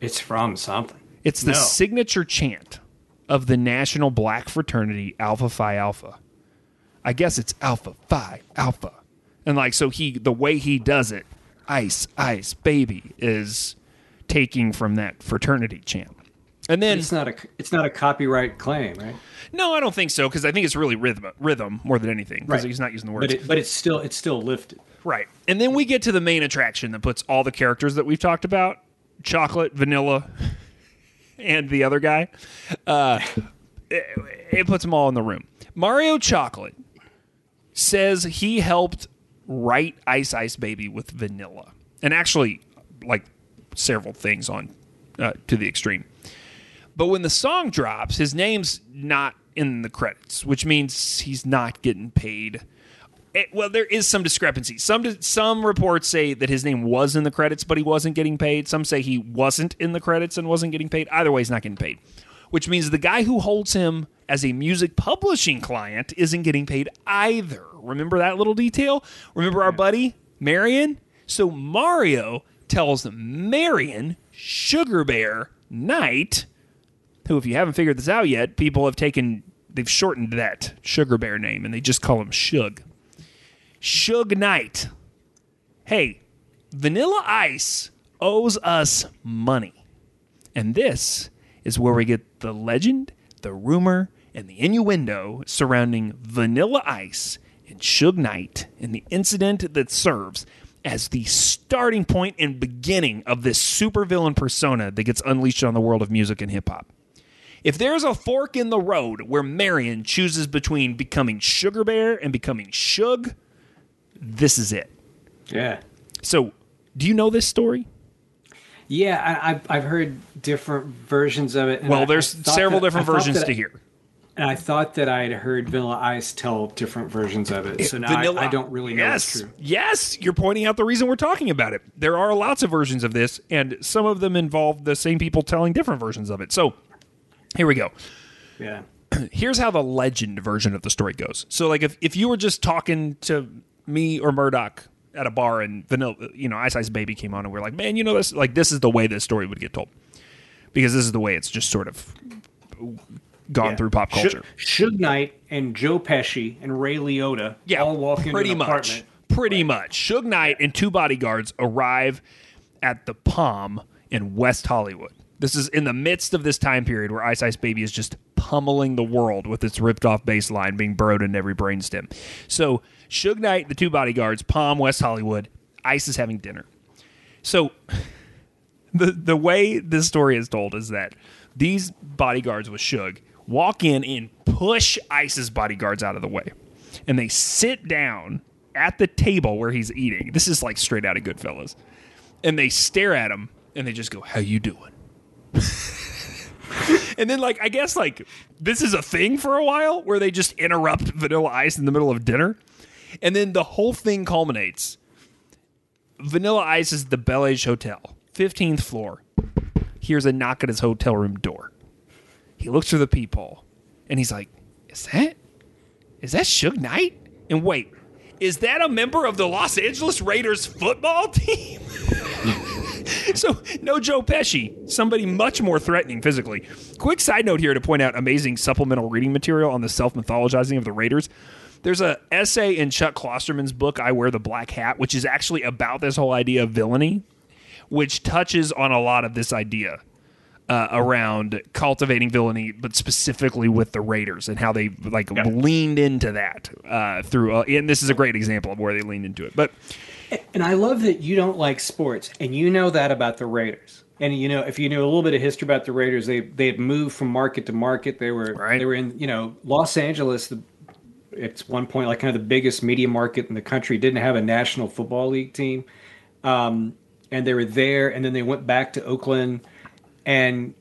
It's 0.00 0.20
from 0.20 0.56
something. 0.56 1.00
It's 1.26 1.42
the 1.42 1.52
No. 1.52 1.58
signature 1.58 2.24
chant 2.24 2.78
of 3.28 3.46
the 3.46 3.56
national 3.56 4.10
black 4.12 4.48
fraternity 4.48 5.16
Alpha 5.18 5.48
Phi 5.48 5.74
Alpha. 5.74 6.18
I 7.04 7.12
guess 7.12 7.36
it's 7.36 7.52
Alpha 7.60 7.94
Phi 8.08 8.40
Alpha. 8.54 8.92
And 9.44 9.56
like 9.56 9.74
so 9.74 9.90
he 9.90 10.12
the 10.18 10.32
way 10.32 10.58
he 10.58 10.78
does 10.78 11.10
it, 11.10 11.26
ice, 11.68 12.06
ice, 12.16 12.54
baby, 12.54 13.12
is 13.18 13.74
taking 14.28 14.72
from 14.72 14.94
that 14.94 15.20
fraternity 15.22 15.80
chant. 15.84 16.12
And 16.68 16.80
then 16.82 16.98
It's 16.98 17.10
not 17.12 17.26
a 17.26 17.34
it's 17.58 17.72
not 17.72 17.84
a 17.84 17.90
copyright 17.90 18.58
claim, 18.58 18.94
right? 18.94 19.16
no, 19.52 19.72
I 19.74 19.80
don't 19.80 19.94
think 19.94 20.12
so 20.12 20.28
because 20.28 20.44
I 20.44 20.52
think 20.52 20.64
it's 20.64 20.76
really 20.76 20.94
rhythm 20.96 21.26
rhythm 21.40 21.80
more 21.82 21.98
than 21.98 22.10
anything 22.10 22.44
because 22.46 22.62
Right. 22.62 22.68
he's 22.68 22.78
not 22.80 22.92
using 22.92 23.06
the 23.06 23.12
words. 23.12 23.26
But 23.26 23.34
it, 23.42 23.48
but 23.48 23.58
it's 23.58 23.70
still 23.70 23.98
it's 23.98 24.16
still 24.16 24.40
lifted. 24.40 24.78
Right. 25.02 25.26
And 25.48 25.60
then 25.60 25.74
we 25.74 25.84
get 25.84 26.02
to 26.02 26.12
the 26.12 26.20
main 26.20 26.44
attraction 26.44 26.92
that 26.92 27.02
puts 27.02 27.22
all 27.28 27.42
the 27.42 27.52
characters 27.52 27.96
that 27.96 28.06
we've 28.06 28.18
talked 28.18 28.44
about 28.44 28.78
chocolate, 29.24 29.72
vanilla, 29.74 30.28
and 31.38 31.68
the 31.68 31.84
other 31.84 32.00
guy. 32.00 32.28
Uh, 32.86 33.20
it, 33.90 34.04
it 34.50 34.66
puts 34.66 34.82
them 34.82 34.94
all 34.94 35.08
in 35.08 35.14
the 35.14 35.22
room. 35.22 35.46
Mario 35.74 36.18
Chocolate 36.18 36.74
says 37.72 38.24
he 38.24 38.60
helped 38.60 39.08
write 39.46 39.96
Ice 40.06 40.34
Ice 40.34 40.56
Baby 40.56 40.88
with 40.88 41.10
vanilla. 41.10 41.72
And 42.02 42.12
actually, 42.14 42.60
like 43.04 43.24
several 43.74 44.14
things 44.14 44.48
on 44.48 44.74
uh, 45.18 45.32
to 45.46 45.56
the 45.56 45.68
extreme. 45.68 46.04
But 46.96 47.06
when 47.06 47.22
the 47.22 47.30
song 47.30 47.70
drops, 47.70 48.16
his 48.16 48.34
name's 48.34 48.80
not 48.92 49.34
in 49.54 49.82
the 49.82 49.90
credits, 49.90 50.44
which 50.44 50.64
means 50.64 51.20
he's 51.20 51.44
not 51.44 51.82
getting 51.82 52.10
paid. 52.10 52.62
It- 53.36 53.54
well, 53.54 53.68
there 53.68 53.84
is 53.84 54.08
some 54.08 54.22
discrepancy. 54.22 54.78
Some 54.78 55.20
some 55.20 55.64
reports 55.66 56.08
say 56.08 56.32
that 56.34 56.48
his 56.48 56.64
name 56.64 56.82
was 56.82 57.14
in 57.14 57.22
the 57.24 57.30
credits, 57.30 57.64
but 57.64 57.76
he 57.76 57.82
wasn't 57.82 58.14
getting 58.14 58.38
paid. 58.38 58.66
Some 58.66 58.84
say 58.84 59.02
he 59.02 59.18
wasn't 59.18 59.76
in 59.78 59.92
the 59.92 60.00
credits 60.00 60.38
and 60.38 60.48
wasn't 60.48 60.72
getting 60.72 60.88
paid. 60.88 61.06
Either 61.12 61.30
way, 61.30 61.42
he's 61.42 61.50
not 61.50 61.62
getting 61.62 61.76
paid, 61.76 61.98
which 62.50 62.66
means 62.68 62.90
the 62.90 62.98
guy 62.98 63.24
who 63.24 63.40
holds 63.40 63.74
him 63.74 64.06
as 64.28 64.44
a 64.44 64.52
music 64.52 64.96
publishing 64.96 65.60
client 65.60 66.14
isn't 66.16 66.42
getting 66.42 66.64
paid 66.66 66.88
either. 67.06 67.64
Remember 67.74 68.18
that 68.18 68.38
little 68.38 68.54
detail? 68.54 69.04
Remember 69.34 69.62
our 69.62 69.70
buddy 69.72 70.16
Marion? 70.40 70.98
So 71.26 71.50
Mario 71.50 72.42
tells 72.68 73.06
Marion 73.12 74.16
Sugar 74.32 75.04
Bear 75.04 75.50
Knight, 75.68 76.46
who, 77.28 77.36
if 77.36 77.44
you 77.44 77.54
haven't 77.54 77.74
figured 77.74 77.98
this 77.98 78.08
out 78.08 78.28
yet, 78.28 78.56
people 78.56 78.86
have 78.86 78.96
taken, 78.96 79.42
they've 79.68 79.90
shortened 79.90 80.32
that 80.32 80.72
Sugar 80.82 81.18
Bear 81.18 81.38
name 81.38 81.64
and 81.64 81.74
they 81.74 81.80
just 81.80 82.00
call 82.00 82.20
him 82.20 82.30
Suge. 82.30 82.78
Suge 83.86 84.36
Knight. 84.36 84.88
Hey, 85.84 86.22
Vanilla 86.72 87.22
Ice 87.24 87.92
owes 88.20 88.58
us 88.58 89.06
money. 89.22 89.84
And 90.56 90.74
this 90.74 91.30
is 91.62 91.78
where 91.78 91.94
we 91.94 92.04
get 92.04 92.40
the 92.40 92.52
legend, 92.52 93.12
the 93.42 93.52
rumor, 93.52 94.10
and 94.34 94.48
the 94.48 94.58
innuendo 94.58 95.44
surrounding 95.46 96.18
Vanilla 96.20 96.82
Ice 96.84 97.38
and 97.68 97.78
Suge 97.78 98.16
Knight 98.16 98.66
and 98.80 98.92
the 98.92 99.04
incident 99.08 99.72
that 99.74 99.88
serves 99.92 100.46
as 100.84 101.06
the 101.06 101.22
starting 101.22 102.04
point 102.04 102.34
and 102.40 102.58
beginning 102.58 103.22
of 103.24 103.44
this 103.44 103.62
supervillain 103.62 104.34
persona 104.34 104.90
that 104.90 105.04
gets 105.04 105.22
unleashed 105.24 105.62
on 105.62 105.74
the 105.74 105.80
world 105.80 106.02
of 106.02 106.10
music 106.10 106.42
and 106.42 106.50
hip 106.50 106.68
hop. 106.68 106.92
If 107.62 107.78
there's 107.78 108.02
a 108.02 108.16
fork 108.16 108.56
in 108.56 108.70
the 108.70 108.80
road 108.80 109.22
where 109.22 109.44
Marion 109.44 110.02
chooses 110.02 110.48
between 110.48 110.96
becoming 110.96 111.38
Sugar 111.38 111.84
Bear 111.84 112.16
and 112.16 112.32
becoming 112.32 112.72
Suge, 112.72 113.36
this 114.20 114.58
is 114.58 114.72
it. 114.72 114.90
Yeah. 115.48 115.80
So, 116.22 116.52
do 116.96 117.06
you 117.06 117.14
know 117.14 117.30
this 117.30 117.46
story? 117.46 117.86
Yeah, 118.88 119.40
I, 119.42 119.50
I've 119.50 119.70
I've 119.70 119.84
heard 119.84 120.16
different 120.42 120.86
versions 120.86 121.54
of 121.56 121.68
it. 121.68 121.82
Well, 121.84 122.02
I 122.02 122.04
there's 122.04 122.34
thought 122.34 122.54
several 122.54 122.80
that- 122.80 122.86
different 122.86 123.08
I 123.08 123.12
versions 123.12 123.44
to 123.44 123.52
hear. 123.52 123.80
And 124.38 124.50
I 124.50 124.54
thought 124.54 124.96
that 124.96 125.08
I 125.08 125.22
had 125.22 125.32
heard 125.32 125.70
Vanilla 125.70 125.96
Ice 125.98 126.34
tell 126.34 126.66
different 126.66 127.10
versions 127.10 127.50
of 127.50 127.64
it. 127.64 127.86
So 127.86 127.96
now 127.96 128.08
Vanilla- 128.08 128.42
I, 128.42 128.44
I 128.44 128.48
don't 128.48 128.70
really 128.70 128.92
know 128.92 129.02
yes. 129.02 129.42
Yes, 129.58 130.20
you're 130.20 130.34
pointing 130.34 130.66
out 130.66 130.76
the 130.76 130.84
reason 130.84 131.08
we're 131.08 131.16
talking 131.16 131.48
about 131.48 131.72
it. 131.72 131.80
There 131.96 132.18
are 132.18 132.34
lots 132.34 132.62
of 132.62 132.70
versions 132.70 133.02
of 133.02 133.14
this, 133.14 133.40
and 133.48 133.78
some 133.80 134.04
of 134.04 134.20
them 134.20 134.36
involve 134.36 134.84
the 134.84 134.94
same 134.94 135.18
people 135.18 135.40
telling 135.40 135.72
different 135.72 136.00
versions 136.00 136.28
of 136.28 136.42
it. 136.42 136.52
So, 136.52 136.74
here 137.56 137.66
we 137.66 137.74
go. 137.74 137.90
Yeah. 138.58 138.82
Here's 139.32 139.56
how 139.56 139.70
the 139.70 139.82
legend 139.82 140.42
version 140.42 140.74
of 140.74 140.82
the 140.82 140.90
story 140.90 141.14
goes. 141.14 141.46
So, 141.48 141.66
like, 141.66 141.82
if, 141.82 141.96
if 142.02 142.14
you 142.14 142.28
were 142.28 142.36
just 142.36 142.62
talking 142.62 143.16
to 143.22 143.48
me 143.86 144.18
or 144.18 144.32
Murdoch 144.32 144.84
at 145.14 145.26
a 145.26 145.30
bar 145.30 145.60
and 145.62 145.88
Vanilla, 145.88 146.14
you 146.34 146.48
know, 146.48 146.56
Ice 146.58 146.76
Ice 146.76 146.88
Baby 146.88 147.14
came 147.14 147.32
on 147.34 147.44
and 147.46 147.52
we 147.52 147.58
are 147.58 147.62
like, 147.62 147.74
man, 147.74 147.96
you 147.96 148.04
know, 148.04 148.14
this, 148.14 148.32
like, 148.32 148.54
this 148.54 148.70
is 148.72 148.80
the 148.80 148.90
way 148.90 149.06
this 149.06 149.24
story 149.24 149.46
would 149.46 149.60
get 149.60 149.72
told. 149.72 149.88
Because 150.72 150.92
this 150.92 151.04
is 151.06 151.12
the 151.12 151.20
way 151.20 151.36
it's 151.36 151.50
just 151.50 151.70
sort 151.70 151.88
of 151.88 152.14
gone 153.52 153.70
Yeah. 153.70 153.76
through 153.76 153.90
pop 153.90 154.10
culture. 154.10 154.42
Suge 154.58 154.98
Knight 154.98 155.34
and 155.50 155.74
Joe 155.74 155.98
Pesci 155.98 156.56
and 156.60 156.80
Ray 156.80 156.96
Liotta 156.96 157.54
Yeah, 157.64 157.82
all 157.82 157.96
walk 157.96 158.20
into 158.20 158.32
pretty 158.32 158.52
an 158.52 158.58
much. 158.58 158.68
apartment. 158.68 159.04
Pretty 159.28 159.62
much. 159.64 159.98
Suge 160.08 160.24
Knight 160.24 160.56
and 160.60 160.74
two 160.74 160.90
bodyguards 160.90 161.54
arrive 161.58 162.20
at 162.82 163.06
the 163.06 163.14
Palm 163.14 163.80
in 164.10 164.34
West 164.36 164.66
Hollywood. 164.66 165.12
This 165.38 165.54
is 165.54 165.68
in 165.68 165.84
the 165.84 165.92
midst 165.92 166.34
of 166.34 166.42
this 166.44 166.58
time 166.58 166.84
period 166.84 167.10
where 167.10 167.22
Ice 167.24 167.42
Ice 167.42 167.56
Baby 167.56 167.82
is 167.82 167.92
just 167.92 168.16
pummeling 168.36 168.96
the 168.96 169.02
world 169.02 169.46
with 169.46 169.64
its 169.64 169.80
ripped 169.80 170.04
off 170.04 170.24
bass 170.24 170.50
line 170.50 170.76
being 170.76 170.94
burrowed 170.94 171.22
into 171.22 171.36
every 171.38 171.54
brainstem. 171.54 172.10
So 172.48 172.82
Suge 173.08 173.38
Knight, 173.38 173.68
the 173.68 173.74
two 173.74 173.90
bodyguards, 173.90 174.42
Palm, 174.42 174.78
West 174.78 175.00
Hollywood, 175.00 175.48
Ice 175.84 176.08
is 176.08 176.16
having 176.16 176.38
dinner. 176.38 176.64
So 177.42 177.72
the 178.94 179.12
the 179.12 179.36
way 179.36 179.78
this 179.78 180.06
story 180.06 180.36
is 180.36 180.48
told 180.48 180.74
is 180.74 180.88
that 180.88 181.14
these 181.54 181.90
bodyguards 182.02 182.68
with 182.68 182.80
Suge 182.80 183.18
walk 183.46 183.84
in 183.84 184.04
and 184.04 184.30
push 184.44 184.98
Ice's 185.10 185.50
bodyguards 185.50 186.02
out 186.02 186.16
of 186.16 186.22
the 186.22 186.28
way. 186.28 186.52
And 187.06 187.18
they 187.18 187.28
sit 187.28 187.86
down 187.86 188.42
at 188.74 188.98
the 188.98 189.06
table 189.06 189.58
where 189.58 189.70
he's 189.70 189.92
eating. 189.92 190.32
This 190.32 190.48
is 190.48 190.62
like 190.62 190.76
straight 190.76 191.04
out 191.04 191.16
of 191.16 191.22
Goodfellas. 191.22 191.76
And 192.42 192.58
they 192.58 192.68
stare 192.68 193.14
at 193.14 193.30
him 193.30 193.48
and 193.74 193.86
they 193.86 193.92
just 193.92 194.10
go, 194.10 194.20
How 194.20 194.40
you 194.40 194.60
doing? 194.60 194.92
and 197.18 197.30
then 197.30 197.38
like 197.38 197.58
I 197.62 197.68
guess 197.68 197.96
like 197.96 198.26
this 198.60 198.82
is 198.82 198.94
a 198.94 199.02
thing 199.02 199.38
for 199.38 199.56
a 199.56 199.64
while 199.64 200.02
where 200.02 200.18
they 200.18 200.30
just 200.30 200.52
interrupt 200.52 201.08
Vanilla 201.08 201.48
Ice 201.48 201.78
in 201.78 201.84
the 201.84 201.92
middle 201.92 202.10
of 202.10 202.24
dinner. 202.24 202.58
And 203.22 203.34
then 203.34 203.52
the 203.52 203.62
whole 203.62 203.92
thing 203.92 204.24
culminates. 204.24 204.98
Vanilla 206.18 206.62
Ice 206.62 206.92
is 206.92 207.06
the 207.06 207.18
Bel 207.18 207.46
Hotel, 207.46 208.16
15th 208.34 208.82
floor. 208.82 209.22
Hears 210.00 210.24
a 210.24 210.32
knock 210.32 210.62
at 210.62 210.68
his 210.68 210.80
hotel 210.80 211.16
room 211.16 211.38
door. 211.38 211.72
He 212.56 212.70
looks 212.70 212.88
through 212.88 213.00
the 213.00 213.06
peephole 213.06 213.64
and 214.08 214.18
he's 214.18 214.32
like, 214.32 214.48
Is 214.88 215.06
that? 215.12 215.36
Is 216.20 216.32
that 216.32 216.44
Suge 216.44 216.78
Knight? 216.78 217.20
And 217.50 217.62
wait, 217.62 217.92
is 218.40 218.58
that 218.58 218.80
a 218.82 218.88
member 218.88 219.26
of 219.26 219.36
the 219.36 219.46
Los 219.46 219.78
Angeles 219.78 220.20
Raiders 220.20 220.66
football 220.66 221.28
team? 221.32 221.80
so, 223.34 223.60
no 223.82 223.98
Joe 223.98 224.22
Pesci, 224.22 224.90
somebody 224.90 225.26
much 225.26 225.62
more 225.62 225.78
threatening 225.78 226.22
physically. 226.22 226.66
Quick 226.98 227.20
side 227.20 227.46
note 227.46 227.60
here 227.60 227.74
to 227.74 227.80
point 227.80 228.02
out 228.02 228.16
amazing 228.16 228.56
supplemental 228.56 229.08
reading 229.08 229.32
material 229.32 229.70
on 229.70 229.80
the 229.80 229.88
self 229.88 230.14
mythologizing 230.14 230.78
of 230.78 230.84
the 230.84 230.92
Raiders. 230.92 231.28
There's 231.86 232.00
a 232.00 232.18
essay 232.32 232.72
in 232.72 232.90
Chuck 232.90 233.14
Klosterman's 233.14 233.72
book, 233.72 234.00
I 234.00 234.10
Wear 234.10 234.32
the 234.32 234.40
Black 234.40 234.72
Hat, 234.72 234.98
which 234.98 235.14
is 235.14 235.24
actually 235.24 235.62
about 235.62 236.00
this 236.00 236.16
whole 236.16 236.32
idea 236.32 236.64
of 236.64 236.70
villainy, 236.70 237.22
which 237.90 238.24
touches 238.24 238.72
on 238.72 238.90
a 238.90 239.00
lot 239.00 239.24
of 239.24 239.34
this 239.34 239.52
idea 239.52 240.00
uh, 240.68 240.88
around 240.90 241.62
cultivating 241.74 242.28
villainy, 242.28 242.72
but 242.72 242.96
specifically 242.96 243.68
with 243.68 243.92
the 243.92 244.00
Raiders 244.00 244.48
and 244.48 244.58
how 244.58 244.72
they 244.72 244.88
like 245.04 245.30
leaned 245.30 246.00
into 246.00 246.32
that 246.32 246.70
uh, 246.90 247.22
through. 247.22 247.54
Uh, 247.54 247.64
and 247.68 247.88
this 247.88 248.02
is 248.02 248.10
a 248.10 248.14
great 248.14 248.34
example 248.34 248.72
of 248.72 248.80
where 248.80 248.92
they 248.92 249.02
leaned 249.02 249.24
into 249.24 249.46
it. 249.46 249.54
But 249.54 249.70
And 250.54 250.64
I 250.64 250.74
love 250.74 251.02
that 251.02 251.20
you 251.20 251.36
don't 251.36 251.56
like 251.56 251.78
sports, 251.78 252.30
and 252.40 252.52
you 252.52 252.68
know 252.68 252.90
that 252.90 253.12
about 253.12 253.36
the 253.36 253.46
Raiders. 253.46 254.02
And 254.18 254.36
you 254.36 254.48
know, 254.48 254.62
if 254.62 254.78
you 254.78 254.88
knew 254.88 255.04
a 255.04 255.06
little 255.06 255.22
bit 255.22 255.34
of 255.34 255.40
history 255.40 255.66
about 255.66 255.84
the 255.84 255.92
Raiders, 255.92 256.26
they 256.26 256.40
they 256.40 256.66
had 256.66 256.80
moved 256.80 257.14
from 257.14 257.28
market 257.28 257.66
to 257.66 257.72
market. 257.72 258.18
They 258.18 258.32
were 258.32 258.54
Right. 258.54 258.78
they 258.78 258.84
were 258.84 258.94
in 258.94 259.16
you 259.18 259.28
know 259.28 259.54
Los 259.62 259.96
Angeles. 259.96 260.48
The, 260.48 260.60
it's 261.36 261.68
one 261.68 261.86
point 261.86 262.08
like 262.08 262.20
kind 262.20 262.34
of 262.34 262.40
the 262.40 262.46
biggest 262.46 262.82
media 262.82 263.08
market 263.08 263.48
in 263.48 263.54
the 263.54 263.62
country. 263.62 263.98
Didn't 263.98 264.22
have 264.22 264.36
a 264.36 264.42
national 264.42 264.88
football 264.88 265.28
league 265.28 265.52
team, 265.52 265.84
um, 266.44 266.94
and 267.30 267.46
they 267.46 267.54
were 267.54 267.64
there. 267.64 268.08
And 268.08 268.24
then 268.24 268.32
they 268.32 268.42
went 268.42 268.66
back 268.66 268.92
to 268.94 269.04
Oakland, 269.04 269.60
and 270.24 270.74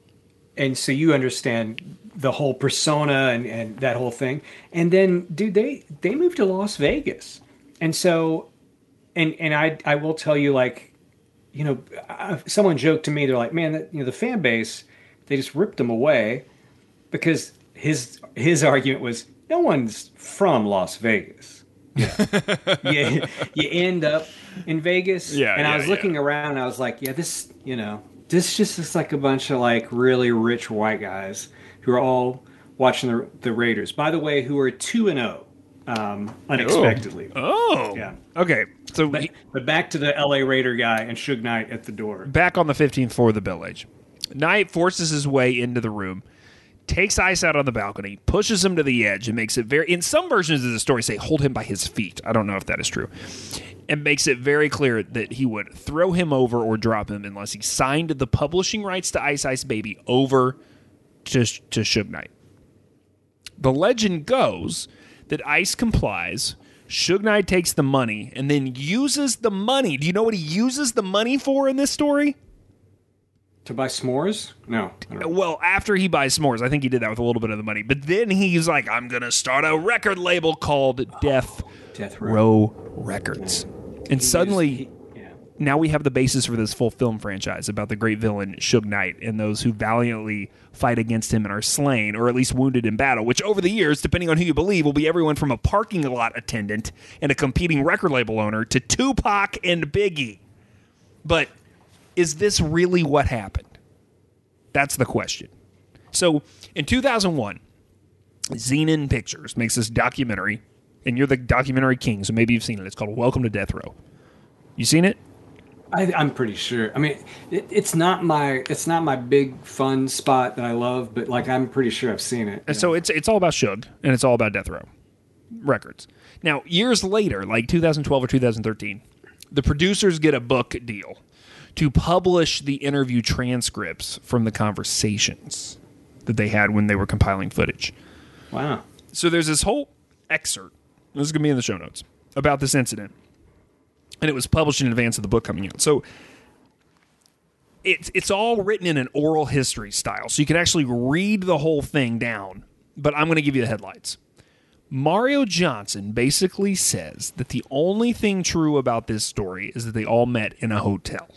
and 0.57 0.77
so 0.77 0.91
you 0.91 1.13
understand 1.13 1.97
the 2.15 2.31
whole 2.31 2.53
persona 2.53 3.29
and, 3.29 3.45
and 3.45 3.79
that 3.79 3.97
whole 3.97 4.11
thing. 4.11 4.41
And 4.71 4.91
then, 4.91 5.27
dude, 5.33 5.53
they 5.53 5.83
they 6.01 6.15
moved 6.15 6.37
to 6.37 6.45
Las 6.45 6.77
Vegas, 6.77 7.41
and 7.81 7.95
so 7.95 8.49
and 9.15 9.35
and 9.39 9.53
I 9.53 9.77
I 9.85 9.95
will 9.95 10.13
tell 10.13 10.37
you 10.37 10.53
like, 10.53 10.93
you 11.51 11.63
know, 11.63 12.39
someone 12.47 12.77
joked 12.77 13.05
to 13.05 13.11
me 13.11 13.25
they're 13.25 13.37
like, 13.37 13.53
man, 13.53 13.73
that, 13.73 13.93
you 13.93 13.99
know, 13.99 14.05
the 14.05 14.11
fan 14.11 14.41
base 14.41 14.83
they 15.27 15.35
just 15.35 15.55
ripped 15.55 15.77
them 15.77 15.89
away 15.89 16.45
because 17.11 17.51
his 17.73 18.19
his 18.35 18.63
argument 18.63 19.01
was 19.01 19.25
no 19.49 19.59
one's 19.59 20.11
from 20.15 20.65
Las 20.65 20.97
Vegas. 20.97 21.63
you, 21.95 23.23
you 23.53 23.69
end 23.71 24.03
up 24.03 24.27
in 24.67 24.81
Vegas. 24.81 25.33
Yeah, 25.33 25.55
And 25.57 25.65
I 25.67 25.71
yeah, 25.71 25.77
was 25.77 25.85
yeah. 25.85 25.91
looking 25.91 26.17
around 26.17 26.51
and 26.51 26.59
I 26.59 26.65
was 26.65 26.79
like, 26.79 26.97
yeah, 27.01 27.13
this, 27.13 27.51
you 27.63 27.75
know, 27.75 28.03
this 28.27 28.57
just 28.57 28.79
is 28.79 28.95
like 28.95 29.13
a 29.13 29.17
bunch 29.17 29.49
of 29.49 29.59
like 29.59 29.87
really 29.91 30.31
rich 30.31 30.69
white 30.69 30.99
guys 31.01 31.49
who 31.81 31.91
are 31.93 31.99
all 31.99 32.45
watching 32.77 33.09
the, 33.11 33.27
the 33.41 33.53
Raiders. 33.53 33.91
By 33.91 34.11
the 34.11 34.19
way, 34.19 34.41
who 34.41 34.57
are 34.59 34.71
2 34.71 35.07
and 35.09 35.19
0 35.19 35.45
um, 35.87 36.33
unexpectedly. 36.49 37.31
oh, 37.35 37.93
Yeah. 37.95 38.15
okay. 38.35 38.65
So 38.93 39.07
But, 39.07 39.29
but 39.53 39.65
back 39.65 39.89
to 39.91 39.97
the 39.97 40.13
LA 40.17 40.37
Raider 40.37 40.75
guy 40.75 41.01
and 41.01 41.17
Suge 41.17 41.41
Knight 41.41 41.69
at 41.69 41.83
the 41.83 41.91
door. 41.91 42.25
back 42.25 42.57
on 42.57 42.67
the 42.67 42.73
15th 42.73 43.11
floor 43.13 43.29
of 43.29 43.35
the 43.35 43.41
Bel 43.41 43.65
Age. 43.65 43.87
Knight 44.33 44.71
forces 44.71 45.11
his 45.11 45.27
way 45.27 45.57
into 45.57 45.79
the 45.79 45.91
room, 45.91 46.23
takes 46.87 47.19
Ice 47.19 47.43
out 47.43 47.55
on 47.55 47.65
the 47.65 47.71
balcony, 47.71 48.19
pushes 48.25 48.63
him 48.63 48.75
to 48.75 48.83
the 48.83 49.05
edge, 49.07 49.27
and 49.27 49.35
makes 49.35 49.57
it 49.57 49.65
very. 49.65 49.91
In 49.91 50.01
some 50.01 50.29
versions 50.29 50.63
of 50.63 50.71
the 50.71 50.79
story, 50.79 51.03
say 51.03 51.15
hold 51.15 51.41
him 51.41 51.53
by 51.53 51.63
his 51.63 51.87
feet. 51.87 52.21
I 52.25 52.33
don't 52.33 52.47
know 52.47 52.55
if 52.55 52.65
that 52.65 52.79
is 52.79 52.87
true, 52.87 53.09
and 53.89 54.03
makes 54.03 54.27
it 54.27 54.37
very 54.37 54.69
clear 54.69 55.03
that 55.03 55.33
he 55.33 55.45
would 55.45 55.73
throw 55.73 56.11
him 56.11 56.31
over 56.31 56.59
or 56.59 56.77
drop 56.77 57.09
him 57.09 57.25
unless 57.25 57.53
he 57.53 57.61
signed 57.61 58.09
the 58.09 58.27
publishing 58.27 58.83
rights 58.83 59.11
to 59.11 59.21
Ice 59.21 59.45
Ice 59.45 59.63
Baby 59.63 59.99
over 60.07 60.57
to 61.25 61.45
to 61.45 61.81
Suge 61.81 62.09
Knight. 62.09 62.31
The 63.57 63.71
legend 63.71 64.25
goes 64.25 64.87
that 65.29 65.45
Ice 65.47 65.75
complies. 65.75 66.55
Suge 66.87 67.23
Knight 67.23 67.47
takes 67.47 67.73
the 67.73 67.83
money 67.83 68.31
and 68.35 68.49
then 68.49 68.73
uses 68.75 69.37
the 69.37 69.49
money. 69.49 69.97
Do 69.97 70.05
you 70.05 70.13
know 70.13 70.23
what 70.23 70.35
he 70.35 70.41
uses 70.41 70.91
the 70.91 71.01
money 71.01 71.37
for 71.37 71.67
in 71.67 71.77
this 71.77 71.89
story? 71.89 72.35
To 73.65 73.73
buy 73.73 73.87
s'mores? 73.87 74.53
No. 74.67 74.91
I 75.09 75.13
don't 75.13 75.19
know. 75.21 75.27
Well, 75.27 75.59
after 75.63 75.95
he 75.95 76.07
buys 76.07 76.37
s'mores, 76.37 76.61
I 76.61 76.69
think 76.69 76.83
he 76.83 76.89
did 76.89 77.01
that 77.01 77.09
with 77.09 77.17
a 77.19 77.23
little 77.23 77.39
bit 77.39 77.49
of 77.49 77.57
the 77.57 77.63
money. 77.63 77.81
But 77.81 78.03
then 78.03 78.29
he's 78.29 78.67
like, 78.67 78.87
I'm 78.87 79.07
going 79.07 79.23
to 79.23 79.31
start 79.31 79.65
a 79.65 79.75
record 79.77 80.19
label 80.19 80.55
called 80.55 81.03
Death, 81.19 81.63
Death 81.93 82.21
Row. 82.21 82.31
Row 82.31 82.75
Records. 82.95 83.65
And 84.11 84.21
suddenly, 84.23 84.67
He- 84.69 84.89
yeah. 85.15 85.29
now 85.57 85.79
we 85.79 85.89
have 85.89 86.03
the 86.03 86.11
basis 86.11 86.45
for 86.45 86.55
this 86.55 86.75
full 86.75 86.91
film 86.91 87.17
franchise 87.17 87.67
about 87.67 87.89
the 87.89 87.95
great 87.95 88.19
villain 88.19 88.55
Suge 88.59 88.85
Knight 88.85 89.15
and 89.23 89.39
those 89.39 89.61
who 89.63 89.73
valiantly 89.73 90.51
fight 90.71 90.99
against 90.99 91.33
him 91.33 91.43
and 91.43 91.51
are 91.51 91.63
slain 91.63 92.15
or 92.15 92.29
at 92.29 92.35
least 92.35 92.53
wounded 92.53 92.85
in 92.85 92.95
battle, 92.97 93.25
which 93.25 93.41
over 93.41 93.61
the 93.61 93.71
years, 93.71 93.99
depending 93.99 94.29
on 94.29 94.37
who 94.37 94.43
you 94.43 94.53
believe, 94.53 94.85
will 94.85 94.93
be 94.93 95.07
everyone 95.07 95.35
from 95.35 95.49
a 95.49 95.57
parking 95.57 96.03
lot 96.03 96.37
attendant 96.37 96.91
and 97.19 97.31
a 97.31 97.35
competing 97.35 97.83
record 97.83 98.11
label 98.11 98.39
owner 98.39 98.63
to 98.63 98.79
Tupac 98.79 99.57
and 99.63 99.91
Biggie. 99.91 100.37
But 101.25 101.49
is 102.15 102.35
this 102.35 102.59
really 102.59 103.03
what 103.03 103.27
happened? 103.27 103.77
That's 104.73 104.95
the 104.95 105.05
question. 105.05 105.49
So 106.11 106.41
in 106.75 106.85
2001, 106.85 107.59
Xenon 108.51 109.09
Pictures 109.09 109.57
makes 109.57 109.75
this 109.75 109.89
documentary, 109.89 110.61
and 111.05 111.17
you're 111.17 111.27
the 111.27 111.37
documentary 111.37 111.97
king, 111.97 112.23
so 112.23 112.33
maybe 112.33 112.53
you've 112.53 112.63
seen 112.63 112.79
it. 112.79 112.85
It's 112.85 112.95
called 112.95 113.15
Welcome 113.15 113.43
to 113.43 113.49
Death 113.49 113.73
Row. 113.73 113.95
You 114.75 114.85
seen 114.85 115.05
it? 115.05 115.17
I, 115.93 116.11
I'm 116.15 116.31
pretty 116.31 116.55
sure. 116.55 116.91
I 116.95 116.99
mean, 116.99 117.23
it, 117.51 117.65
it's 117.69 117.95
not 117.95 118.23
my 118.23 118.63
it's 118.69 118.87
not 118.87 119.03
my 119.03 119.15
big 119.15 119.63
fun 119.63 120.07
spot 120.07 120.55
that 120.57 120.65
I 120.65 120.71
love, 120.71 121.13
but 121.13 121.29
like 121.29 121.47
I'm 121.47 121.69
pretty 121.69 121.89
sure 121.89 122.11
I've 122.11 122.21
seen 122.21 122.47
it. 122.47 122.63
And 122.67 122.75
so 122.75 122.93
it's 122.93 123.09
it's 123.09 123.29
all 123.29 123.37
about 123.37 123.53
Suge 123.53 123.85
and 124.03 124.13
it's 124.13 124.23
all 124.23 124.33
about 124.33 124.51
Death 124.51 124.67
Row 124.67 124.85
Records. 125.61 126.07
Now, 126.43 126.63
years 126.65 127.03
later, 127.03 127.43
like 127.43 127.67
2012 127.67 128.23
or 128.23 128.27
2013, 128.27 129.01
the 129.51 129.63
producers 129.63 130.19
get 130.19 130.33
a 130.33 130.39
book 130.39 130.75
deal 130.85 131.17
to 131.75 131.91
publish 131.91 132.61
the 132.61 132.75
interview 132.75 133.21
transcripts 133.21 134.19
from 134.23 134.45
the 134.45 134.51
conversations 134.51 135.77
that 136.25 136.37
they 136.37 136.47
had 136.47 136.71
when 136.71 136.87
they 136.87 136.95
were 136.95 137.05
compiling 137.05 137.49
footage. 137.49 137.93
Wow. 138.51 138.83
So 139.11 139.29
there's 139.29 139.47
this 139.47 139.63
whole 139.63 139.89
excerpt. 140.29 140.75
This 141.13 141.27
is 141.27 141.31
going 141.31 141.41
to 141.41 141.43
be 141.43 141.49
in 141.49 141.55
the 141.55 141.61
show 141.61 141.77
notes 141.77 142.03
about 142.35 142.59
this 142.59 142.75
incident. 142.75 143.13
And 144.21 144.29
it 144.29 144.33
was 144.33 144.47
published 144.47 144.81
in 144.81 144.87
advance 144.87 145.17
of 145.17 145.21
the 145.21 145.27
book 145.27 145.43
coming 145.43 145.67
out. 145.67 145.81
So 145.81 146.03
it's 147.83 148.09
it's 148.13 148.31
all 148.31 148.63
written 148.63 148.87
in 148.87 148.97
an 148.97 149.07
oral 149.13 149.45
history 149.45 149.91
style. 149.91 150.29
So 150.29 150.41
you 150.41 150.45
can 150.45 150.55
actually 150.55 150.85
read 150.85 151.43
the 151.43 151.57
whole 151.59 151.81
thing 151.81 152.17
down, 152.17 152.65
but 152.97 153.15
I'm 153.15 153.25
going 153.25 153.35
to 153.35 153.41
give 153.41 153.55
you 153.55 153.61
the 153.61 153.67
headlights. 153.67 154.17
Mario 154.89 155.45
Johnson 155.45 156.11
basically 156.11 156.75
says 156.75 157.33
that 157.37 157.49
the 157.49 157.63
only 157.69 158.13
thing 158.13 158.43
true 158.43 158.77
about 158.77 159.07
this 159.07 159.25
story 159.25 159.71
is 159.75 159.85
that 159.85 159.93
they 159.93 160.05
all 160.05 160.25
met 160.25 160.53
in 160.59 160.71
a 160.71 160.79
hotel. 160.79 161.27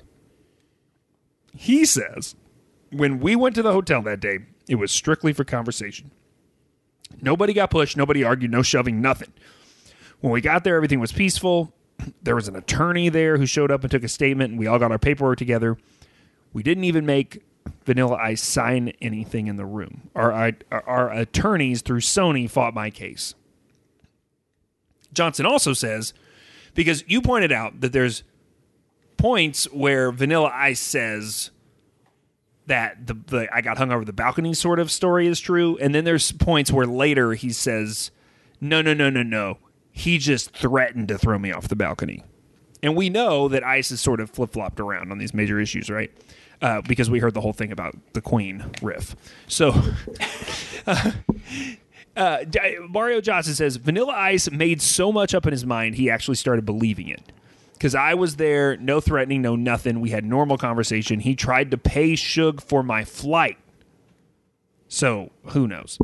He 1.54 1.84
says, 1.84 2.34
when 2.90 3.20
we 3.20 3.36
went 3.36 3.54
to 3.56 3.62
the 3.62 3.72
hotel 3.72 4.02
that 4.02 4.20
day, 4.20 4.40
it 4.68 4.76
was 4.76 4.92
strictly 4.92 5.32
for 5.32 5.44
conversation. 5.44 6.10
Nobody 7.20 7.52
got 7.52 7.70
pushed, 7.70 7.96
nobody 7.96 8.22
argued, 8.22 8.50
no 8.50 8.62
shoving, 8.62 9.00
nothing. 9.00 9.32
When 10.20 10.32
we 10.32 10.40
got 10.40 10.64
there, 10.64 10.76
everything 10.76 11.00
was 11.00 11.12
peaceful. 11.12 11.72
There 12.22 12.36
was 12.36 12.46
an 12.46 12.54
attorney 12.54 13.08
there 13.08 13.38
who 13.38 13.46
showed 13.46 13.72
up 13.72 13.82
and 13.82 13.90
took 13.90 14.04
a 14.04 14.08
statement, 14.08 14.50
and 14.50 14.58
we 14.58 14.68
all 14.68 14.78
got 14.78 14.92
our 14.92 15.00
paperwork 15.00 15.36
together. 15.36 15.76
We 16.52 16.62
didn't 16.62 16.84
even 16.84 17.04
make 17.04 17.42
Vanilla 17.84 18.16
Ice 18.16 18.42
sign 18.42 18.92
anything 19.00 19.48
in 19.48 19.56
the 19.56 19.66
room. 19.66 20.10
Our, 20.14 20.32
our, 20.32 20.54
our 20.70 21.10
attorneys 21.10 21.82
through 21.82 22.00
Sony 22.00 22.48
fought 22.48 22.72
my 22.72 22.90
case. 22.90 23.34
Johnson 25.12 25.44
also 25.44 25.72
says, 25.72 26.14
because 26.74 27.02
you 27.08 27.20
pointed 27.20 27.50
out 27.50 27.80
that 27.80 27.92
there's 27.92 28.22
points 29.18 29.70
where 29.70 30.10
Vanilla 30.10 30.50
Ice 30.54 30.80
says 30.80 31.50
that 32.66 33.06
the, 33.06 33.14
the 33.14 33.48
I 33.54 33.60
got 33.60 33.76
hung 33.76 33.92
over 33.92 34.04
the 34.04 34.12
balcony 34.12 34.54
sort 34.54 34.78
of 34.78 34.90
story 34.90 35.26
is 35.26 35.40
true, 35.40 35.76
and 35.78 35.94
then 35.94 36.04
there's 36.04 36.32
points 36.32 36.72
where 36.72 36.86
later 36.86 37.34
he 37.34 37.50
says, 37.50 38.10
no, 38.60 38.80
no, 38.80 38.94
no, 38.94 39.10
no, 39.10 39.22
no, 39.22 39.58
he 39.90 40.18
just 40.18 40.50
threatened 40.50 41.08
to 41.08 41.18
throw 41.18 41.38
me 41.38 41.52
off 41.52 41.68
the 41.68 41.76
balcony. 41.76 42.24
And 42.82 42.94
we 42.96 43.10
know 43.10 43.48
that 43.48 43.64
Ice 43.64 43.90
has 43.90 44.00
sort 44.00 44.20
of 44.20 44.30
flip 44.30 44.52
flopped 44.52 44.80
around 44.80 45.10
on 45.10 45.18
these 45.18 45.34
major 45.34 45.58
issues, 45.60 45.90
right? 45.90 46.12
Uh, 46.62 46.80
because 46.82 47.10
we 47.10 47.18
heard 47.18 47.34
the 47.34 47.40
whole 47.40 47.52
thing 47.52 47.72
about 47.72 47.94
the 48.12 48.20
Queen 48.20 48.64
riff. 48.82 49.16
So, 49.46 49.74
uh, 50.86 51.12
uh, 52.16 52.38
Mario 52.88 53.20
Johnson 53.20 53.54
says 53.54 53.76
Vanilla 53.76 54.12
Ice 54.12 54.50
made 54.50 54.82
so 54.82 55.10
much 55.10 55.34
up 55.34 55.46
in 55.46 55.52
his 55.52 55.64
mind, 55.64 55.94
he 55.94 56.10
actually 56.10 56.36
started 56.36 56.64
believing 56.64 57.08
it. 57.08 57.32
Because 57.78 57.94
I 57.94 58.14
was 58.14 58.36
there, 58.36 58.76
no 58.78 59.00
threatening, 59.00 59.40
no 59.40 59.54
nothing. 59.54 60.00
We 60.00 60.10
had 60.10 60.24
normal 60.24 60.58
conversation. 60.58 61.20
He 61.20 61.36
tried 61.36 61.70
to 61.70 61.78
pay 61.78 62.14
Suge 62.14 62.60
for 62.60 62.82
my 62.82 63.04
flight. 63.04 63.56
So, 64.88 65.30
who 65.50 65.68
knows? 65.68 65.96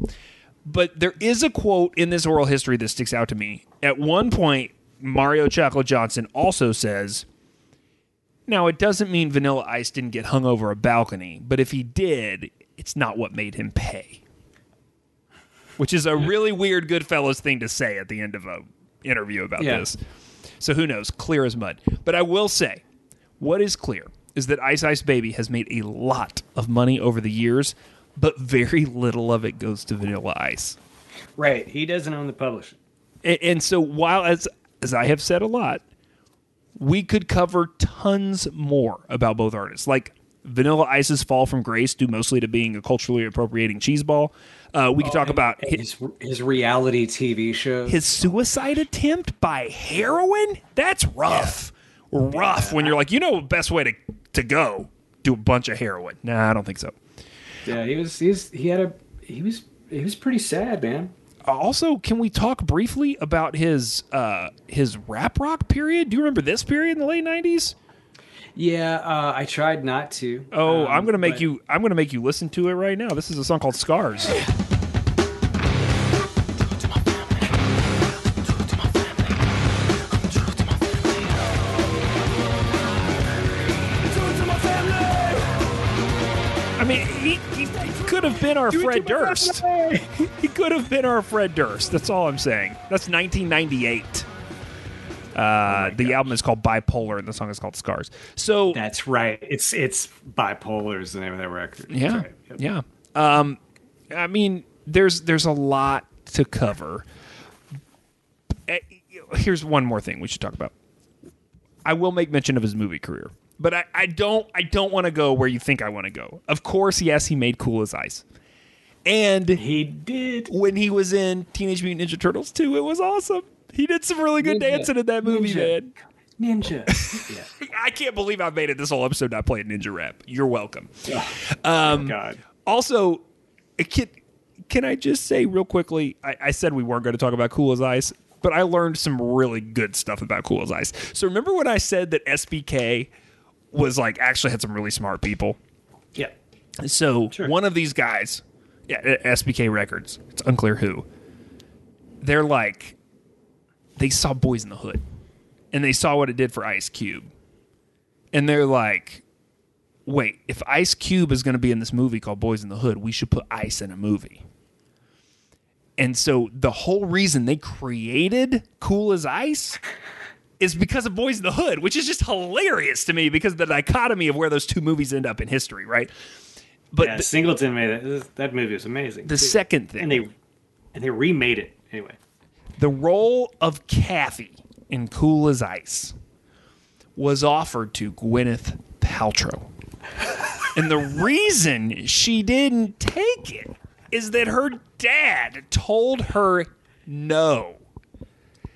But 0.64 1.00
there 1.00 1.14
is 1.18 1.42
a 1.42 1.50
quote 1.50 1.92
in 1.96 2.10
this 2.10 2.24
oral 2.26 2.46
history 2.46 2.76
that 2.76 2.88
sticks 2.88 3.12
out 3.12 3.28
to 3.28 3.34
me. 3.34 3.64
At 3.82 3.98
one 3.98 4.30
point, 4.30 4.70
Mario 5.00 5.48
Chocolate 5.48 5.86
Johnson 5.86 6.28
also 6.32 6.70
says, 6.70 7.26
Now, 8.46 8.68
it 8.68 8.78
doesn't 8.78 9.10
mean 9.10 9.32
Vanilla 9.32 9.64
Ice 9.66 9.90
didn't 9.90 10.10
get 10.10 10.26
hung 10.26 10.46
over 10.46 10.70
a 10.70 10.76
balcony, 10.76 11.40
but 11.42 11.58
if 11.58 11.72
he 11.72 11.82
did, 11.82 12.50
it's 12.78 12.94
not 12.94 13.18
what 13.18 13.34
made 13.34 13.56
him 13.56 13.72
pay. 13.72 14.22
Which 15.76 15.92
is 15.92 16.06
a 16.06 16.16
really 16.16 16.52
weird 16.52 16.88
Goodfellas 16.88 17.40
thing 17.40 17.58
to 17.60 17.68
say 17.68 17.98
at 17.98 18.08
the 18.08 18.20
end 18.20 18.36
of 18.36 18.46
a 18.46 18.60
interview 19.02 19.42
about 19.42 19.64
Yeah. 19.64 19.78
this. 19.80 19.96
So 20.64 20.72
who 20.72 20.86
knows? 20.86 21.10
Clear 21.10 21.44
as 21.44 21.58
mud. 21.58 21.82
But 22.06 22.14
I 22.14 22.22
will 22.22 22.48
say, 22.48 22.84
what 23.38 23.60
is 23.60 23.76
clear 23.76 24.06
is 24.34 24.46
that 24.46 24.62
Ice 24.62 24.82
Ice 24.82 25.02
Baby 25.02 25.32
has 25.32 25.50
made 25.50 25.68
a 25.70 25.82
lot 25.82 26.40
of 26.56 26.70
money 26.70 26.98
over 26.98 27.20
the 27.20 27.30
years, 27.30 27.74
but 28.16 28.38
very 28.38 28.86
little 28.86 29.30
of 29.30 29.44
it 29.44 29.58
goes 29.58 29.84
to 29.84 29.94
Vanilla 29.94 30.32
Ice. 30.38 30.78
Right. 31.36 31.68
He 31.68 31.84
doesn't 31.84 32.14
own 32.14 32.26
the 32.28 32.32
publishing. 32.32 32.78
And, 33.22 33.38
and 33.42 33.62
so 33.62 33.78
while 33.78 34.24
as 34.24 34.48
as 34.80 34.94
I 34.94 35.04
have 35.04 35.20
said 35.20 35.42
a 35.42 35.46
lot, 35.46 35.82
we 36.78 37.02
could 37.02 37.28
cover 37.28 37.66
tons 37.76 38.48
more 38.50 39.04
about 39.10 39.36
both 39.36 39.52
artists. 39.52 39.86
Like 39.86 40.14
Vanilla 40.44 40.84
Ice's 40.84 41.22
fall 41.22 41.44
from 41.44 41.62
grace 41.62 41.92
due 41.94 42.08
mostly 42.08 42.40
to 42.40 42.48
being 42.48 42.74
a 42.74 42.80
culturally 42.80 43.26
appropriating 43.26 43.80
cheeseball. 43.80 44.30
Uh, 44.74 44.90
we 44.90 45.04
could 45.04 45.12
talk 45.12 45.28
about 45.28 45.56
his, 45.64 45.92
His 45.94 46.10
his 46.20 46.42
reality 46.42 47.06
TV 47.06 47.54
show. 47.54 47.86
his 47.86 48.04
suicide 48.04 48.76
attempt 48.76 49.40
by 49.40 49.68
heroin. 49.68 50.58
That's 50.74 51.04
rough. 51.06 51.72
Rough 52.10 52.72
when 52.72 52.84
you're 52.86 52.94
like, 52.96 53.10
you 53.12 53.20
know, 53.20 53.40
best 53.40 53.70
way 53.70 53.84
to 53.84 53.92
to 54.34 54.42
go 54.42 54.88
do 55.22 55.32
a 55.32 55.36
bunch 55.36 55.68
of 55.68 55.78
heroin. 55.78 56.16
Nah, 56.22 56.50
I 56.50 56.52
don't 56.52 56.64
think 56.64 56.78
so. 56.78 56.90
yeah, 57.66 57.84
he 57.84 57.96
was 57.96 58.18
he's 58.18 58.50
he 58.50 58.68
had 58.68 58.80
a 58.80 58.92
he 59.22 59.42
was 59.42 59.62
he 59.90 60.00
was 60.00 60.14
pretty 60.14 60.38
sad, 60.38 60.82
man. 60.82 61.12
Also, 61.46 61.98
can 61.98 62.18
we 62.18 62.30
talk 62.30 62.64
briefly 62.64 63.16
about 63.20 63.54
his 63.56 64.02
uh 64.12 64.48
his 64.68 64.96
rap 64.96 65.38
rock 65.40 65.68
period? 65.68 66.10
Do 66.10 66.16
you 66.16 66.22
remember 66.22 66.40
this 66.40 66.62
period 66.64 66.92
in 66.92 66.98
the 67.00 67.06
late 67.06 67.24
'90s? 67.24 67.74
Yeah, 68.56 68.98
uh, 68.98 69.32
I 69.34 69.44
tried 69.46 69.84
not 69.84 70.12
to. 70.12 70.46
Oh, 70.52 70.82
um, 70.82 70.92
I'm 70.92 71.04
gonna 71.06 71.18
make 71.18 71.34
but- 71.34 71.40
you. 71.40 71.60
I'm 71.68 71.82
gonna 71.82 71.96
make 71.96 72.12
you 72.12 72.22
listen 72.22 72.48
to 72.50 72.68
it 72.68 72.74
right 72.74 72.96
now. 72.96 73.08
This 73.08 73.28
is 73.30 73.38
a 73.38 73.44
song 73.44 73.58
called 73.58 73.74
"Scars." 73.74 74.28
been 88.54 88.62
our 88.62 88.72
Fred 88.72 89.04
Durst. 89.04 89.62
he 90.40 90.48
could 90.48 90.72
have 90.72 90.88
been 90.88 91.04
our 91.04 91.22
Fred 91.22 91.54
Durst. 91.54 91.92
That's 91.92 92.10
all 92.10 92.28
I'm 92.28 92.38
saying. 92.38 92.72
That's 92.90 93.08
1998. 93.08 94.24
Uh, 95.34 95.90
the 95.96 96.12
album 96.14 96.32
is 96.32 96.40
called 96.40 96.62
Bipolar, 96.62 97.18
and 97.18 97.26
the 97.26 97.32
song 97.32 97.50
is 97.50 97.58
called 97.58 97.74
Scars. 97.74 98.10
So 98.36 98.72
That's 98.72 99.06
right. 99.08 99.38
It's 99.42 99.72
it's 99.72 100.08
bipolar 100.36 101.02
is 101.02 101.12
the 101.12 101.20
name 101.20 101.32
of 101.32 101.38
that 101.38 101.48
record. 101.48 101.90
Yeah, 101.90 102.18
right. 102.18 102.32
Yep. 102.50 102.60
yeah. 102.60 102.80
Um, 103.16 103.58
I 104.14 104.28
mean, 104.28 104.64
there's 104.86 105.22
there's 105.22 105.44
a 105.44 105.52
lot 105.52 106.06
to 106.26 106.44
cover. 106.44 107.04
Eh, 108.68 108.78
Here's 109.34 109.64
one 109.64 109.84
more 109.84 110.00
thing 110.00 110.20
we 110.20 110.28
should 110.28 110.40
talk 110.40 110.54
about. 110.54 110.72
I 111.84 111.94
will 111.94 112.12
make 112.12 112.30
mention 112.30 112.56
of 112.56 112.62
his 112.62 112.74
movie 112.76 112.98
career, 113.00 113.30
but 113.58 113.74
I, 113.74 113.84
I 113.92 114.06
don't 114.06 114.48
I 114.54 114.62
don't 114.62 114.92
want 114.92 115.06
to 115.06 115.10
go 115.10 115.32
where 115.32 115.48
you 115.48 115.58
think 115.58 115.82
I 115.82 115.88
want 115.88 116.04
to 116.04 116.10
go. 116.10 116.42
Of 116.46 116.62
course, 116.62 117.02
yes, 117.02 117.26
he 117.26 117.34
made 117.34 117.58
Cool 117.58 117.82
as 117.82 117.92
Ice, 117.92 118.24
and 119.06 119.48
He 119.48 119.84
did. 119.84 120.48
when 120.50 120.76
he 120.76 120.90
was 120.90 121.12
in 121.12 121.46
Teenage 121.52 121.82
Mutant 121.82 122.08
Ninja 122.10 122.18
Turtles 122.18 122.50
2, 122.52 122.76
it 122.76 122.80
was 122.80 123.00
awesome. 123.00 123.42
He 123.72 123.86
did 123.86 124.04
some 124.04 124.20
really 124.20 124.42
good 124.42 124.56
Ninja. 124.58 124.70
dancing 124.76 124.96
in 124.98 125.06
that 125.06 125.24
movie, 125.24 125.52
Ninja. 125.52 125.92
man. 126.38 126.60
Ninja. 126.60 127.36
yeah. 127.60 127.68
I 127.82 127.90
can't 127.90 128.14
believe 128.14 128.40
I've 128.40 128.54
made 128.54 128.70
it 128.70 128.78
this 128.78 128.90
whole 128.90 129.04
episode 129.04 129.30
not 129.30 129.46
playing 129.46 129.66
Ninja 129.66 129.92
Rap. 129.92 130.22
You're 130.26 130.46
welcome. 130.46 130.88
Um, 131.64 132.06
God. 132.06 132.38
Also, 132.66 133.20
can, 133.78 134.08
can 134.68 134.84
I 134.84 134.94
just 134.96 135.26
say 135.26 135.46
real 135.46 135.64
quickly? 135.64 136.16
I, 136.24 136.36
I 136.40 136.50
said 136.50 136.72
we 136.72 136.82
weren't 136.82 137.04
going 137.04 137.12
to 137.12 137.18
talk 137.18 137.32
about 137.34 137.50
Cool 137.50 137.72
as 137.72 137.80
Ice, 137.80 138.12
but 138.42 138.52
I 138.52 138.62
learned 138.62 138.98
some 138.98 139.20
really 139.20 139.60
good 139.60 139.94
stuff 139.96 140.22
about 140.22 140.44
Cool 140.44 140.62
as 140.62 140.72
Ice. 140.72 140.92
So 141.12 141.26
remember 141.26 141.54
when 141.54 141.66
I 141.66 141.78
said 141.78 142.10
that 142.12 142.24
SBK 142.26 143.08
was 143.72 143.98
like 143.98 144.18
actually 144.18 144.50
had 144.52 144.60
some 144.62 144.72
really 144.72 144.90
smart 144.90 145.20
people? 145.20 145.56
Yeah. 146.14 146.30
So 146.86 147.30
Sure. 147.30 147.48
one 147.48 147.64
of 147.64 147.74
these 147.74 147.92
guys, 147.92 148.42
yeah, 148.42 148.53
SBK 148.88 149.70
Records, 149.70 150.18
it's 150.30 150.42
unclear 150.42 150.76
who. 150.76 151.06
They're 152.20 152.44
like, 152.44 152.96
they 153.98 154.10
saw 154.10 154.34
Boys 154.34 154.64
in 154.64 154.70
the 154.70 154.76
Hood, 154.76 155.02
and 155.72 155.84
they 155.84 155.92
saw 155.92 156.16
what 156.16 156.30
it 156.30 156.36
did 156.36 156.52
for 156.52 156.64
Ice 156.64 156.88
Cube, 156.88 157.24
and 158.32 158.48
they're 158.48 158.66
like, 158.66 159.22
"Wait, 160.06 160.40
if 160.48 160.62
Ice 160.66 160.94
Cube 160.94 161.32
is 161.32 161.42
going 161.42 161.54
to 161.54 161.58
be 161.58 161.70
in 161.70 161.80
this 161.80 161.92
movie 161.92 162.20
called 162.20 162.40
Boys 162.40 162.62
in 162.62 162.68
the 162.68 162.78
Hood, 162.78 162.98
we 162.98 163.12
should 163.12 163.30
put 163.30 163.44
Ice 163.50 163.80
in 163.80 163.90
a 163.90 163.96
movie." 163.96 164.42
And 165.96 166.16
so 166.16 166.50
the 166.52 166.70
whole 166.70 167.06
reason 167.06 167.44
they 167.44 167.56
created 167.56 168.68
Cool 168.80 169.12
as 169.12 169.24
Ice 169.24 169.78
is 170.60 170.74
because 170.74 171.06
of 171.06 171.14
Boys 171.14 171.38
in 171.38 171.44
the 171.44 171.52
Hood, 171.52 171.80
which 171.80 171.96
is 171.96 172.06
just 172.06 172.24
hilarious 172.24 173.04
to 173.04 173.12
me 173.12 173.28
because 173.28 173.56
the 173.56 173.66
dichotomy 173.66 174.28
of 174.28 174.36
where 174.36 174.50
those 174.50 174.66
two 174.66 174.80
movies 174.80 175.12
end 175.12 175.26
up 175.26 175.40
in 175.40 175.48
history, 175.48 175.86
right? 175.86 176.10
But 176.94 177.08
yeah, 177.08 177.16
the, 177.16 177.22
Singleton 177.24 177.74
made 177.74 177.90
it. 177.90 178.34
That 178.36 178.54
movie 178.54 178.72
was 178.72 178.84
amazing. 178.84 179.26
the 179.26 179.36
too. 179.36 179.44
second 179.44 179.90
thing, 179.90 180.02
and 180.02 180.12
they 180.12 180.28
and 180.94 181.02
they 181.02 181.10
remade 181.10 181.58
it 181.58 181.76
anyway. 181.90 182.14
the 182.78 182.88
role 182.88 183.52
of 183.60 183.86
Kathy 183.88 184.54
in 184.88 185.08
Cool 185.08 185.48
as 185.48 185.60
Ice 185.60 186.14
was 187.16 187.42
offered 187.42 187.94
to 187.94 188.12
Gwyneth 188.12 188.78
Paltrow. 189.00 189.70
and 190.76 190.88
the 190.90 190.98
reason 190.98 192.06
she 192.06 192.42
didn't 192.42 193.00
take 193.00 193.52
it 193.52 193.70
is 194.12 194.30
that 194.30 194.46
her 194.46 194.70
dad 194.98 195.64
told 195.70 196.20
her 196.20 196.66
no. 197.06 197.76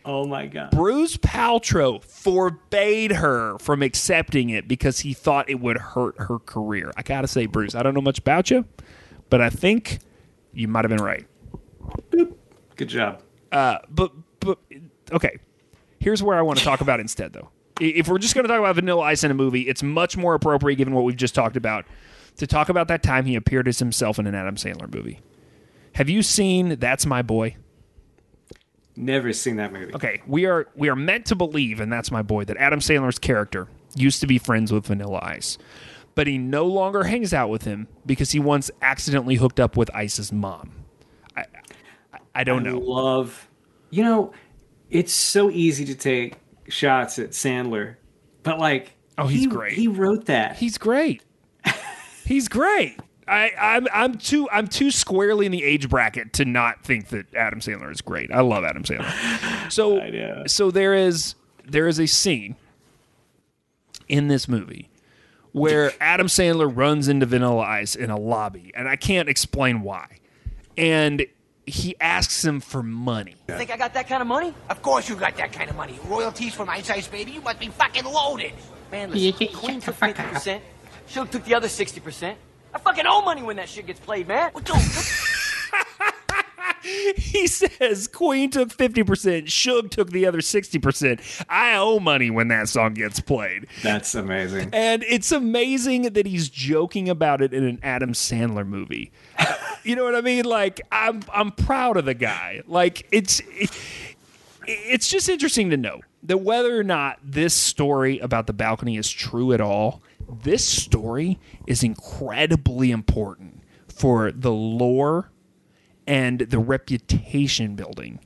Oh 0.08 0.24
my 0.24 0.46
god! 0.46 0.70
Bruce 0.70 1.18
Paltrow 1.18 2.02
forbade 2.02 3.12
her 3.12 3.58
from 3.58 3.82
accepting 3.82 4.48
it 4.48 4.66
because 4.66 5.00
he 5.00 5.12
thought 5.12 5.50
it 5.50 5.60
would 5.60 5.76
hurt 5.76 6.14
her 6.18 6.38
career. 6.38 6.90
I 6.96 7.02
gotta 7.02 7.28
say, 7.28 7.44
Bruce, 7.44 7.74
I 7.74 7.82
don't 7.82 7.92
know 7.92 8.00
much 8.00 8.18
about 8.18 8.50
you, 8.50 8.64
but 9.28 9.42
I 9.42 9.50
think 9.50 9.98
you 10.54 10.66
might 10.66 10.86
have 10.86 10.88
been 10.88 11.04
right. 11.04 11.26
Good 12.10 12.88
job. 12.88 13.22
Uh, 13.52 13.80
but 13.90 14.12
but 14.40 14.58
okay, 15.12 15.40
here's 16.00 16.22
where 16.22 16.38
I 16.38 16.40
want 16.40 16.58
to 16.58 16.64
talk 16.64 16.80
about 16.80 17.00
instead, 17.00 17.34
though. 17.34 17.50
If 17.78 18.08
we're 18.08 18.18
just 18.18 18.34
going 18.34 18.44
to 18.44 18.48
talk 18.48 18.60
about 18.60 18.76
Vanilla 18.76 19.02
Ice 19.02 19.24
in 19.24 19.30
a 19.30 19.34
movie, 19.34 19.68
it's 19.68 19.82
much 19.82 20.16
more 20.16 20.32
appropriate, 20.32 20.76
given 20.76 20.94
what 20.94 21.04
we've 21.04 21.16
just 21.16 21.34
talked 21.34 21.56
about, 21.56 21.84
to 22.38 22.46
talk 22.46 22.70
about 22.70 22.88
that 22.88 23.02
time 23.02 23.26
he 23.26 23.36
appeared 23.36 23.68
as 23.68 23.78
himself 23.78 24.18
in 24.18 24.26
an 24.26 24.34
Adam 24.34 24.56
Sandler 24.56 24.92
movie. 24.92 25.20
Have 25.96 26.08
you 26.08 26.22
seen 26.22 26.78
That's 26.78 27.04
My 27.04 27.20
Boy? 27.20 27.56
Never 29.00 29.32
seen 29.32 29.56
that 29.56 29.72
movie. 29.72 29.94
Okay, 29.94 30.20
we 30.26 30.44
are 30.46 30.66
we 30.74 30.88
are 30.88 30.96
meant 30.96 31.26
to 31.26 31.36
believe, 31.36 31.78
and 31.78 31.92
that's 31.92 32.10
my 32.10 32.22
boy, 32.22 32.44
that 32.44 32.56
Adam 32.56 32.80
Sandler's 32.80 33.18
character 33.18 33.68
used 33.94 34.20
to 34.20 34.26
be 34.26 34.38
friends 34.38 34.72
with 34.72 34.86
Vanilla 34.86 35.20
Ice, 35.22 35.56
but 36.16 36.26
he 36.26 36.36
no 36.36 36.66
longer 36.66 37.04
hangs 37.04 37.32
out 37.32 37.48
with 37.48 37.62
him 37.62 37.86
because 38.04 38.32
he 38.32 38.40
once 38.40 38.70
accidentally 38.82 39.36
hooked 39.36 39.60
up 39.60 39.76
with 39.76 39.88
Ice's 39.94 40.32
mom. 40.32 40.72
I 41.36 41.44
I, 42.12 42.18
I 42.34 42.44
don't 42.44 42.66
I 42.66 42.72
know. 42.72 42.78
love. 42.78 43.48
You 43.90 44.02
know, 44.02 44.32
it's 44.90 45.12
so 45.12 45.48
easy 45.48 45.84
to 45.84 45.94
take 45.94 46.34
shots 46.68 47.18
at 47.20 47.30
Sandler, 47.30 47.96
but 48.42 48.58
like, 48.58 48.94
Oh, 49.16 49.26
he's 49.28 49.42
he- 49.42 49.46
great. 49.46 49.74
He 49.74 49.86
wrote 49.88 50.26
that. 50.26 50.56
He's 50.56 50.76
great. 50.76 51.22
He's 52.24 52.48
great. 52.48 52.98
I, 53.28 53.52
I'm 53.58 53.86
I'm 53.92 54.14
too 54.16 54.48
I'm 54.50 54.66
too 54.66 54.90
squarely 54.90 55.46
in 55.46 55.52
the 55.52 55.62
age 55.64 55.88
bracket 55.88 56.32
to 56.34 56.44
not 56.44 56.82
think 56.84 57.08
that 57.08 57.34
Adam 57.34 57.60
Sandler 57.60 57.90
is 57.92 58.00
great. 58.00 58.30
I 58.32 58.40
love 58.40 58.64
Adam 58.64 58.82
Sandler. 58.82 59.12
So 59.70 60.00
so 60.46 60.70
there 60.70 60.94
is 60.94 61.34
there 61.64 61.86
is 61.88 62.00
a 62.00 62.06
scene 62.06 62.56
in 64.08 64.28
this 64.28 64.48
movie 64.48 64.88
where 65.52 65.92
Adam 66.00 66.26
Sandler 66.26 66.74
runs 66.74 67.08
into 67.08 67.26
Vanilla 67.26 67.62
Ice 67.62 67.94
in 67.94 68.10
a 68.10 68.18
lobby, 68.18 68.72
and 68.74 68.88
I 68.88 68.96
can't 68.96 69.28
explain 69.28 69.82
why. 69.82 70.18
And 70.76 71.26
he 71.66 71.96
asks 72.00 72.42
him 72.44 72.60
for 72.60 72.82
money. 72.82 73.36
Think 73.46 73.70
I 73.70 73.76
got 73.76 73.92
that 73.94 74.08
kind 74.08 74.22
of 74.22 74.28
money? 74.28 74.54
Of 74.70 74.80
course 74.80 75.08
you 75.08 75.16
got 75.16 75.36
that 75.36 75.52
kind 75.52 75.68
of 75.68 75.76
money. 75.76 75.98
Royalties 76.06 76.54
from 76.54 76.70
Ice 76.70 76.88
Ice 76.88 77.08
Baby, 77.08 77.32
you 77.32 77.40
must 77.42 77.60
be 77.60 77.68
fucking 77.68 78.04
loaded. 78.04 78.52
Man, 78.90 79.10
listen, 79.10 79.48
Queen 79.48 79.80
took 79.80 79.96
50%. 79.96 80.60
Suge 81.08 81.30
took 81.30 81.44
the 81.44 81.54
other 81.54 81.68
60%. 81.68 82.34
I 82.78 82.80
fucking 82.80 83.06
owe 83.06 83.22
money 83.22 83.42
when 83.42 83.56
that 83.56 83.68
shit 83.68 83.86
gets 83.86 84.00
played, 84.00 84.28
man. 84.28 84.50
What 84.52 84.64
the- 84.64 85.24
He 87.16 87.46
says 87.48 88.06
Queen 88.06 88.50
took 88.50 88.70
50%, 88.70 89.44
Suge 89.46 89.90
took 89.90 90.10
the 90.10 90.24
other 90.26 90.38
60%. 90.38 91.44
I 91.48 91.76
owe 91.76 91.98
money 91.98 92.30
when 92.30 92.48
that 92.48 92.68
song 92.68 92.94
gets 92.94 93.20
played. 93.20 93.66
That's 93.82 94.14
amazing. 94.14 94.70
And 94.72 95.02
it's 95.02 95.30
amazing 95.32 96.02
that 96.02 96.24
he's 96.24 96.48
joking 96.48 97.08
about 97.10 97.42
it 97.42 97.52
in 97.52 97.64
an 97.64 97.78
Adam 97.82 98.12
Sandler 98.12 98.66
movie. 98.66 99.12
you 99.82 99.96
know 99.96 100.04
what 100.04 100.14
I 100.14 100.20
mean? 100.22 100.44
Like 100.46 100.80
I'm 100.90 101.22
I'm 101.32 101.50
proud 101.50 101.96
of 101.98 102.04
the 102.06 102.14
guy. 102.14 102.62
Like 102.66 103.06
it's 103.12 103.40
it, 103.50 103.70
it's 104.66 105.08
just 105.10 105.28
interesting 105.28 105.68
to 105.70 105.76
know 105.76 106.00
that 106.22 106.38
whether 106.38 106.78
or 106.78 106.84
not 106.84 107.18
this 107.22 107.52
story 107.54 108.18
about 108.20 108.46
the 108.46 108.52
balcony 108.54 108.96
is 108.96 109.10
true 109.10 109.52
at 109.52 109.60
all, 109.60 110.00
this 110.28 110.66
story 110.66 111.38
is 111.66 111.82
incredibly 111.82 112.90
important 112.90 113.62
for 113.88 114.30
the 114.30 114.52
lore 114.52 115.30
and 116.06 116.40
the 116.40 116.58
reputation 116.58 117.74
building 117.74 118.20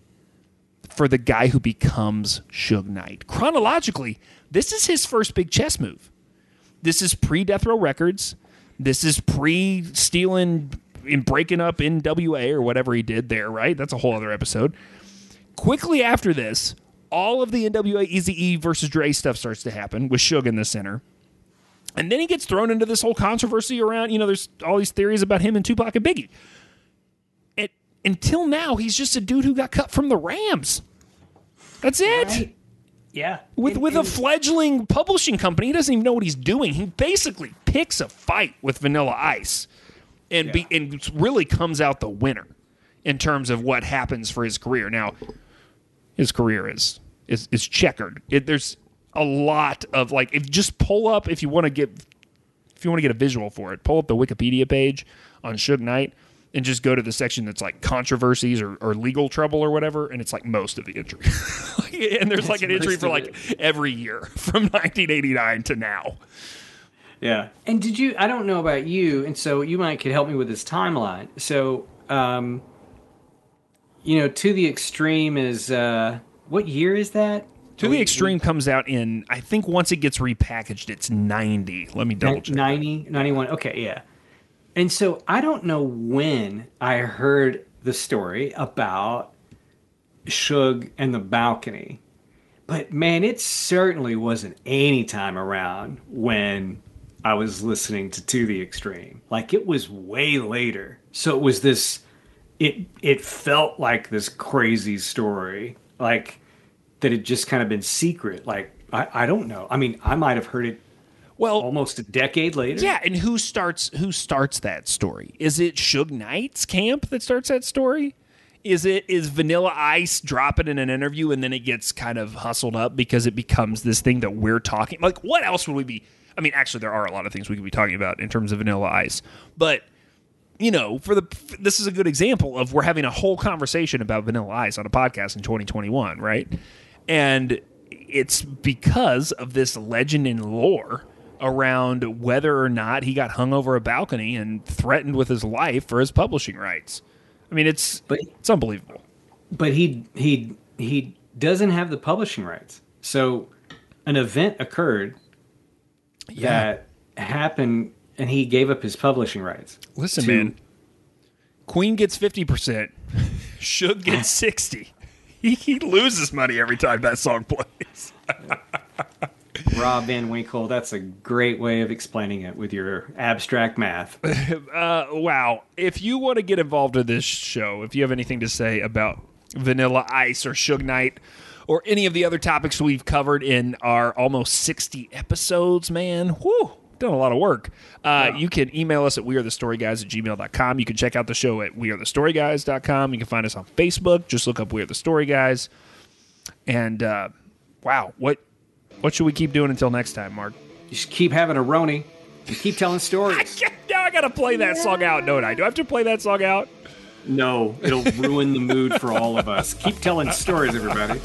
for 0.88 1.08
the 1.08 1.18
guy 1.18 1.48
who 1.48 1.58
becomes 1.58 2.42
Suge 2.50 2.86
Knight. 2.86 3.26
Chronologically, 3.26 4.18
this 4.50 4.72
is 4.72 4.86
his 4.86 5.06
first 5.06 5.34
big 5.34 5.50
chess 5.50 5.80
move. 5.80 6.10
This 6.82 7.00
is 7.00 7.14
pre 7.14 7.44
Death 7.44 7.64
Row 7.64 7.78
Records. 7.78 8.36
This 8.78 9.04
is 9.04 9.20
pre 9.20 9.84
stealing 9.94 10.72
and 11.08 11.24
breaking 11.24 11.60
up 11.60 11.78
NWA 11.78 12.52
or 12.52 12.62
whatever 12.62 12.94
he 12.94 13.02
did 13.02 13.28
there, 13.28 13.50
right? 13.50 13.76
That's 13.76 13.92
a 13.92 13.98
whole 13.98 14.14
other 14.14 14.30
episode. 14.30 14.76
Quickly 15.56 16.02
after 16.02 16.32
this, 16.34 16.74
all 17.10 17.42
of 17.42 17.50
the 17.50 17.68
NWA 17.68 18.04
Easy 18.06 18.44
E 18.44 18.56
versus 18.56 18.88
Dre 18.88 19.12
stuff 19.12 19.36
starts 19.36 19.62
to 19.64 19.70
happen 19.70 20.08
with 20.08 20.20
Suge 20.20 20.46
in 20.46 20.56
the 20.56 20.64
center. 20.64 21.02
And 21.96 22.10
then 22.10 22.20
he 22.20 22.26
gets 22.26 22.44
thrown 22.46 22.70
into 22.70 22.86
this 22.86 23.02
whole 23.02 23.14
controversy 23.14 23.80
around, 23.80 24.10
you 24.10 24.18
know, 24.18 24.26
there's 24.26 24.48
all 24.64 24.78
these 24.78 24.92
theories 24.92 25.22
about 25.22 25.42
him 25.42 25.56
and 25.56 25.64
Tupac 25.64 25.94
and 25.94 26.04
Biggie. 26.04 26.28
And 27.56 27.68
until 28.04 28.46
now, 28.46 28.76
he's 28.76 28.96
just 28.96 29.14
a 29.16 29.20
dude 29.20 29.44
who 29.44 29.54
got 29.54 29.70
cut 29.70 29.90
from 29.90 30.08
the 30.08 30.16
Rams. 30.16 30.82
That's 31.80 32.00
it. 32.00 32.28
Right? 32.28 32.56
Yeah. 33.12 33.40
With 33.56 33.76
with 33.76 33.94
a 33.94 34.04
fledgling 34.04 34.86
publishing 34.86 35.36
company, 35.36 35.66
he 35.66 35.72
doesn't 35.72 35.92
even 35.92 36.02
know 36.02 36.14
what 36.14 36.22
he's 36.22 36.34
doing. 36.34 36.72
He 36.72 36.86
basically 36.86 37.52
picks 37.66 38.00
a 38.00 38.08
fight 38.08 38.54
with 38.62 38.78
Vanilla 38.78 39.14
Ice, 39.16 39.68
and 40.30 40.50
be, 40.50 40.66
and 40.70 40.98
really 41.14 41.44
comes 41.44 41.80
out 41.80 42.00
the 42.00 42.08
winner 42.08 42.46
in 43.04 43.18
terms 43.18 43.50
of 43.50 43.62
what 43.62 43.84
happens 43.84 44.30
for 44.30 44.44
his 44.44 44.56
career. 44.56 44.88
Now, 44.88 45.12
his 46.14 46.32
career 46.32 46.68
is 46.68 47.00
is 47.28 47.48
is 47.52 47.68
checkered. 47.68 48.22
It, 48.30 48.46
there's 48.46 48.78
a 49.14 49.24
lot 49.24 49.84
of 49.92 50.12
like 50.12 50.30
if 50.32 50.48
just 50.48 50.78
pull 50.78 51.08
up 51.08 51.28
if 51.28 51.42
you 51.42 51.48
want 51.48 51.64
to 51.64 51.70
get 51.70 51.90
if 52.76 52.84
you 52.84 52.90
want 52.90 52.98
to 52.98 53.02
get 53.02 53.12
a 53.12 53.14
visual 53.14 53.48
for 53.48 53.72
it, 53.72 53.84
pull 53.84 53.98
up 53.98 54.08
the 54.08 54.16
Wikipedia 54.16 54.68
page 54.68 55.06
on 55.44 55.54
Suge 55.54 55.78
Knight 55.78 56.14
and 56.54 56.64
just 56.64 56.82
go 56.82 56.94
to 56.94 57.02
the 57.02 57.12
section 57.12 57.44
that's 57.44 57.62
like 57.62 57.80
controversies 57.80 58.60
or, 58.60 58.74
or 58.76 58.94
legal 58.94 59.28
trouble 59.28 59.60
or 59.60 59.70
whatever, 59.70 60.08
and 60.08 60.20
it's 60.20 60.32
like 60.32 60.44
most 60.44 60.78
of 60.78 60.84
the 60.84 60.96
entry. 60.96 61.20
and 62.20 62.30
there's 62.30 62.48
like 62.48 62.62
an 62.62 62.70
entry 62.70 62.96
for 62.96 63.06
of 63.06 63.12
like 63.12 63.36
every 63.58 63.92
year 63.92 64.22
from 64.36 64.64
1989 64.64 65.62
to 65.62 65.76
now. 65.76 66.16
Yeah. 67.20 67.48
And 67.66 67.80
did 67.80 67.98
you? 67.98 68.14
I 68.18 68.26
don't 68.26 68.46
know 68.46 68.58
about 68.58 68.86
you, 68.86 69.24
and 69.24 69.38
so 69.38 69.60
you 69.62 69.78
might 69.78 70.00
could 70.00 70.12
help 70.12 70.28
me 70.28 70.34
with 70.34 70.48
this 70.48 70.64
timeline. 70.64 71.28
So, 71.36 71.86
um, 72.08 72.62
you 74.02 74.18
know, 74.18 74.28
to 74.28 74.52
the 74.52 74.66
extreme 74.66 75.36
is 75.36 75.70
uh, 75.70 76.18
what 76.48 76.66
year 76.66 76.96
is 76.96 77.12
that? 77.12 77.46
To 77.78 77.88
the 77.88 78.00
Extreme 78.00 78.40
comes 78.40 78.68
out 78.68 78.88
in, 78.88 79.24
I 79.28 79.40
think 79.40 79.66
once 79.66 79.92
it 79.92 79.96
gets 79.96 80.18
repackaged, 80.18 80.90
it's 80.90 81.10
90. 81.10 81.90
Let 81.94 82.06
me 82.06 82.14
double 82.14 82.40
check. 82.40 82.54
90, 82.54 83.06
91. 83.10 83.48
Okay, 83.48 83.80
yeah. 83.80 84.02
And 84.76 84.90
so 84.90 85.22
I 85.26 85.40
don't 85.40 85.64
know 85.64 85.82
when 85.82 86.68
I 86.80 86.98
heard 86.98 87.66
the 87.82 87.92
story 87.92 88.52
about 88.52 89.34
Suge 90.26 90.90
and 90.96 91.14
the 91.14 91.18
balcony, 91.18 92.00
but 92.66 92.92
man, 92.92 93.24
it 93.24 93.40
certainly 93.40 94.16
wasn't 94.16 94.56
any 94.64 95.04
time 95.04 95.36
around 95.36 96.00
when 96.08 96.82
I 97.24 97.34
was 97.34 97.62
listening 97.62 98.10
to 98.12 98.24
To 98.24 98.46
the 98.46 98.62
Extreme. 98.62 99.22
Like 99.30 99.52
it 99.52 99.66
was 99.66 99.90
way 99.90 100.38
later. 100.38 100.98
So 101.12 101.36
it 101.36 101.42
was 101.42 101.60
this. 101.60 102.00
It 102.58 102.86
it 103.02 103.20
felt 103.24 103.80
like 103.80 104.08
this 104.08 104.28
crazy 104.28 104.98
story, 104.98 105.76
like 105.98 106.40
that 107.02 107.12
had 107.12 107.24
just 107.24 107.46
kind 107.46 107.62
of 107.62 107.68
been 107.68 107.82
secret. 107.82 108.46
Like 108.46 108.72
I, 108.92 109.06
I 109.12 109.26
don't 109.26 109.46
know. 109.46 109.66
I 109.70 109.76
mean, 109.76 110.00
I 110.02 110.16
might 110.16 110.36
have 110.36 110.46
heard 110.46 110.66
it 110.66 110.80
Well, 111.38 111.60
almost 111.60 111.98
a 111.98 112.02
decade 112.02 112.56
later. 112.56 112.82
Yeah, 112.82 113.00
and 113.04 113.16
who 113.16 113.38
starts 113.38 113.90
who 113.98 114.10
starts 114.12 114.60
that 114.60 114.88
story? 114.88 115.34
Is 115.38 115.60
it 115.60 115.76
Suge 115.76 116.10
Knight's 116.10 116.64
camp 116.64 117.08
that 117.10 117.22
starts 117.22 117.48
that 117.48 117.64
story? 117.64 118.14
Is 118.64 118.84
it 118.84 119.04
is 119.08 119.28
Vanilla 119.28 119.72
Ice 119.74 120.20
dropping 120.20 120.68
in 120.68 120.78
an 120.78 120.88
interview 120.88 121.32
and 121.32 121.42
then 121.42 121.52
it 121.52 121.60
gets 121.60 121.90
kind 121.90 122.16
of 122.16 122.34
hustled 122.34 122.76
up 122.76 122.94
because 122.94 123.26
it 123.26 123.34
becomes 123.34 123.82
this 123.82 124.00
thing 124.00 124.20
that 124.20 124.36
we're 124.36 124.60
talking 124.60 125.00
like 125.00 125.18
what 125.24 125.44
else 125.44 125.66
would 125.66 125.74
we 125.74 125.82
be 125.82 126.04
I 126.38 126.42
mean 126.42 126.52
actually 126.54 126.78
there 126.78 126.92
are 126.92 127.04
a 127.04 127.10
lot 127.10 127.26
of 127.26 127.32
things 127.32 127.50
we 127.50 127.56
could 127.56 127.64
be 127.64 127.72
talking 127.72 127.96
about 127.96 128.20
in 128.20 128.28
terms 128.28 128.52
of 128.52 128.58
Vanilla 128.58 128.86
Ice. 128.86 129.20
But 129.56 129.82
you 130.60 130.70
know, 130.70 131.00
for 131.00 131.16
the 131.16 131.22
this 131.58 131.80
is 131.80 131.88
a 131.88 131.90
good 131.90 132.06
example 132.06 132.56
of 132.56 132.72
we're 132.72 132.82
having 132.84 133.04
a 133.04 133.10
whole 133.10 133.36
conversation 133.36 134.00
about 134.00 134.22
Vanilla 134.22 134.50
Ice 134.50 134.78
on 134.78 134.86
a 134.86 134.90
podcast 134.90 135.34
in 135.34 135.42
2021, 135.42 136.20
right? 136.20 136.46
And 137.08 137.60
it's 137.90 138.42
because 138.42 139.32
of 139.32 139.52
this 139.54 139.76
legend 139.76 140.26
and 140.26 140.44
lore 140.44 141.04
around 141.40 142.20
whether 142.20 142.60
or 142.60 142.68
not 142.68 143.02
he 143.02 143.14
got 143.14 143.32
hung 143.32 143.52
over 143.52 143.74
a 143.74 143.80
balcony 143.80 144.36
and 144.36 144.64
threatened 144.64 145.16
with 145.16 145.28
his 145.28 145.42
life 145.42 145.86
for 145.88 145.98
his 146.00 146.12
publishing 146.12 146.56
rights. 146.56 147.02
I 147.50 147.54
mean, 147.54 147.66
it's 147.66 148.00
But- 148.06 148.20
it's 148.20 148.48
unbelievable. 148.50 149.02
But 149.50 149.72
he 149.74 150.04
he 150.14 150.54
he 150.78 151.14
doesn't 151.38 151.70
have 151.70 151.90
the 151.90 151.96
publishing 151.98 152.44
rights. 152.44 152.80
So 153.00 153.48
an 154.06 154.16
event 154.16 154.56
occurred 154.60 155.16
that 156.38 156.86
happened, 157.16 157.92
and 158.16 158.30
he 158.30 158.46
gave 158.46 158.70
up 158.70 158.82
his 158.82 158.96
publishing 158.96 159.42
rights. 159.42 159.78
Listen, 159.96 160.24
to- 160.24 160.30
man. 160.34 160.54
Queen 161.66 161.96
gets 161.96 162.16
fifty 162.16 162.44
percent. 162.44 162.92
Suge 163.60 164.04
get 164.04 164.24
sixty. 164.26 164.92
He, 165.50 165.54
he 165.54 165.80
loses 165.80 166.32
money 166.32 166.60
every 166.60 166.76
time 166.76 167.00
that 167.00 167.18
song 167.18 167.42
plays. 167.42 168.12
Rob 169.76 170.04
Van 170.04 170.28
Winkle. 170.28 170.68
That's 170.68 170.92
a 170.92 171.00
great 171.00 171.58
way 171.58 171.80
of 171.80 171.90
explaining 171.90 172.42
it 172.42 172.54
with 172.54 172.72
your 172.72 173.12
abstract 173.16 173.76
math. 173.76 174.18
Uh, 174.72 175.06
wow. 175.10 175.64
If 175.76 176.00
you 176.00 176.18
want 176.18 176.36
to 176.36 176.42
get 176.42 176.58
involved 176.58 176.96
in 176.96 177.06
this 177.06 177.24
show, 177.24 177.82
if 177.82 177.94
you 177.94 178.02
have 178.02 178.12
anything 178.12 178.40
to 178.40 178.48
say 178.48 178.80
about 178.80 179.20
Vanilla 179.54 180.06
Ice 180.10 180.46
or 180.46 180.52
Suge 180.52 180.82
Knight 180.82 181.18
or 181.66 181.82
any 181.84 182.06
of 182.06 182.12
the 182.12 182.24
other 182.24 182.38
topics 182.38 182.80
we've 182.80 183.04
covered 183.04 183.42
in 183.42 183.76
our 183.82 184.12
almost 184.16 184.54
60 184.54 185.08
episodes, 185.12 185.90
man, 185.90 186.30
whew, 186.30 186.72
done 187.02 187.12
a 187.12 187.16
lot 187.18 187.32
of 187.32 187.38
work. 187.38 187.68
Uh, 188.02 188.32
You 188.36 188.48
can 188.48 188.74
email 188.74 189.04
us 189.04 189.18
at 189.18 189.24
wearethestoryguys 189.24 190.02
at 190.02 190.08
gmail.com. 190.10 190.78
You 190.78 190.84
can 190.86 190.96
check 190.96 191.14
out 191.16 191.26
the 191.26 191.34
show 191.34 191.60
at 191.62 191.72
wearethestoryguys.com. 191.76 193.12
You 193.12 193.18
can 193.18 193.26
find 193.26 193.44
us 193.46 193.54
on 193.56 193.64
Facebook. 193.76 194.26
Just 194.28 194.46
look 194.46 194.58
up 194.60 194.72
We 194.72 194.82
Are 194.82 194.86
the 194.86 194.94
Story 194.94 195.26
Guys. 195.26 195.68
And 196.66 197.02
uh, 197.02 197.28
wow, 197.82 198.12
what 198.18 198.38
what 199.00 199.14
should 199.14 199.24
we 199.24 199.32
keep 199.32 199.52
doing 199.52 199.70
until 199.70 199.90
next 199.90 200.12
time, 200.14 200.32
Mark? 200.34 200.54
Just 200.90 201.10
keep 201.10 201.32
having 201.32 201.56
a 201.56 201.62
Roni 201.64 202.04
and 202.46 202.56
keep 202.56 202.76
telling 202.76 202.98
stories. 203.10 203.62
now 203.90 204.02
I 204.02 204.10
got 204.10 204.22
to 204.22 204.30
play 204.30 204.56
that 204.56 204.76
song 204.76 205.02
out, 205.02 205.26
don't 205.26 205.44
I? 205.44 205.54
Do 205.54 205.62
I 205.62 205.66
have 205.66 205.74
to 205.74 205.84
play 205.84 206.02
that 206.04 206.22
song 206.22 206.42
out? 206.42 206.68
No, 207.26 207.76
it'll 207.82 208.02
ruin 208.12 208.52
the 208.52 208.60
mood 208.60 209.00
for 209.00 209.12
all 209.12 209.38
of 209.38 209.48
us. 209.48 209.74
Keep 209.74 210.00
telling 210.00 210.30
stories, 210.32 210.74
everybody. 210.74 211.20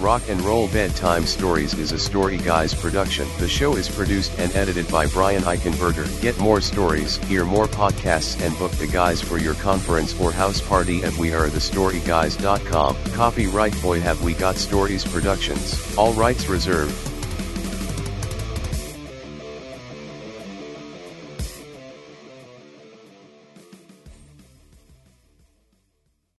Rock 0.00 0.22
and 0.28 0.40
Roll 0.42 0.68
Bedtime 0.68 1.24
Stories 1.24 1.74
is 1.74 1.92
a 1.92 1.98
Story 1.98 2.36
Guys 2.38 2.74
production. 2.74 3.26
The 3.38 3.48
show 3.48 3.76
is 3.76 3.88
produced 3.88 4.38
and 4.38 4.54
edited 4.54 4.88
by 4.88 5.06
Brian 5.06 5.42
Eichenberger. 5.42 6.20
Get 6.20 6.38
more 6.38 6.60
stories, 6.60 7.16
hear 7.24 7.44
more 7.44 7.66
podcasts, 7.66 8.44
and 8.44 8.58
book 8.58 8.72
the 8.72 8.86
guys 8.86 9.22
for 9.22 9.38
your 9.38 9.54
conference 9.54 10.18
or 10.20 10.32
house 10.32 10.60
party 10.60 11.02
at 11.04 11.12
wearethestoryguys.com. 11.14 12.96
Copyright 13.12 13.82
Boy 13.82 14.00
Have 14.00 14.22
We 14.22 14.34
Got 14.34 14.56
Stories 14.56 15.04
Productions. 15.04 15.96
All 15.96 16.12
rights 16.12 16.48
reserved. 16.48 17.13